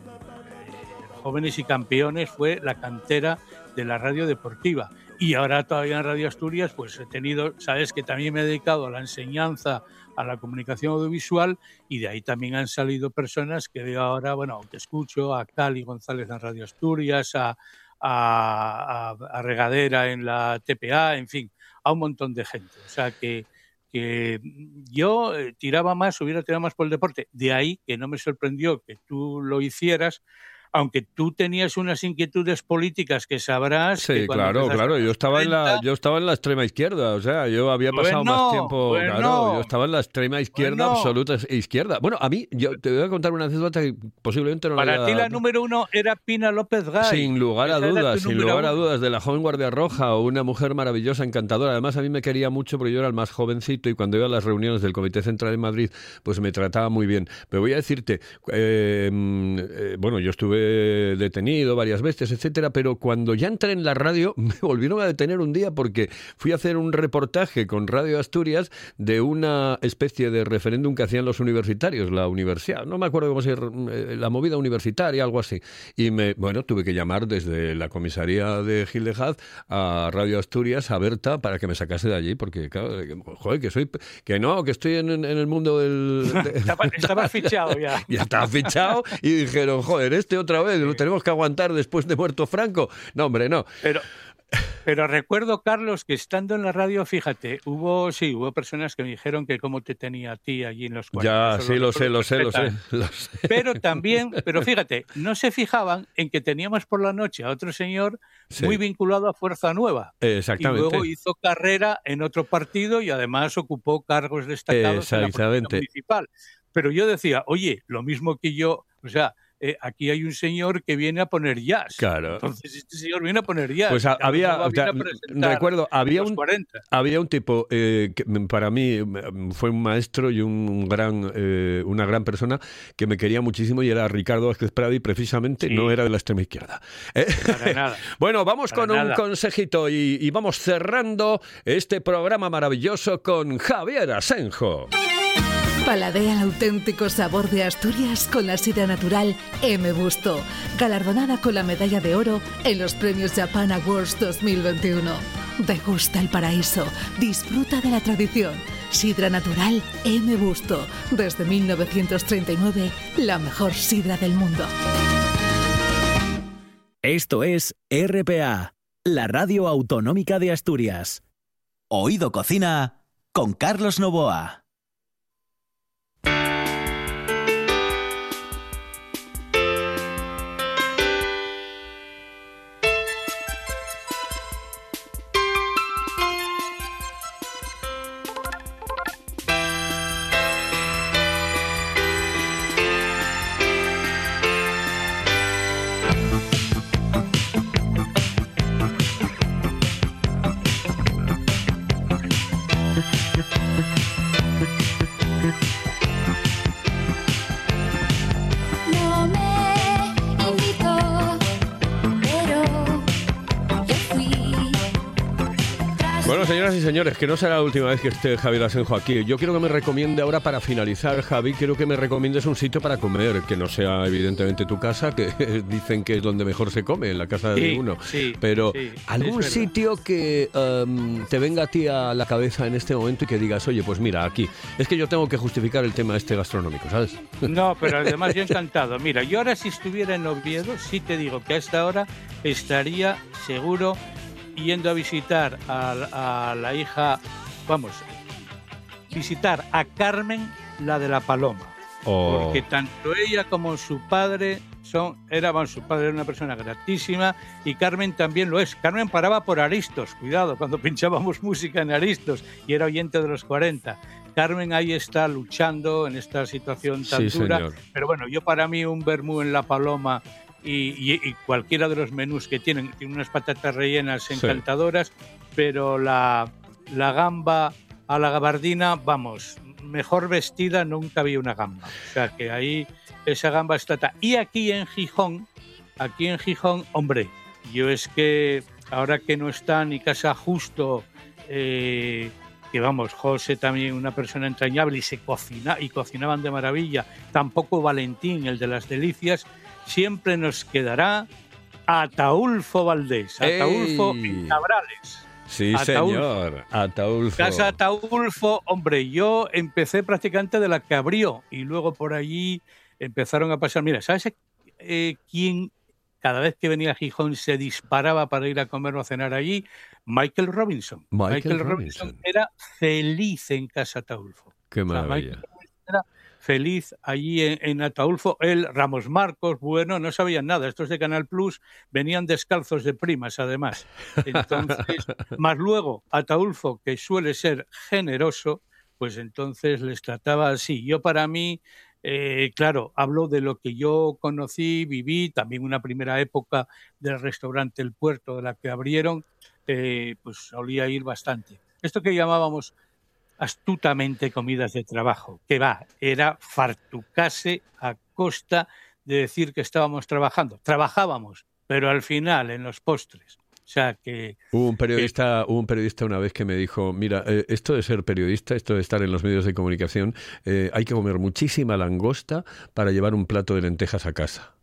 Jóvenes 1.23 1.57
y 1.59 1.63
Campeones 1.63 2.29
fue 2.29 2.59
la 2.61 2.79
cantera 2.79 3.39
de 3.75 3.85
la 3.85 3.97
radio 3.97 4.27
deportiva. 4.27 4.91
Y 5.19 5.35
ahora 5.35 5.65
todavía 5.65 5.97
en 5.97 6.03
Radio 6.03 6.27
Asturias, 6.27 6.73
pues 6.73 6.99
he 6.99 7.05
tenido, 7.05 7.53
sabes 7.59 7.93
que 7.93 8.03
también 8.03 8.33
me 8.33 8.41
he 8.41 8.45
dedicado 8.45 8.87
a 8.87 8.89
la 8.89 8.99
enseñanza, 8.99 9.83
a 10.17 10.23
la 10.23 10.37
comunicación 10.37 10.93
audiovisual, 10.93 11.59
y 11.87 11.99
de 11.99 12.07
ahí 12.07 12.21
también 12.21 12.55
han 12.55 12.67
salido 12.67 13.11
personas 13.11 13.69
que 13.69 13.83
veo 13.83 14.01
ahora, 14.01 14.33
bueno, 14.33 14.59
que 14.69 14.77
escucho, 14.77 15.35
a 15.35 15.45
Cali 15.45 15.83
González 15.83 16.29
en 16.29 16.39
Radio 16.39 16.63
Asturias, 16.63 17.35
a, 17.35 17.57
a, 18.01 19.11
a- 19.11 19.37
a 19.39 19.41
Regadera 19.41 20.11
en 20.11 20.25
la 20.25 20.59
TPA, 20.65 21.17
en 21.17 21.27
fin, 21.27 21.51
a 21.83 21.91
un 21.91 21.99
montón 21.99 22.33
de 22.33 22.45
gente. 22.45 22.81
O 22.81 22.87
sea 22.87 23.11
que, 23.11 23.47
que 23.91 24.39
yo 24.91 25.35
eh, 25.37 25.53
tiraba 25.57 25.95
más, 25.95 26.19
hubiera 26.21 26.43
tirado 26.43 26.61
más 26.61 26.73
por 26.75 26.85
el 26.87 26.91
deporte. 26.91 27.27
De 27.31 27.53
ahí 27.53 27.79
que 27.85 27.97
no 27.97 28.07
me 28.07 28.17
sorprendió 28.17 28.81
que 28.81 28.97
tú 29.05 29.41
lo 29.41 29.61
hicieras, 29.61 30.23
aunque 30.71 31.01
tú 31.01 31.31
tenías 31.31 31.77
unas 31.77 32.03
inquietudes 32.03 32.63
políticas 32.63 33.27
que 33.27 33.39
sabrás. 33.39 34.01
Sí, 34.01 34.27
claro, 34.27 34.67
claro. 34.67 34.97
Yo 34.97 35.11
estaba 35.11 35.41
en 35.41 35.49
la, 35.49 35.63
30, 35.65 35.81
yo 35.83 35.93
estaba 35.93 36.17
en 36.17 36.25
la 36.25 36.33
extrema 36.33 36.65
izquierda, 36.65 37.15
o 37.15 37.21
sea, 37.21 37.47
yo 37.47 37.71
había 37.71 37.91
pasado 37.91 38.23
Bueno, 38.23 38.31
más 38.31 38.51
tiempo, 38.51 38.87
bueno. 38.89 39.15
claro, 39.17 39.53
yo 39.55 39.61
estaba 39.61 39.85
en 39.85 39.91
la 39.91 39.99
extrema 39.99 40.41
izquierda, 40.41 40.87
Bueno. 40.87 40.91
absoluta 40.91 41.37
izquierda. 41.49 41.99
Bueno, 42.01 42.17
a 42.19 42.29
mí, 42.29 42.47
yo 42.51 42.79
te 42.79 42.91
voy 42.91 43.03
a 43.03 43.09
contar 43.09 43.33
una 43.33 43.45
anécdota 43.45 43.81
que 43.81 43.95
posiblemente 44.21 44.69
no 44.69 44.75
Para 44.75 45.05
ti 45.05 45.13
la 45.13 45.29
número 45.29 45.61
uno 45.61 45.87
era 45.91 46.15
Pina 46.15 46.51
López 46.51 46.89
Gay. 46.89 47.03
Sin 47.11 47.39
lugar 47.39 47.71
a 47.71 47.79
dudas, 47.79 48.21
sin 48.21 48.37
lugar 48.37 48.65
a 48.65 48.71
dudas, 48.71 49.01
de 49.01 49.09
la 49.09 49.19
joven 49.19 49.41
Guardia 49.41 49.69
Roja, 49.69 50.15
una 50.15 50.43
mujer 50.43 50.75
maravillosa, 50.75 51.23
encantadora. 51.23 51.71
Además, 51.73 51.97
a 51.97 52.01
mí 52.01 52.09
me 52.09 52.21
quería 52.21 52.49
mucho 52.49 52.77
porque 52.77 52.93
yo 52.93 52.99
era 52.99 53.07
el 53.07 53.13
más 53.13 53.31
jovencito 53.31 53.89
y 53.89 53.93
cuando 53.93 54.17
iba 54.17 54.25
a 54.25 54.29
las 54.29 54.43
reuniones 54.43 54.81
del 54.81 54.93
Comité 54.93 55.21
Central 55.21 55.51
de 55.51 55.57
Madrid, 55.57 55.91
pues 56.23 56.39
me 56.39 56.51
trataba 56.51 56.89
muy 56.89 57.07
bien. 57.07 57.27
Pero 57.49 57.61
voy 57.61 57.73
a 57.73 57.77
decirte, 57.77 58.19
eh, 58.51 59.09
mm, 59.11 59.59
eh, 59.59 59.95
bueno, 59.99 60.19
yo 60.19 60.29
estuve 60.29 60.60
detenido 61.17 61.75
varias 61.75 62.01
veces, 62.01 62.31
etcétera, 62.31 62.71
pero 62.71 62.95
cuando 62.97 63.33
ya 63.35 63.47
entré 63.47 63.71
en 63.71 63.83
la 63.83 63.93
radio, 63.93 64.33
me 64.37 64.53
volvieron 64.61 65.01
a 65.01 65.05
detener 65.05 65.39
un 65.39 65.53
día 65.53 65.71
porque 65.71 66.09
fui 66.37 66.51
a 66.51 66.55
hacer 66.55 66.77
un 66.77 66.93
reportaje 66.93 67.67
con 67.67 67.87
Radio 67.87 68.19
Asturias 68.19 68.71
de 68.97 69.21
una 69.21 69.77
especie 69.81 70.29
de 70.31 70.43
referéndum 70.43 70.95
que 70.95 71.03
hacían 71.03 71.25
los 71.25 71.39
universitarios, 71.39 72.11
la 72.11 72.27
universidad, 72.27 72.85
no 72.85 72.97
me 72.97 73.05
acuerdo 73.05 73.29
cómo 73.29 73.41
se 73.41 73.51
eh, 73.53 74.15
la 74.17 74.29
movida 74.29 74.57
universitaria, 74.57 75.23
algo 75.23 75.39
así. 75.39 75.61
Y 75.95 76.11
me, 76.11 76.33
bueno, 76.35 76.63
tuve 76.63 76.83
que 76.83 76.93
llamar 76.93 77.27
desde 77.27 77.75
la 77.75 77.89
comisaría 77.89 78.61
de 78.61 78.85
Gil 78.85 79.03
de 79.03 79.11
Haz 79.11 79.37
a 79.69 80.09
Radio 80.13 80.39
Asturias, 80.39 80.91
a 80.91 80.97
Berta, 80.97 81.41
para 81.41 81.59
que 81.59 81.67
me 81.67 81.75
sacase 81.75 82.09
de 82.09 82.15
allí, 82.15 82.35
porque, 82.35 82.69
claro, 82.69 82.89
joder, 83.37 83.59
que 83.59 83.69
soy, 83.71 83.89
que 84.23 84.39
no, 84.39 84.63
que 84.63 84.71
estoy 84.71 84.95
en, 84.95 85.09
en 85.09 85.25
el 85.25 85.47
mundo 85.47 85.79
del... 85.79 86.31
de- 86.43 86.59
Estaba, 86.59 86.85
estaba 86.85 87.29
fichado 87.29 87.77
ya. 87.79 88.03
ya 88.07 88.21
estaba 88.23 88.47
fichado 88.47 89.03
y 89.21 89.31
dijeron, 89.33 89.81
joder, 89.81 90.13
este 90.13 90.37
otra 90.59 90.71
vez, 90.71 90.79
lo 90.79 90.95
tenemos 90.95 91.23
que 91.23 91.29
aguantar 91.29 91.73
después 91.73 92.07
de 92.07 92.15
muerto 92.15 92.45
Franco. 92.47 92.89
No, 93.13 93.25
hombre, 93.27 93.49
no. 93.49 93.65
Pero, 93.81 94.01
pero 94.83 95.07
recuerdo, 95.07 95.61
Carlos, 95.61 96.03
que 96.03 96.13
estando 96.13 96.55
en 96.55 96.63
la 96.63 96.71
radio, 96.73 97.05
fíjate, 97.05 97.59
hubo, 97.65 98.11
sí, 98.11 98.35
hubo 98.35 98.51
personas 98.51 98.95
que 98.95 99.03
me 99.03 99.09
dijeron 99.09 99.45
que 99.45 99.59
cómo 99.59 99.81
te 99.81 99.95
tenía 99.95 100.33
a 100.33 100.35
ti 100.37 100.65
allí 100.65 100.87
en 100.87 100.95
los 100.95 101.07
Ya, 101.21 101.21
cuartos. 101.57 101.65
sí, 101.67 101.75
lo 101.75 101.91
sé, 101.93 102.09
lo 102.09 102.21
sé, 102.23 102.39
lo 102.43 102.51
sé. 102.51 102.71
lo 102.91 103.07
sé. 103.07 103.29
Pero 103.47 103.75
también, 103.75 104.31
pero 104.45 104.61
fíjate, 104.61 105.05
no 105.15 105.35
se 105.35 105.51
fijaban 105.51 106.07
en 106.15 106.29
que 106.29 106.41
teníamos 106.41 106.85
por 106.85 107.01
la 107.01 107.13
noche 107.13 107.43
a 107.43 107.49
otro 107.49 107.71
señor 107.71 108.19
Sí. 108.49 108.65
muy 108.65 108.75
vinculado 108.75 109.29
a 109.29 109.33
Fuerza 109.33 109.73
Nueva. 109.73 110.13
Exactamente. 110.19 110.85
Y 110.85 110.89
luego 110.89 111.05
hizo 111.05 111.35
carrera 111.35 112.01
en 112.03 112.21
otro 112.21 112.43
partido 112.43 113.01
y 113.01 113.09
además 113.09 113.57
ocupó 113.57 114.01
cargos 114.01 114.45
destacados 114.47 115.13
en 115.13 115.21
la 115.21 115.61
municipal. 115.61 116.27
Pero 116.73 116.91
yo 116.91 117.07
decía, 117.07 117.43
oye, 117.47 117.83
lo 117.87 118.03
mismo 118.03 118.37
que 118.37 118.53
yo, 118.53 118.85
o 119.03 119.07
sea, 119.07 119.35
eh, 119.61 119.77
aquí 119.79 120.09
hay 120.09 120.23
un 120.23 120.33
señor 120.33 120.83
que 120.83 120.95
viene 120.95 121.21
a 121.21 121.27
poner 121.27 121.59
jazz. 121.61 121.95
Claro. 121.97 122.33
Entonces 122.33 122.75
este 122.75 122.97
señor 122.97 123.23
viene 123.23 123.39
a 123.39 123.43
poner 123.43 123.73
jazz. 123.73 123.89
Pues 123.91 124.05
a- 124.05 124.17
había, 124.19 124.59
o 124.61 124.71
sea, 124.71 124.91
presentar 124.91 125.53
recuerdo, 125.53 125.87
había 125.91 126.23
un, 126.23 126.35
40. 126.35 126.79
había 126.89 127.19
un 127.21 127.27
tipo 127.27 127.67
eh, 127.69 128.11
que 128.15 128.25
mm, 128.25 128.47
para 128.47 128.69
mí 128.71 128.99
mm, 129.01 129.51
fue 129.51 129.69
un 129.69 129.81
maestro 129.81 130.31
y 130.31 130.41
un 130.41 130.89
gran, 130.89 131.31
eh, 131.35 131.83
una 131.85 132.05
gran 132.05 132.23
persona 132.23 132.59
que 132.95 133.07
me 133.07 133.17
quería 133.17 133.41
muchísimo 133.41 133.83
y 133.83 133.89
era 133.89 134.07
Ricardo 134.07 134.47
Vázquez 134.47 134.71
Prado 134.71 134.93
y 134.93 134.99
precisamente 134.99 135.67
Sí. 135.67 135.73
no 135.75 135.91
era 135.91 136.03
de 136.03 136.09
la 136.09 136.17
extrema 136.17 136.41
izquierda. 136.41 136.81
Para 137.13 137.73
nada. 137.73 137.97
Bueno, 138.19 138.43
vamos 138.43 138.71
Para 138.71 138.87
con 138.87 138.97
un 138.97 139.13
consejito 139.13 139.89
y, 139.89 140.17
y 140.19 140.31
vamos 140.31 140.57
cerrando 140.57 141.39
este 141.65 142.01
programa 142.01 142.49
maravilloso 142.49 143.21
con 143.21 143.57
Javier 143.59 144.11
Asenjo. 144.11 144.87
Paladea 145.85 146.33
el 146.33 146.39
auténtico 146.39 147.09
sabor 147.09 147.49
de 147.49 147.63
Asturias 147.63 148.29
con 148.31 148.45
la 148.45 148.57
sidra 148.57 148.85
natural 148.85 149.35
M. 149.63 149.91
Busto, 149.93 150.39
galardonada 150.77 151.41
con 151.41 151.55
la 151.55 151.63
medalla 151.63 151.99
de 151.99 152.15
oro 152.15 152.39
en 152.63 152.77
los 152.77 152.93
premios 152.93 153.33
Japan 153.33 153.71
Awards 153.71 154.17
2021. 154.19 155.11
Degusta 155.57 156.21
el 156.21 156.29
paraíso, 156.29 156.85
disfruta 157.19 157.81
de 157.81 157.89
la 157.89 157.99
tradición. 157.99 158.53
Sidra 158.91 159.29
natural 159.29 159.81
M. 160.05 160.35
Busto, 160.35 160.85
desde 161.09 161.45
1939, 161.45 162.91
la 163.17 163.39
mejor 163.39 163.73
sidra 163.73 164.17
del 164.17 164.35
mundo. 164.35 164.63
Esto 167.01 167.43
es 167.43 167.75
RPA, 167.89 168.75
la 169.03 169.27
radio 169.27 169.67
autonómica 169.67 170.37
de 170.37 170.51
Asturias. 170.51 171.23
Oído 171.89 172.31
Cocina 172.31 173.01
con 173.33 173.53
Carlos 173.53 173.99
Novoa. 173.99 174.60
Y 216.81 216.83
señores, 216.83 217.15
que 217.17 217.27
no 217.27 217.37
será 217.37 217.55
la 217.55 217.61
última 217.61 217.87
vez 217.87 218.01
que 218.01 218.07
esté 218.07 218.37
Javier 218.37 218.63
Asenjo 218.63 218.95
aquí. 218.95 219.23
Yo 219.23 219.37
quiero 219.37 219.53
que 219.53 219.59
me 219.59 219.67
recomiende 219.67 220.23
ahora 220.23 220.39
para 220.39 220.59
finalizar, 220.59 221.21
Javi, 221.21 221.53
quiero 221.53 221.77
que 221.77 221.85
me 221.85 221.95
recomiendes 221.95 222.47
un 222.47 222.55
sitio 222.55 222.81
para 222.81 222.97
comer, 222.97 223.43
que 223.47 223.55
no 223.55 223.67
sea 223.67 224.05
evidentemente 224.07 224.65
tu 224.65 224.79
casa, 224.79 225.15
que 225.15 225.31
dicen 225.67 226.03
que 226.03 226.17
es 226.17 226.23
donde 226.23 226.43
mejor 226.43 226.71
se 226.71 226.83
come, 226.83 227.11
en 227.11 227.19
la 227.19 227.27
casa 227.27 227.53
de 227.53 227.77
uno. 227.77 227.97
sí, 228.01 228.33
Pero 228.39 228.71
sí, 228.73 228.91
algún 229.07 229.43
sitio 229.43 229.95
que 229.95 230.49
em, 230.53 231.23
te 231.27 231.37
venga 231.37 231.63
a 231.63 231.67
ti 231.67 231.87
a 231.87 232.15
la 232.15 232.25
cabeza 232.25 232.65
en 232.65 232.73
este 232.73 232.95
momento 232.95 233.25
y 233.25 233.27
que 233.27 233.37
digas, 233.37 233.67
oye, 233.67 233.83
pues 233.83 233.99
mira, 233.99 234.25
aquí. 234.25 234.49
Es 234.79 234.87
que 234.87 234.97
yo 234.97 235.07
tengo 235.07 235.29
que 235.29 235.37
justificar 235.37 235.85
el 235.85 235.93
tema 235.93 236.17
este 236.17 236.35
gastronómico, 236.35 236.89
¿sabes? 236.89 237.15
No, 237.41 237.75
pero 237.79 237.99
además 237.99 238.33
yo 238.33 238.43
encantado. 238.43 238.97
Mira, 238.97 239.23
yo 239.23 239.39
ahora 239.39 239.55
si 239.55 239.67
estuviera 239.67 240.15
en 240.15 240.25
Oviedo, 240.25 240.77
sí 240.77 240.99
te 240.99 241.17
digo 241.17 241.43
que 241.43 241.55
a 241.55 241.57
esta 241.57 241.85
hora 241.85 242.07
estaría 242.43 243.17
seguro 243.45 243.97
yendo 244.55 244.89
a 244.89 244.93
visitar 244.93 245.57
a, 245.67 246.51
a 246.51 246.55
la 246.55 246.73
hija, 246.73 247.19
vamos, 247.67 247.91
visitar 249.13 249.65
a 249.71 249.85
Carmen, 249.85 250.51
la 250.79 250.99
de 250.99 251.09
la 251.09 251.19
Paloma. 251.19 251.67
Oh. 252.05 252.39
Porque 252.45 252.61
tanto 252.63 253.13
ella 253.15 253.43
como 253.43 253.77
su 253.77 253.99
padre 254.07 254.59
son, 254.81 255.17
era, 255.29 255.51
bueno, 255.51 255.67
su 255.67 255.81
padre 255.81 256.05
era 256.05 256.13
una 256.15 256.25
persona 256.25 256.55
gratísima 256.55 257.35
y 257.63 257.75
Carmen 257.75 258.13
también 258.13 258.49
lo 258.49 258.59
es. 258.59 258.75
Carmen 258.75 259.07
paraba 259.09 259.43
por 259.43 259.59
Aristos, 259.59 260.15
cuidado, 260.15 260.57
cuando 260.57 260.77
pinchábamos 260.81 261.43
música 261.43 261.81
en 261.81 261.91
Aristos 261.91 262.43
y 262.67 262.73
era 262.73 262.85
oyente 262.85 263.21
de 263.21 263.27
los 263.27 263.43
40. 263.43 263.99
Carmen 264.33 264.73
ahí 264.73 264.93
está 264.93 265.27
luchando 265.27 266.07
en 266.07 266.15
esta 266.15 266.45
situación 266.45 267.03
tan 267.05 267.29
Sí, 267.29 267.37
dura. 267.37 267.57
señor. 267.57 267.75
Pero 267.93 268.07
bueno, 268.07 268.27
yo 268.29 268.41
para 268.41 268.67
mí 268.67 268.85
un 268.85 269.01
vermú 269.01 269.41
en 269.41 269.51
la 269.53 269.61
paloma 269.61 270.23
y, 270.63 271.33
cualquiera 271.45 271.89
de 271.89 271.95
los 271.95 272.11
menús 272.11 272.47
que 272.47 272.59
tienen, 272.59 272.91
tiene 272.97 273.13
unas 273.15 273.29
patatas 273.29 273.75
rellenas 273.75 274.23
Sí. 274.23 274.33
encantadoras, 274.35 275.11
pero 275.55 275.97
la, 275.97 276.51
la 276.95 277.11
gamba 277.13 277.73
a 278.07 278.19
la 278.19 278.29
gabardina, 278.29 278.95
vamos, 278.95 279.57
mejor 279.83 280.27
vestida 280.29 280.85
nunca 280.85 281.23
vi 281.23 281.37
una 281.37 281.53
gamba. 281.55 281.87
O 281.87 282.13
sea 282.13 282.35
que 282.35 282.51
ahí 282.51 282.85
esa 283.25 283.49
gamba 283.49 283.75
está. 283.75 283.97
ta- 283.97 284.13
Y 284.21 284.35
aquí 284.35 284.71
en 284.71 284.85
Gijón, 284.87 285.47
aquí 285.97 286.27
en 286.27 286.37
Gijón, 286.39 286.85
hombre, 286.91 287.29
yo 287.73 287.89
es 287.89 288.07
que 288.09 288.63
ahora 288.89 289.19
que 289.19 289.37
no 289.37 289.49
está 289.49 289.83
ni 289.85 289.99
Casa 289.99 290.33
Justo, 290.33 291.03
eh, 291.47 292.29
que 292.71 292.79
vamos, 292.79 293.13
José 293.13 293.57
también 293.57 293.93
una 293.93 294.15
persona 294.15 294.47
entrañable 294.47 294.97
y 294.97 295.01
se 295.01 295.17
cocina 295.17 295.77
y 295.79 295.89
cocinaban 295.89 296.41
de 296.41 296.51
maravilla, 296.51 297.05
tampoco 297.33 297.81
Valentín, 297.81 298.47
el 298.47 298.57
de 298.59 298.67
las 298.67 298.87
delicias, 298.87 299.45
siempre 299.85 300.37
nos 300.37 300.65
quedará 300.65 301.27
Ataulfo 301.85 302.85
Valdés, 302.85 303.41
Ataulfo 303.41 304.15
en 304.15 304.47
Cabrales. 304.47 305.25
Sí, 305.47 305.73
Ataulfo. 305.75 306.13
señor. 306.13 306.65
Ataulfo. 306.71 307.37
Casa 307.37 307.67
Ataulfo, 307.67 308.61
hombre, 308.65 309.09
yo 309.09 309.49
empecé 309.51 310.01
prácticamente 310.03 310.59
de 310.59 310.67
la 310.69 310.79
que 310.79 310.95
abrió 310.95 311.43
y 311.51 311.63
luego 311.63 311.93
por 311.93 312.13
allí 312.13 312.61
empezaron 312.99 313.51
a 313.51 313.57
pasar. 313.57 313.83
Mira, 313.83 314.01
¿sabes 314.01 314.31
eh, 314.79 315.15
quién 315.29 315.71
cada 316.19 316.39
vez 316.39 316.55
que 316.55 316.69
venía 316.69 316.91
a 316.91 316.95
Gijón 316.95 317.35
se 317.35 317.57
disparaba 317.57 318.29
para 318.29 318.47
ir 318.47 318.59
a 318.59 318.67
comer 318.67 318.95
o 318.95 319.01
a 319.01 319.03
cenar 319.03 319.33
allí? 319.33 319.65
Michael 320.05 320.47
Robinson. 320.47 321.05
Michael 321.09 321.59
Robinson. 321.59 322.09
Robinson. 322.09 322.21
era 322.23 322.49
feliz 322.79 323.51
en 323.51 323.67
Casa 323.67 323.99
Ataulfo. 323.99 324.53
Qué 324.69 324.83
O 324.83 324.87
sea, 324.87 326.05
feliz 326.41 326.95
allí 327.03 327.41
en, 327.41 327.59
en 327.61 327.81
Ataulfo. 327.81 328.35
Él, 328.39 328.67
Ramos 328.73 329.07
Marcos, 329.07 329.59
bueno, 329.59 329.99
no 329.99 330.11
sabían 330.11 330.47
nada. 330.47 330.67
Estos 330.67 330.89
de 330.89 330.99
Canal 330.99 331.27
Plus 331.27 331.61
venían 331.91 332.25
descalzos 332.25 332.83
de 332.83 332.93
primas, 332.93 333.39
además. 333.39 333.87
Entonces, 334.25 335.05
más 335.37 335.57
luego, 335.57 336.03
Ataulfo, 336.09 336.81
que 336.83 336.97
suele 336.97 337.33
ser 337.35 337.67
generoso, 337.89 338.61
pues 338.97 339.17
entonces 339.17 339.81
les 339.81 340.01
trataba 340.01 340.49
así. 340.49 340.83
Yo 340.83 341.01
para 341.01 341.27
mí, 341.27 341.61
eh, 342.03 342.51
claro, 342.55 342.91
hablo 342.95 343.27
de 343.27 343.41
lo 343.41 343.59
que 343.59 343.75
yo 343.75 344.17
conocí, 344.19 344.85
viví, 344.85 345.29
también 345.29 345.63
una 345.63 345.81
primera 345.81 346.19
época 346.19 346.67
del 346.99 347.19
restaurante 347.19 347.83
El 347.83 347.93
Puerto, 347.93 348.37
de 348.37 348.41
la 348.41 348.55
que 348.55 348.69
abrieron, 348.69 349.23
eh, 349.67 350.15
pues 350.23 350.37
solía 350.37 350.87
ir 350.87 351.03
bastante. 351.03 351.59
Esto 351.83 352.01
que 352.01 352.15
llamábamos 352.15 352.73
astutamente 353.41 354.29
comidas 354.29 354.73
de 354.73 354.83
trabajo, 354.83 355.41
que 355.47 355.57
va, 355.57 355.87
era 355.99 356.37
fartucase 356.39 357.63
a 357.79 357.95
costa 358.13 358.67
de 359.03 359.15
decir 359.15 359.51
que 359.51 359.61
estábamos 359.61 360.05
trabajando. 360.05 360.59
Trabajábamos, 360.61 361.47
pero 361.65 361.89
al 361.89 362.03
final, 362.03 362.51
en 362.51 362.61
los 362.61 362.81
postres. 362.81 363.39
O 363.39 363.73
sea 363.73 363.95
que 363.95 364.37
Hubo 364.51 364.69
un 364.69 364.77
periodista, 364.77 365.45
hubo 365.47 365.57
un 365.57 365.65
periodista 365.65 366.05
una 366.05 366.19
vez 366.19 366.33
que 366.33 366.45
me 366.45 366.55
dijo, 366.55 366.93
mira, 366.93 367.23
eh, 367.25 367.45
esto 367.47 367.73
de 367.73 367.81
ser 367.81 368.03
periodista, 368.03 368.55
esto 368.55 368.75
de 368.75 368.81
estar 368.81 369.01
en 369.01 369.11
los 369.11 369.23
medios 369.23 369.43
de 369.43 369.55
comunicación, 369.55 370.13
eh, 370.45 370.69
hay 370.71 370.85
que 370.85 370.93
comer 370.93 371.17
muchísima 371.17 371.77
langosta 371.77 372.45
para 372.75 372.91
llevar 372.91 373.15
un 373.15 373.25
plato 373.25 373.55
de 373.55 373.61
lentejas 373.61 374.05
a 374.05 374.13
casa. 374.13 374.55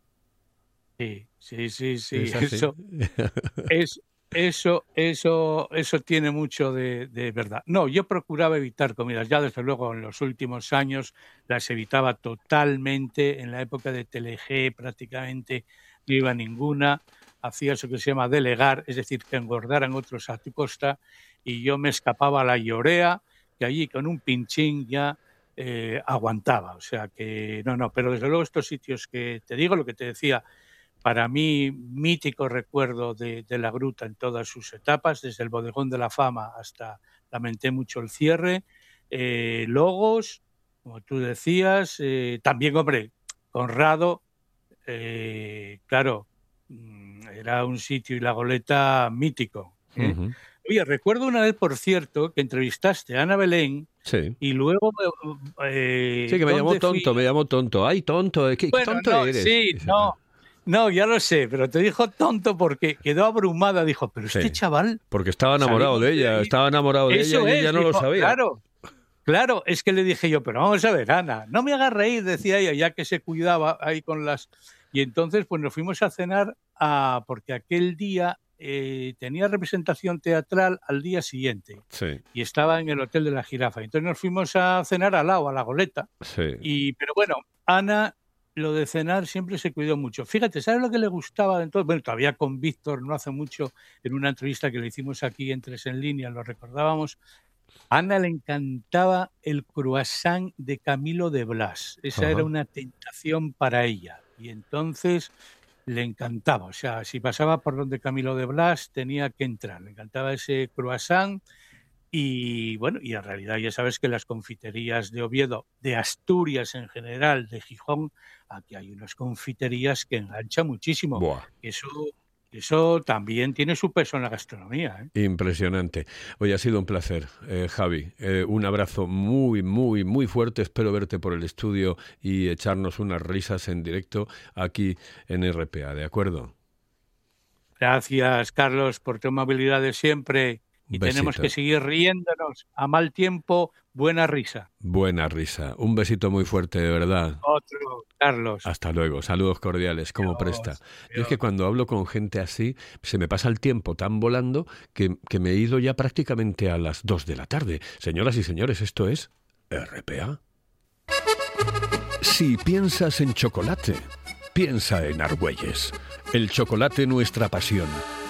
Sí, 0.98 1.26
sí, 1.40 1.68
sí, 1.70 1.98
sí. 1.98 2.16
Eso, 2.16 2.76
es, 3.70 4.00
eso, 4.30 4.84
eso, 4.94 5.68
eso 5.72 6.00
tiene 6.00 6.30
mucho 6.30 6.72
de, 6.72 7.32
verdad. 7.34 7.62
No, 7.66 7.88
yo 7.88 8.04
procuraba 8.04 8.56
evitar 8.56 8.94
comidas. 8.94 9.28
Ya 9.28 9.40
desde 9.40 9.62
luego 9.62 9.94
en 9.94 10.02
los 10.02 10.20
últimos 10.20 10.72
años 10.72 11.14
las 11.46 11.70
evitaba 11.70 12.14
totalmente. 12.14 13.40
En 13.40 13.50
la 13.50 13.62
época 13.62 13.90
de 13.90 14.04
Teleg 14.04 14.74
prácticamente 14.76 15.64
no 16.06 16.14
iba 16.14 16.34
ninguna. 16.34 17.02
Hacía 17.40 17.72
eso 17.72 17.88
que 17.88 17.98
se 17.98 18.10
llama 18.10 18.28
delegar, 18.28 18.84
es 18.86 18.96
decir, 18.96 19.22
que 19.24 19.36
engordaran 19.36 19.94
otros 19.94 20.28
a 20.28 20.38
tu 20.38 20.52
costa. 20.52 20.98
Y 21.44 21.62
yo 21.62 21.78
me 21.78 21.88
escapaba 21.88 22.42
a 22.42 22.44
la 22.44 22.58
llorea, 22.58 23.22
que 23.58 23.64
allí 23.64 23.88
con 23.88 24.06
un 24.06 24.20
pinchín 24.20 24.86
ya 24.86 25.16
eh, 25.56 26.02
aguantaba. 26.06 26.74
O 26.76 26.80
sea 26.80 27.08
que 27.08 27.62
no, 27.64 27.76
no, 27.76 27.90
pero 27.92 28.12
desde 28.12 28.28
luego 28.28 28.42
estos 28.42 28.66
sitios 28.66 29.06
que 29.06 29.40
te 29.46 29.56
digo, 29.56 29.74
lo 29.74 29.84
que 29.84 29.94
te 29.94 30.04
decía, 30.04 30.44
para 31.02 31.28
mí 31.28 31.70
mítico 31.70 32.48
recuerdo 32.48 33.14
de, 33.14 33.42
de 33.44 33.58
la 33.58 33.70
gruta 33.70 34.06
en 34.06 34.14
todas 34.14 34.48
sus 34.48 34.72
etapas, 34.72 35.20
desde 35.20 35.42
el 35.44 35.48
bodegón 35.48 35.90
de 35.90 35.98
la 35.98 36.10
fama 36.10 36.52
hasta, 36.58 37.00
lamenté 37.30 37.70
mucho 37.70 38.00
el 38.00 38.10
cierre, 38.10 38.64
eh, 39.10 39.64
Logos, 39.68 40.42
como 40.82 41.00
tú 41.00 41.18
decías, 41.18 41.96
eh, 41.98 42.40
también, 42.42 42.76
hombre, 42.76 43.10
Conrado, 43.50 44.22
eh, 44.86 45.80
claro, 45.86 46.26
mm, 46.68 47.28
era 47.28 47.64
un 47.64 47.78
sitio 47.78 48.16
y 48.16 48.20
la 48.20 48.32
goleta 48.32 49.08
mítico. 49.12 49.76
¿eh? 49.96 50.14
Oye, 50.68 50.84
recuerdo 50.84 51.26
una 51.26 51.40
vez, 51.40 51.54
por 51.54 51.76
cierto, 51.76 52.32
que 52.32 52.42
entrevistaste 52.42 53.16
a 53.16 53.22
Ana 53.22 53.36
Belén 53.36 53.88
Sí. 54.02 54.36
y 54.40 54.52
luego... 54.52 54.92
eh, 55.64 56.26
Sí, 56.28 56.38
que 56.38 56.44
me 56.46 56.52
llamó 56.52 56.74
tonto, 56.78 57.14
me 57.14 57.22
llamó 57.22 57.46
tonto. 57.46 57.86
Ay, 57.86 58.02
tonto, 58.02 58.48
¿qué 58.56 58.68
Bueno, 58.70 58.92
tonto 58.92 59.10
no, 59.10 59.26
eres? 59.26 59.44
Sí, 59.44 59.70
no, 59.86 60.16
no, 60.68 60.90
ya 60.90 61.06
lo 61.06 61.18
sé, 61.18 61.48
pero 61.48 61.68
te 61.70 61.78
dijo 61.80 62.08
tonto 62.10 62.56
porque 62.56 62.96
quedó 62.96 63.24
abrumada. 63.24 63.84
Dijo, 63.84 64.08
pero 64.12 64.26
este 64.26 64.42
Sí. 64.42 64.50
chaval. 64.50 65.00
Porque 65.08 65.30
estaba 65.30 65.56
enamorado 65.56 65.98
de 65.98 66.12
ella, 66.12 66.40
estaba 66.40 66.68
enamorado 66.68 67.08
de 67.08 67.20
Eso 67.20 67.40
ella 67.46 67.48
y 67.48 67.52
es, 67.58 67.60
ella 67.62 67.72
no 67.72 67.82
lo 67.82 67.92
sabía. 67.92 68.20
Claro, 68.24 68.62
claro, 69.24 69.62
es 69.66 69.82
que 69.82 69.92
le 69.92 70.04
dije 70.04 70.28
yo, 70.30 70.42
pero 70.42 70.60
vamos 70.62 70.84
a 70.84 70.92
ver, 70.92 71.10
Ana, 71.10 71.44
no 71.48 71.62
me 71.62 71.72
hagas 71.72 71.92
reír, 71.92 72.22
decía 72.24 72.58
ella, 72.58 72.72
ya 72.72 72.90
que 72.90 73.04
se 73.04 73.20
cuidaba 73.20 73.78
ahí 73.80 74.02
con 74.02 74.24
las. 74.24 74.48
Y 74.92 75.00
entonces, 75.02 75.44
pues 75.46 75.60
nos 75.60 75.72
fuimos 75.74 76.02
a 76.02 76.10
cenar 76.10 76.56
a, 76.78 77.24
porque 77.26 77.52
aquel 77.52 77.96
día 77.96 78.38
eh, 78.58 79.14
tenía 79.18 79.46
representación 79.48 80.18
teatral 80.20 80.80
al 80.88 81.00
día 81.00 81.22
siguiente 81.22 81.80
Sí, 81.90 82.20
y 82.32 82.40
estaba 82.42 82.80
en 82.80 82.88
el 82.88 83.00
Hotel 83.00 83.22
de 83.24 83.30
la 83.30 83.42
Jirafa. 83.44 83.82
Entonces 83.82 84.06
nos 84.08 84.18
fuimos 84.18 84.56
a 84.56 84.82
cenar 84.84 85.14
al 85.14 85.26
lado, 85.28 85.48
a 85.48 85.52
la 85.52 85.62
goleta. 85.62 86.08
sí. 86.20 86.42
Y, 86.60 86.92
pero 86.94 87.12
bueno, 87.14 87.36
Ana, 87.66 88.16
lo 88.58 88.72
de 88.72 88.86
cenar 88.86 89.26
siempre 89.26 89.58
se 89.58 89.72
cuidó 89.72 89.96
mucho. 89.96 90.26
Fíjate, 90.26 90.60
¿sabes 90.60 90.80
lo 90.80 90.90
que 90.90 90.98
le 90.98 91.08
gustaba 91.08 91.58
de 91.58 91.68
todo? 91.68 91.84
Bueno, 91.84 92.02
todavía 92.02 92.34
con 92.34 92.60
Víctor, 92.60 93.02
no 93.02 93.14
hace 93.14 93.30
mucho, 93.30 93.72
en 94.02 94.14
una 94.14 94.28
entrevista 94.28 94.70
que 94.70 94.78
le 94.78 94.88
hicimos 94.88 95.22
aquí 95.22 95.50
en 95.50 95.60
Tres 95.60 95.86
en 95.86 96.00
Línea, 96.00 96.30
lo 96.30 96.42
recordábamos. 96.42 97.18
A 97.90 97.98
Ana 97.98 98.18
le 98.18 98.28
encantaba 98.28 99.30
el 99.42 99.64
croissant 99.64 100.52
de 100.56 100.78
Camilo 100.78 101.30
de 101.30 101.44
Blas. 101.44 101.98
Esa 102.02 102.22
Ajá. 102.22 102.30
era 102.32 102.44
una 102.44 102.64
tentación 102.64 103.52
para 103.52 103.84
ella. 103.84 104.20
Y 104.38 104.50
entonces 104.50 105.30
le 105.86 106.02
encantaba. 106.02 106.66
O 106.66 106.72
sea, 106.72 107.04
si 107.04 107.20
pasaba 107.20 107.58
por 107.58 107.76
donde 107.76 107.98
Camilo 107.98 108.36
de 108.36 108.44
Blas, 108.44 108.90
tenía 108.92 109.30
que 109.30 109.44
entrar. 109.44 109.80
Le 109.80 109.90
encantaba 109.90 110.32
ese 110.32 110.70
croissant. 110.74 111.42
Y 112.10 112.76
bueno, 112.78 112.98
y 113.02 113.14
en 113.14 113.22
realidad 113.22 113.58
ya 113.58 113.70
sabes 113.70 113.98
que 113.98 114.08
las 114.08 114.24
confiterías 114.24 115.10
de 115.10 115.22
Oviedo, 115.22 115.66
de 115.80 115.96
Asturias 115.96 116.74
en 116.74 116.88
general, 116.88 117.48
de 117.48 117.60
Gijón, 117.60 118.12
aquí 118.48 118.74
hay 118.74 118.90
unas 118.90 119.14
confiterías 119.14 120.06
que 120.06 120.16
enganchan 120.16 120.66
muchísimo. 120.66 121.20
Buah. 121.20 121.42
Eso, 121.60 121.88
eso 122.50 123.02
también 123.02 123.52
tiene 123.52 123.76
su 123.76 123.92
peso 123.92 124.16
en 124.16 124.22
la 124.22 124.30
gastronomía. 124.30 125.10
¿eh? 125.14 125.24
Impresionante. 125.24 126.06
Oye, 126.38 126.54
ha 126.54 126.58
sido 126.58 126.78
un 126.78 126.86
placer, 126.86 127.28
eh, 127.46 127.68
Javi. 127.68 128.12
Eh, 128.18 128.44
un 128.48 128.64
abrazo 128.64 129.06
muy, 129.06 129.62
muy, 129.62 130.04
muy 130.04 130.26
fuerte. 130.26 130.62
Espero 130.62 130.92
verte 130.92 131.18
por 131.18 131.34
el 131.34 131.42
estudio 131.42 131.98
y 132.22 132.48
echarnos 132.48 133.00
unas 133.00 133.20
risas 133.20 133.68
en 133.68 133.82
directo 133.82 134.28
aquí 134.54 134.96
en 135.26 135.44
RPA, 135.44 135.94
¿de 135.94 136.04
acuerdo? 136.04 136.54
Gracias, 137.78 138.50
Carlos, 138.50 138.98
por 138.98 139.20
tu 139.20 139.28
amabilidad 139.28 139.82
de 139.82 139.92
siempre. 139.92 140.62
Y 140.88 140.98
Besito. 140.98 141.16
tenemos 141.16 141.36
que 141.36 141.50
seguir 141.50 141.82
riéndonos. 141.82 142.66
A 142.74 142.86
mal 142.86 143.12
tiempo, 143.12 143.72
buena 143.92 144.26
risa. 144.26 144.70
Buena 144.80 145.28
risa. 145.28 145.74
Un 145.76 145.94
besito 145.94 146.30
muy 146.30 146.44
fuerte, 146.44 146.80
de 146.80 146.90
verdad. 146.90 147.38
Otro, 147.42 148.04
Carlos. 148.18 148.64
Hasta 148.64 148.92
luego. 148.92 149.20
Saludos 149.20 149.60
cordiales, 149.60 150.12
como 150.14 150.38
presta. 150.38 150.78
Yo 151.14 151.22
es 151.22 151.28
que 151.28 151.36
cuando 151.36 151.66
hablo 151.66 151.86
con 151.86 152.06
gente 152.06 152.40
así, 152.40 152.74
se 153.02 153.18
me 153.18 153.28
pasa 153.28 153.48
el 153.48 153.60
tiempo 153.60 153.96
tan 153.96 154.18
volando 154.18 154.66
que, 154.94 155.16
que 155.28 155.38
me 155.38 155.50
he 155.50 155.56
ido 155.56 155.78
ya 155.78 155.94
prácticamente 155.94 156.70
a 156.70 156.78
las 156.78 157.02
2 157.04 157.26
de 157.26 157.36
la 157.36 157.46
tarde. 157.46 157.80
Señoras 157.98 158.36
y 158.36 158.42
señores, 158.42 158.80
esto 158.80 159.08
es 159.08 159.30
RPA. 159.70 160.40
Si 162.22 162.56
piensas 162.56 163.20
en 163.20 163.34
chocolate, 163.34 163.94
piensa 164.54 165.06
en 165.06 165.20
Argüelles. 165.20 165.92
El 166.32 166.50
chocolate 166.50 167.06
nuestra 167.06 167.48
pasión. 167.48 167.88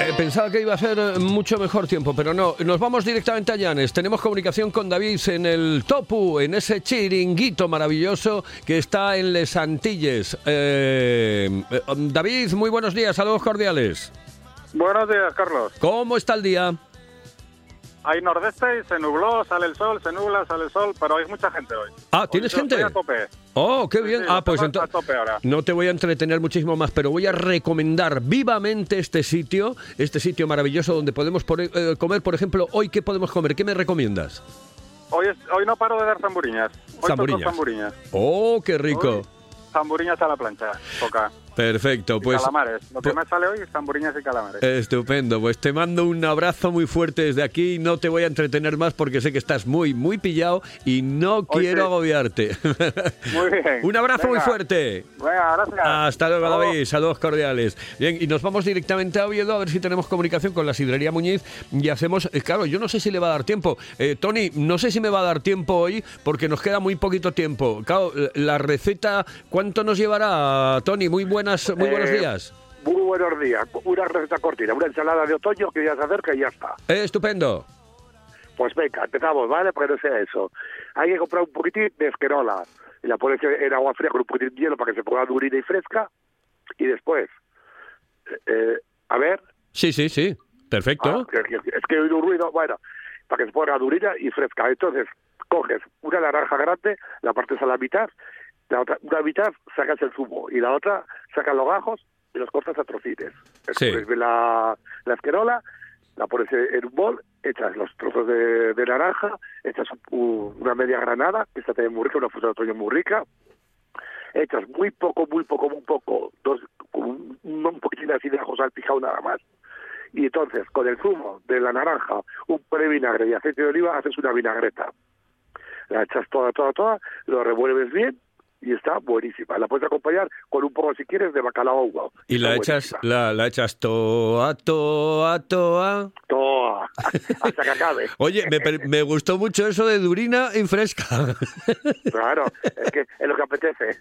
Eh, 0.00 0.12
pensaba 0.16 0.48
que 0.48 0.60
iba 0.60 0.74
a 0.74 0.78
ser 0.78 0.96
eh, 0.96 1.18
mucho 1.18 1.58
mejor 1.58 1.88
tiempo, 1.88 2.14
pero 2.14 2.32
no. 2.32 2.54
Nos 2.64 2.78
vamos 2.78 3.04
directamente 3.04 3.50
a 3.50 3.56
Llanes. 3.56 3.92
Tenemos 3.92 4.20
comunicación 4.20 4.70
con 4.70 4.88
David 4.88 5.20
en 5.26 5.44
el 5.44 5.84
Topu, 5.84 6.38
en 6.38 6.54
ese 6.54 6.80
chiringuito 6.80 7.66
maravilloso 7.66 8.44
que 8.64 8.78
está 8.78 9.16
en 9.16 9.32
Les 9.32 9.56
Antilles. 9.56 10.38
Eh, 10.46 11.64
eh, 11.68 11.80
David, 11.96 12.52
muy 12.52 12.70
buenos 12.70 12.94
días, 12.94 13.16
saludos 13.16 13.42
cordiales. 13.42 14.12
Buenos 14.72 15.08
días, 15.08 15.34
Carlos. 15.34 15.72
¿Cómo 15.80 16.16
está 16.16 16.34
el 16.34 16.42
día? 16.42 16.74
Hay 18.10 18.22
nordeste 18.22 18.64
y 18.80 18.88
se 18.88 18.98
nubló, 18.98 19.44
sale 19.44 19.66
el 19.66 19.76
sol, 19.76 20.00
se 20.02 20.10
nubla, 20.12 20.46
sale 20.46 20.64
el 20.64 20.70
sol, 20.70 20.94
pero 20.98 21.18
hay 21.18 21.26
mucha 21.26 21.50
gente 21.50 21.74
hoy. 21.76 21.90
Ah, 22.10 22.26
¿tienes 22.26 22.50
Yo 22.52 22.58
gente? 22.60 22.76
estoy 22.76 22.90
a 22.90 22.94
tope. 22.94 23.28
Oh, 23.52 23.86
qué 23.86 24.00
bien. 24.00 24.20
sí, 24.22 24.26
ah, 24.30 24.42
pues 24.42 24.62
entonces 24.62 24.96
no 25.42 25.62
te 25.62 25.72
voy 25.72 25.88
a 25.88 25.90
entretener 25.90 26.40
muchísimo 26.40 26.74
más, 26.74 26.90
pero 26.90 27.10
voy 27.10 27.26
a 27.26 27.32
recomendar 27.32 28.22
vivamente 28.22 28.98
este 28.98 29.22
sitio, 29.22 29.76
este 29.98 30.20
sitio 30.20 30.46
maravilloso 30.46 30.94
donde 30.94 31.12
podemos 31.12 31.44
eh, 31.58 31.96
comer, 31.98 32.22
por 32.22 32.34
ejemplo, 32.34 32.66
hoy 32.72 32.88
qué 32.88 33.02
podemos 33.02 33.30
comer, 33.30 33.54
¿qué 33.54 33.64
me 33.64 33.74
recomiendas? 33.74 34.42
Hoy, 35.10 35.26
es- 35.26 35.36
hoy 35.54 35.66
no 35.66 35.76
paro 35.76 35.98
de 36.00 36.06
dar 36.06 36.18
zamburiñas. 36.18 36.70
Hoy 37.02 37.08
Zamburiñas. 37.08 37.42
zamburiñas. 37.42 37.92
Oh, 38.12 38.62
qué 38.64 38.78
rico. 38.78 39.20
Zamburiñas 39.70 40.20
a 40.22 40.28
la 40.28 40.36
plancha, 40.36 40.72
toca. 40.98 41.30
Perfecto, 41.58 42.16
Y 42.16 42.20
pues 42.20 42.38
calamares. 42.38 42.82
Lo 42.92 43.02
que 43.02 43.10
pu- 43.10 43.14
me 43.16 43.24
sale 43.26 43.48
hoy 43.48 43.58
es 43.60 43.68
zamburiñas 43.70 44.14
y 44.16 44.22
calamares. 44.22 44.62
Estupendo, 44.62 45.40
pues 45.40 45.58
te 45.58 45.72
mando 45.72 46.04
un 46.04 46.24
abrazo 46.24 46.70
muy 46.70 46.86
fuerte 46.86 47.22
desde 47.22 47.42
aquí. 47.42 47.80
No 47.80 47.98
te 47.98 48.08
voy 48.08 48.22
a 48.22 48.26
entretener 48.28 48.76
más 48.76 48.94
porque 48.94 49.20
sé 49.20 49.32
que 49.32 49.38
estás 49.38 49.66
muy, 49.66 49.92
muy 49.92 50.18
pillado 50.18 50.62
y 50.84 51.02
no 51.02 51.44
quiero 51.46 51.80
sí. 51.82 51.86
agobiarte. 51.86 52.56
Muy 53.34 53.50
bien. 53.50 53.80
un 53.82 53.96
abrazo 53.96 54.28
muy 54.28 54.38
fuerte. 54.40 55.04
Venga, 55.18 55.56
gracias. 55.56 55.80
Hasta 55.84 56.28
luego, 56.28 56.46
Hasta. 56.46 56.58
David. 56.66 56.84
Saludos 56.84 57.18
cordiales. 57.18 57.76
Bien, 57.98 58.16
y 58.20 58.26
nos 58.28 58.40
vamos 58.40 58.64
directamente 58.64 59.18
a 59.18 59.26
Oviedo 59.26 59.52
a 59.54 59.58
ver 59.58 59.68
si 59.68 59.80
tenemos 59.80 60.06
comunicación 60.06 60.52
con 60.52 60.64
la 60.64 60.74
sidrería 60.74 61.10
Muñiz 61.10 61.42
y 61.72 61.88
hacemos. 61.88 62.28
eh, 62.32 62.40
claro, 62.40 62.66
yo 62.66 62.78
no 62.78 62.88
sé 62.88 63.00
si 63.00 63.10
le 63.10 63.18
va 63.18 63.26
a 63.28 63.30
dar 63.32 63.44
tiempo. 63.44 63.76
Eh, 63.98 64.16
Tony, 64.18 64.50
no 64.54 64.78
sé 64.78 64.92
si 64.92 65.00
me 65.00 65.08
va 65.10 65.20
a 65.20 65.24
dar 65.24 65.40
tiempo 65.40 65.74
hoy 65.74 66.04
porque 66.22 66.48
nos 66.48 66.62
queda 66.62 66.78
muy 66.78 66.94
poquito 66.96 67.32
tiempo. 67.32 67.82
Claro, 67.84 68.12
la 68.34 68.58
receta, 68.58 69.26
¿cuánto 69.50 69.82
nos 69.82 69.98
llevará, 69.98 70.80
Tony? 70.84 71.08
Muy 71.08 71.24
buenas, 71.48 71.76
muy 71.78 71.88
buenos 71.90 72.10
Eh, 72.10 72.18
días. 72.18 72.54
Muy 72.84 73.02
buenos 73.02 73.40
días. 73.40 73.66
Una 73.84 74.04
receta 74.04 74.36
cortina, 74.38 74.74
una 74.74 74.86
ensalada 74.86 75.24
de 75.26 75.34
otoño 75.34 75.70
que 75.70 75.84
ya 75.84 75.94
se 75.96 76.02
acerca 76.02 76.34
y 76.34 76.38
ya 76.40 76.48
está. 76.48 76.74
Eh, 76.88 77.04
estupendo. 77.04 77.64
Pues 78.56 78.74
venga, 78.74 79.04
empezamos, 79.04 79.48
¿vale? 79.48 79.72
Para 79.72 79.86
que 79.86 79.92
no 79.94 79.98
sea 80.00 80.20
eso. 80.20 80.50
Hay 80.94 81.10
que 81.12 81.18
comprar 81.18 81.42
un 81.44 81.52
poquitín 81.52 81.90
de 81.98 82.08
esquerola. 82.08 82.62
Y 83.02 83.06
la 83.06 83.16
pones 83.16 83.40
en 83.42 83.72
agua 83.72 83.94
fría 83.94 84.10
con 84.10 84.20
un 84.20 84.26
poquitín 84.26 84.54
de 84.54 84.60
hielo 84.60 84.76
para 84.76 84.92
que 84.92 84.96
se 84.98 85.04
ponga 85.04 85.24
durita 85.26 85.56
y 85.56 85.62
fresca. 85.62 86.10
Y 86.76 86.86
después, 86.86 87.28
eh, 88.46 88.78
a 89.08 89.18
ver, 89.18 89.40
Sí, 89.72 89.92
sí, 89.92 90.08
sí. 90.08 90.36
Perfecto. 90.68 91.26
Ah, 91.30 91.38
es 91.40 91.82
que 91.88 91.94
he 91.94 92.00
oído 92.00 92.16
un 92.16 92.22
ruido, 92.22 92.50
bueno, 92.50 92.76
para 93.28 93.38
que 93.42 93.46
se 93.46 93.52
ponga 93.52 93.78
durita 93.78 94.12
y 94.18 94.30
fresca. 94.30 94.68
Entonces, 94.68 95.06
coges 95.48 95.80
una 96.02 96.20
naranja 96.20 96.56
grande, 96.56 96.96
la 97.22 97.32
partes 97.32 97.60
a 97.62 97.66
la 97.66 97.76
mitad, 97.78 98.08
la 98.70 98.80
otra, 98.82 98.98
una 99.02 99.22
mitad 99.22 99.52
sacas 99.74 100.00
el 100.02 100.12
zumo 100.12 100.48
y 100.50 100.60
la 100.60 100.72
otra 100.72 101.04
sacas 101.34 101.54
los 101.54 101.66
gajos 101.66 102.04
y 102.34 102.38
los 102.38 102.50
cortas 102.50 102.78
a 102.78 102.84
trocitos. 102.84 103.32
Sí. 103.72 103.90
La, 104.08 104.76
la 105.04 105.14
esquerola, 105.14 105.62
la 106.16 106.26
pones 106.26 106.52
en 106.52 106.84
un 106.84 106.94
bol, 106.94 107.20
echas 107.42 107.74
los 107.76 107.94
trozos 107.96 108.26
de, 108.26 108.74
de 108.74 108.84
naranja, 108.84 109.38
echas 109.64 109.88
un- 110.10 110.54
una 110.60 110.74
media 110.74 111.00
granada, 111.00 111.46
que 111.54 111.60
está 111.60 111.72
también 111.74 111.94
muy 111.94 112.04
rica, 112.04 112.18
una 112.18 112.28
fruta 112.28 112.48
de 112.48 112.50
otoño 112.50 112.74
muy 112.74 112.94
rica, 112.94 113.24
echas 114.34 114.68
muy 114.68 114.90
poco, 114.90 115.26
muy 115.30 115.44
poco, 115.44 115.70
muy 115.70 115.80
poco, 115.82 116.32
dos, 116.44 116.60
un, 116.92 117.38
un 117.42 117.80
poquitín 117.80 118.10
así 118.12 118.28
de 118.28 118.38
ajo 118.38 118.56
salpicado 118.56 119.00
nada 119.00 119.20
más. 119.20 119.40
Y 120.12 120.24
entonces, 120.24 120.68
con 120.70 120.88
el 120.88 120.96
zumo 120.98 121.40
de 121.46 121.60
la 121.60 121.72
naranja, 121.72 122.20
un 122.46 122.58
poco 122.58 122.78
de 122.82 122.88
vinagre 122.88 123.26
y 123.28 123.34
aceite 123.34 123.62
de 123.62 123.68
oliva, 123.68 123.96
haces 123.96 124.16
una 124.18 124.32
vinagreta. 124.32 124.90
La 125.88 126.02
echas 126.02 126.26
toda, 126.30 126.50
toda, 126.52 126.72
toda, 126.72 126.98
lo 127.26 127.42
revuelves 127.44 127.92
bien 127.92 128.18
y 128.60 128.72
está 128.72 128.98
buenísima. 128.98 129.58
La 129.58 129.68
puedes 129.68 129.86
acompañar 129.86 130.28
con 130.48 130.64
un 130.64 130.72
poco, 130.72 130.94
si 130.94 131.04
quieres, 131.04 131.32
de 131.32 131.40
bacalao 131.40 131.78
ahumado. 131.78 132.12
Y 132.26 132.38
la 132.38 132.56
echas, 132.56 132.94
la, 133.02 133.32
la 133.32 133.46
echas 133.46 133.78
toa, 133.78 134.54
toa, 134.54 135.40
toa. 135.40 136.10
Toda, 136.26 136.90
hasta 137.40 137.62
que 137.62 137.70
acabe. 137.70 138.08
Oye, 138.18 138.44
me, 138.50 138.78
me 138.86 139.02
gustó 139.02 139.38
mucho 139.38 139.66
eso 139.66 139.86
de 139.86 139.98
durina 139.98 140.50
y 140.54 140.66
fresca. 140.66 141.04
Claro, 142.10 142.44
es 142.62 142.90
que 142.90 143.00
es 143.00 143.28
lo 143.28 143.36
que 143.36 143.42
apetece. 143.42 143.98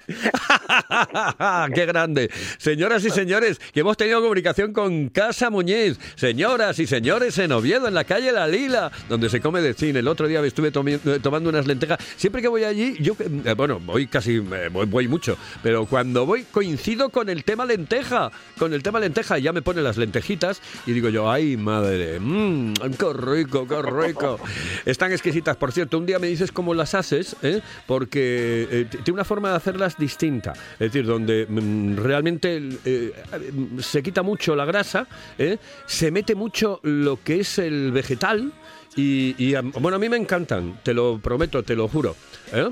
¡Qué 1.74 1.86
grande! 1.86 2.30
Señoras 2.58 3.04
y 3.06 3.10
señores, 3.10 3.60
que 3.60 3.82
hemos 3.82 3.98
tenido 3.98 4.22
comunicación 4.22 4.74
con 4.74 5.10
Casa 5.10 5.50
Muñiz. 5.50 6.00
Señoras 6.16 6.80
y 6.80 6.88
señores, 6.88 7.38
en 7.38 7.52
Oviedo, 7.52 7.88
en 7.88 7.94
la 7.94 8.06
calle 8.06 8.32
La 8.32 8.48
Lila, 8.48 8.92
donde 9.10 9.30
se 9.30 9.42
come 9.42 9.62
de 9.62 9.74
cine. 9.74 10.00
El 10.00 10.08
otro 10.08 10.28
día 10.28 10.42
me 10.42 10.48
estuve 10.48 10.70
eh, 10.70 11.20
tomando 11.22 11.50
unas 11.50 11.68
lentejas. 11.68 12.00
Siempre 12.16 12.42
que 12.42 12.48
voy 12.48 12.64
allí, 12.64 12.96
yo, 13.00 13.14
eh, 13.20 13.54
bueno, 13.56 13.80
voy 13.80 14.08
casi, 14.08 14.40
voy, 14.72 14.86
voy 14.86 15.08
mucho, 15.08 15.38
pero 15.64 15.86
cuando 15.86 16.26
voy 16.26 16.44
coincido 16.44 17.10
con 17.10 17.30
el 17.30 17.44
tema 17.44 17.66
lenteja. 17.66 18.32
Con 18.58 18.74
el 18.74 18.84
tema 18.84 19.00
lenteja, 19.00 19.38
ya 19.38 19.54
me 19.54 19.62
pone 19.62 19.82
las 19.82 19.98
lentejitas 19.98 20.62
y 20.86 20.92
digo 20.92 21.10
yo, 21.10 21.30
¡ay, 21.32 21.58
madre! 21.58 22.20
mmm, 22.20 22.74
¡Qué 22.74 23.14
rico, 23.14 23.68
qué 23.68 23.82
rico! 23.82 24.40
Están 24.86 25.12
exquisitas. 25.12 25.58
Por 25.58 25.72
cierto, 25.72 25.98
un 25.98 26.06
día 26.06 26.20
me 26.20 26.28
dices 26.28 26.52
cómo 26.52 26.74
las 26.74 26.96
haces, 26.96 27.36
¿eh? 27.42 27.62
porque 27.86 28.68
eh, 28.72 28.86
tiene 28.90 29.14
una 29.14 29.26
forma 29.26 29.50
de 29.50 29.56
hacerlas 29.56 29.98
distinta. 29.98 30.54
Es 30.74 30.92
decir, 30.92 31.06
donde 31.06 31.46
mm, 31.48 31.98
realmente 31.98 32.62
eh, 32.86 33.14
se 33.80 34.04
quita 34.04 34.24
mucho 34.24 34.56
la 34.56 34.66
grasa, 34.66 35.08
¿eh? 35.38 35.58
se 35.86 36.12
mete 36.12 36.36
mucho 36.36 36.80
lo 36.84 37.22
que 37.24 37.42
es 37.42 37.60
el 37.60 37.92
vegetal. 37.92 38.52
Y, 38.96 39.54
bueno, 39.80 39.98
a 39.98 40.00
mí 40.00 40.10
me 40.10 40.18
encantan, 40.18 40.80
te 40.82 40.92
lo 40.92 41.20
prometo, 41.20 41.62
te 41.62 41.76
lo 41.76 41.88
juro. 41.88 42.16
¿eh? 42.52 42.68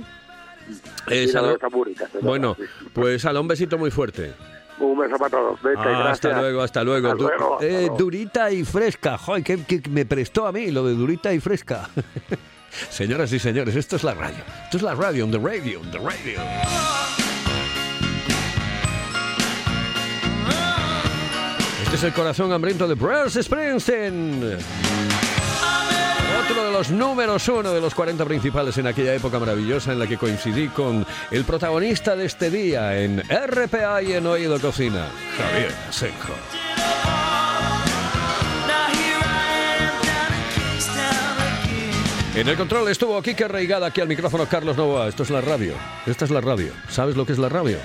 Eh, 1.07 1.23
Y 1.23 1.25
la 1.27 1.31
Salo- 1.31 1.51
está 1.53 1.69
muy 1.69 1.85
rica, 1.85 2.07
se 2.07 2.17
nota, 2.17 2.27
bueno, 2.27 2.57
pues 2.93 3.23
ala, 3.25 3.39
un 3.41 3.47
besito 3.47 3.77
muy 3.77 3.91
fuerte. 3.91 4.33
Un 4.79 4.97
beso 4.99 5.17
para 5.17 5.29
todos. 5.29 5.61
Vete, 5.61 5.79
Ah, 5.79 6.11
hasta 6.11 6.37
luego, 6.39 6.61
hasta 6.61 6.83
luego. 6.83 7.07
Hasta 7.11 7.23
luego, 7.23 7.57
eh, 7.61 7.89
durita 7.97 8.51
y 8.51 8.63
fresca. 8.65 9.17
Joder, 9.17 9.43
que, 9.43 9.63
que 9.63 9.81
me 9.89 10.05
prestó 10.05 10.47
a 10.47 10.51
mí 10.51 10.69
lo 10.71 10.85
de 10.85 10.95
durita 10.95 11.33
y 11.33 11.39
fresca. 11.39 11.87
Señoras 12.89 13.31
y 13.31 13.39
señores, 13.39 13.73
esto 13.77 13.95
es 13.95 14.03
la 14.03 14.13
radio. 14.13 14.43
Esto 14.65 14.75
es 14.77 14.83
la 14.83 14.95
radio, 14.95 15.23
on 15.23 15.31
the 15.31 15.37
radio, 15.39 15.79
on 15.79 15.91
the 15.91 15.97
radio. 15.99 16.41
Este 21.83 21.95
es 21.95 22.03
el 22.03 22.13
corazón 22.13 22.51
hambriento 22.51 22.87
de 22.87 22.95
Bruce 22.95 23.41
Springsteen. 23.43 24.57
Otro 26.43 26.65
de 26.65 26.71
los 26.71 26.91
números 26.91 27.47
uno 27.47 27.71
de 27.71 27.79
los 27.79 27.95
40 27.95 28.25
principales 28.25 28.77
en 28.77 28.87
aquella 28.87 29.13
época 29.13 29.39
maravillosa 29.39 29.93
en 29.93 29.99
la 29.99 30.07
que 30.07 30.17
coincidí 30.17 30.67
con 30.67 31.05
el 31.31 31.45
protagonista 31.45 32.15
de 32.15 32.25
este 32.25 32.49
día 32.49 32.99
en 32.99 33.21
RPA 33.21 34.01
y 34.03 34.13
en 34.13 34.27
Oído 34.27 34.59
Cocina, 34.59 35.07
Javier 35.37 35.73
Asenjo. 35.87 36.33
En 42.35 42.49
el 42.49 42.57
control 42.57 42.89
estuvo 42.89 43.21
Kike 43.21 43.47
Reigada, 43.47 43.87
aquí 43.87 44.01
al 44.01 44.09
micrófono 44.09 44.45
Carlos 44.45 44.75
Novoa. 44.75 45.07
Esto 45.07 45.23
es 45.23 45.29
la 45.29 45.39
radio. 45.39 45.73
Esta 46.05 46.25
es 46.25 46.31
la 46.31 46.41
radio. 46.41 46.73
¿Sabes 46.89 47.15
lo 47.15 47.25
que 47.25 47.31
es 47.31 47.39
la 47.39 47.47
radio? 47.47 47.77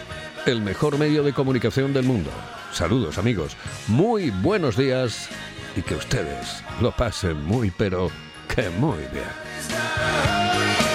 El 0.45 0.61
mejor 0.61 0.99
medio 0.99 1.23
de 1.23 1.33
comunicación 1.33 1.93
del 1.93 2.05
mundo. 2.05 2.31
Saludos 2.73 3.17
amigos. 3.17 3.57
Muy 3.87 4.31
buenos 4.31 4.77
días 4.77 5.29
y 5.77 5.83
que 5.83 5.95
ustedes 5.95 6.65
lo 6.81 6.91
pasen 6.91 7.45
muy 7.45 7.71
pero 7.71 8.11
que 8.55 8.71
muy 8.79 8.99
bien. 9.13 10.90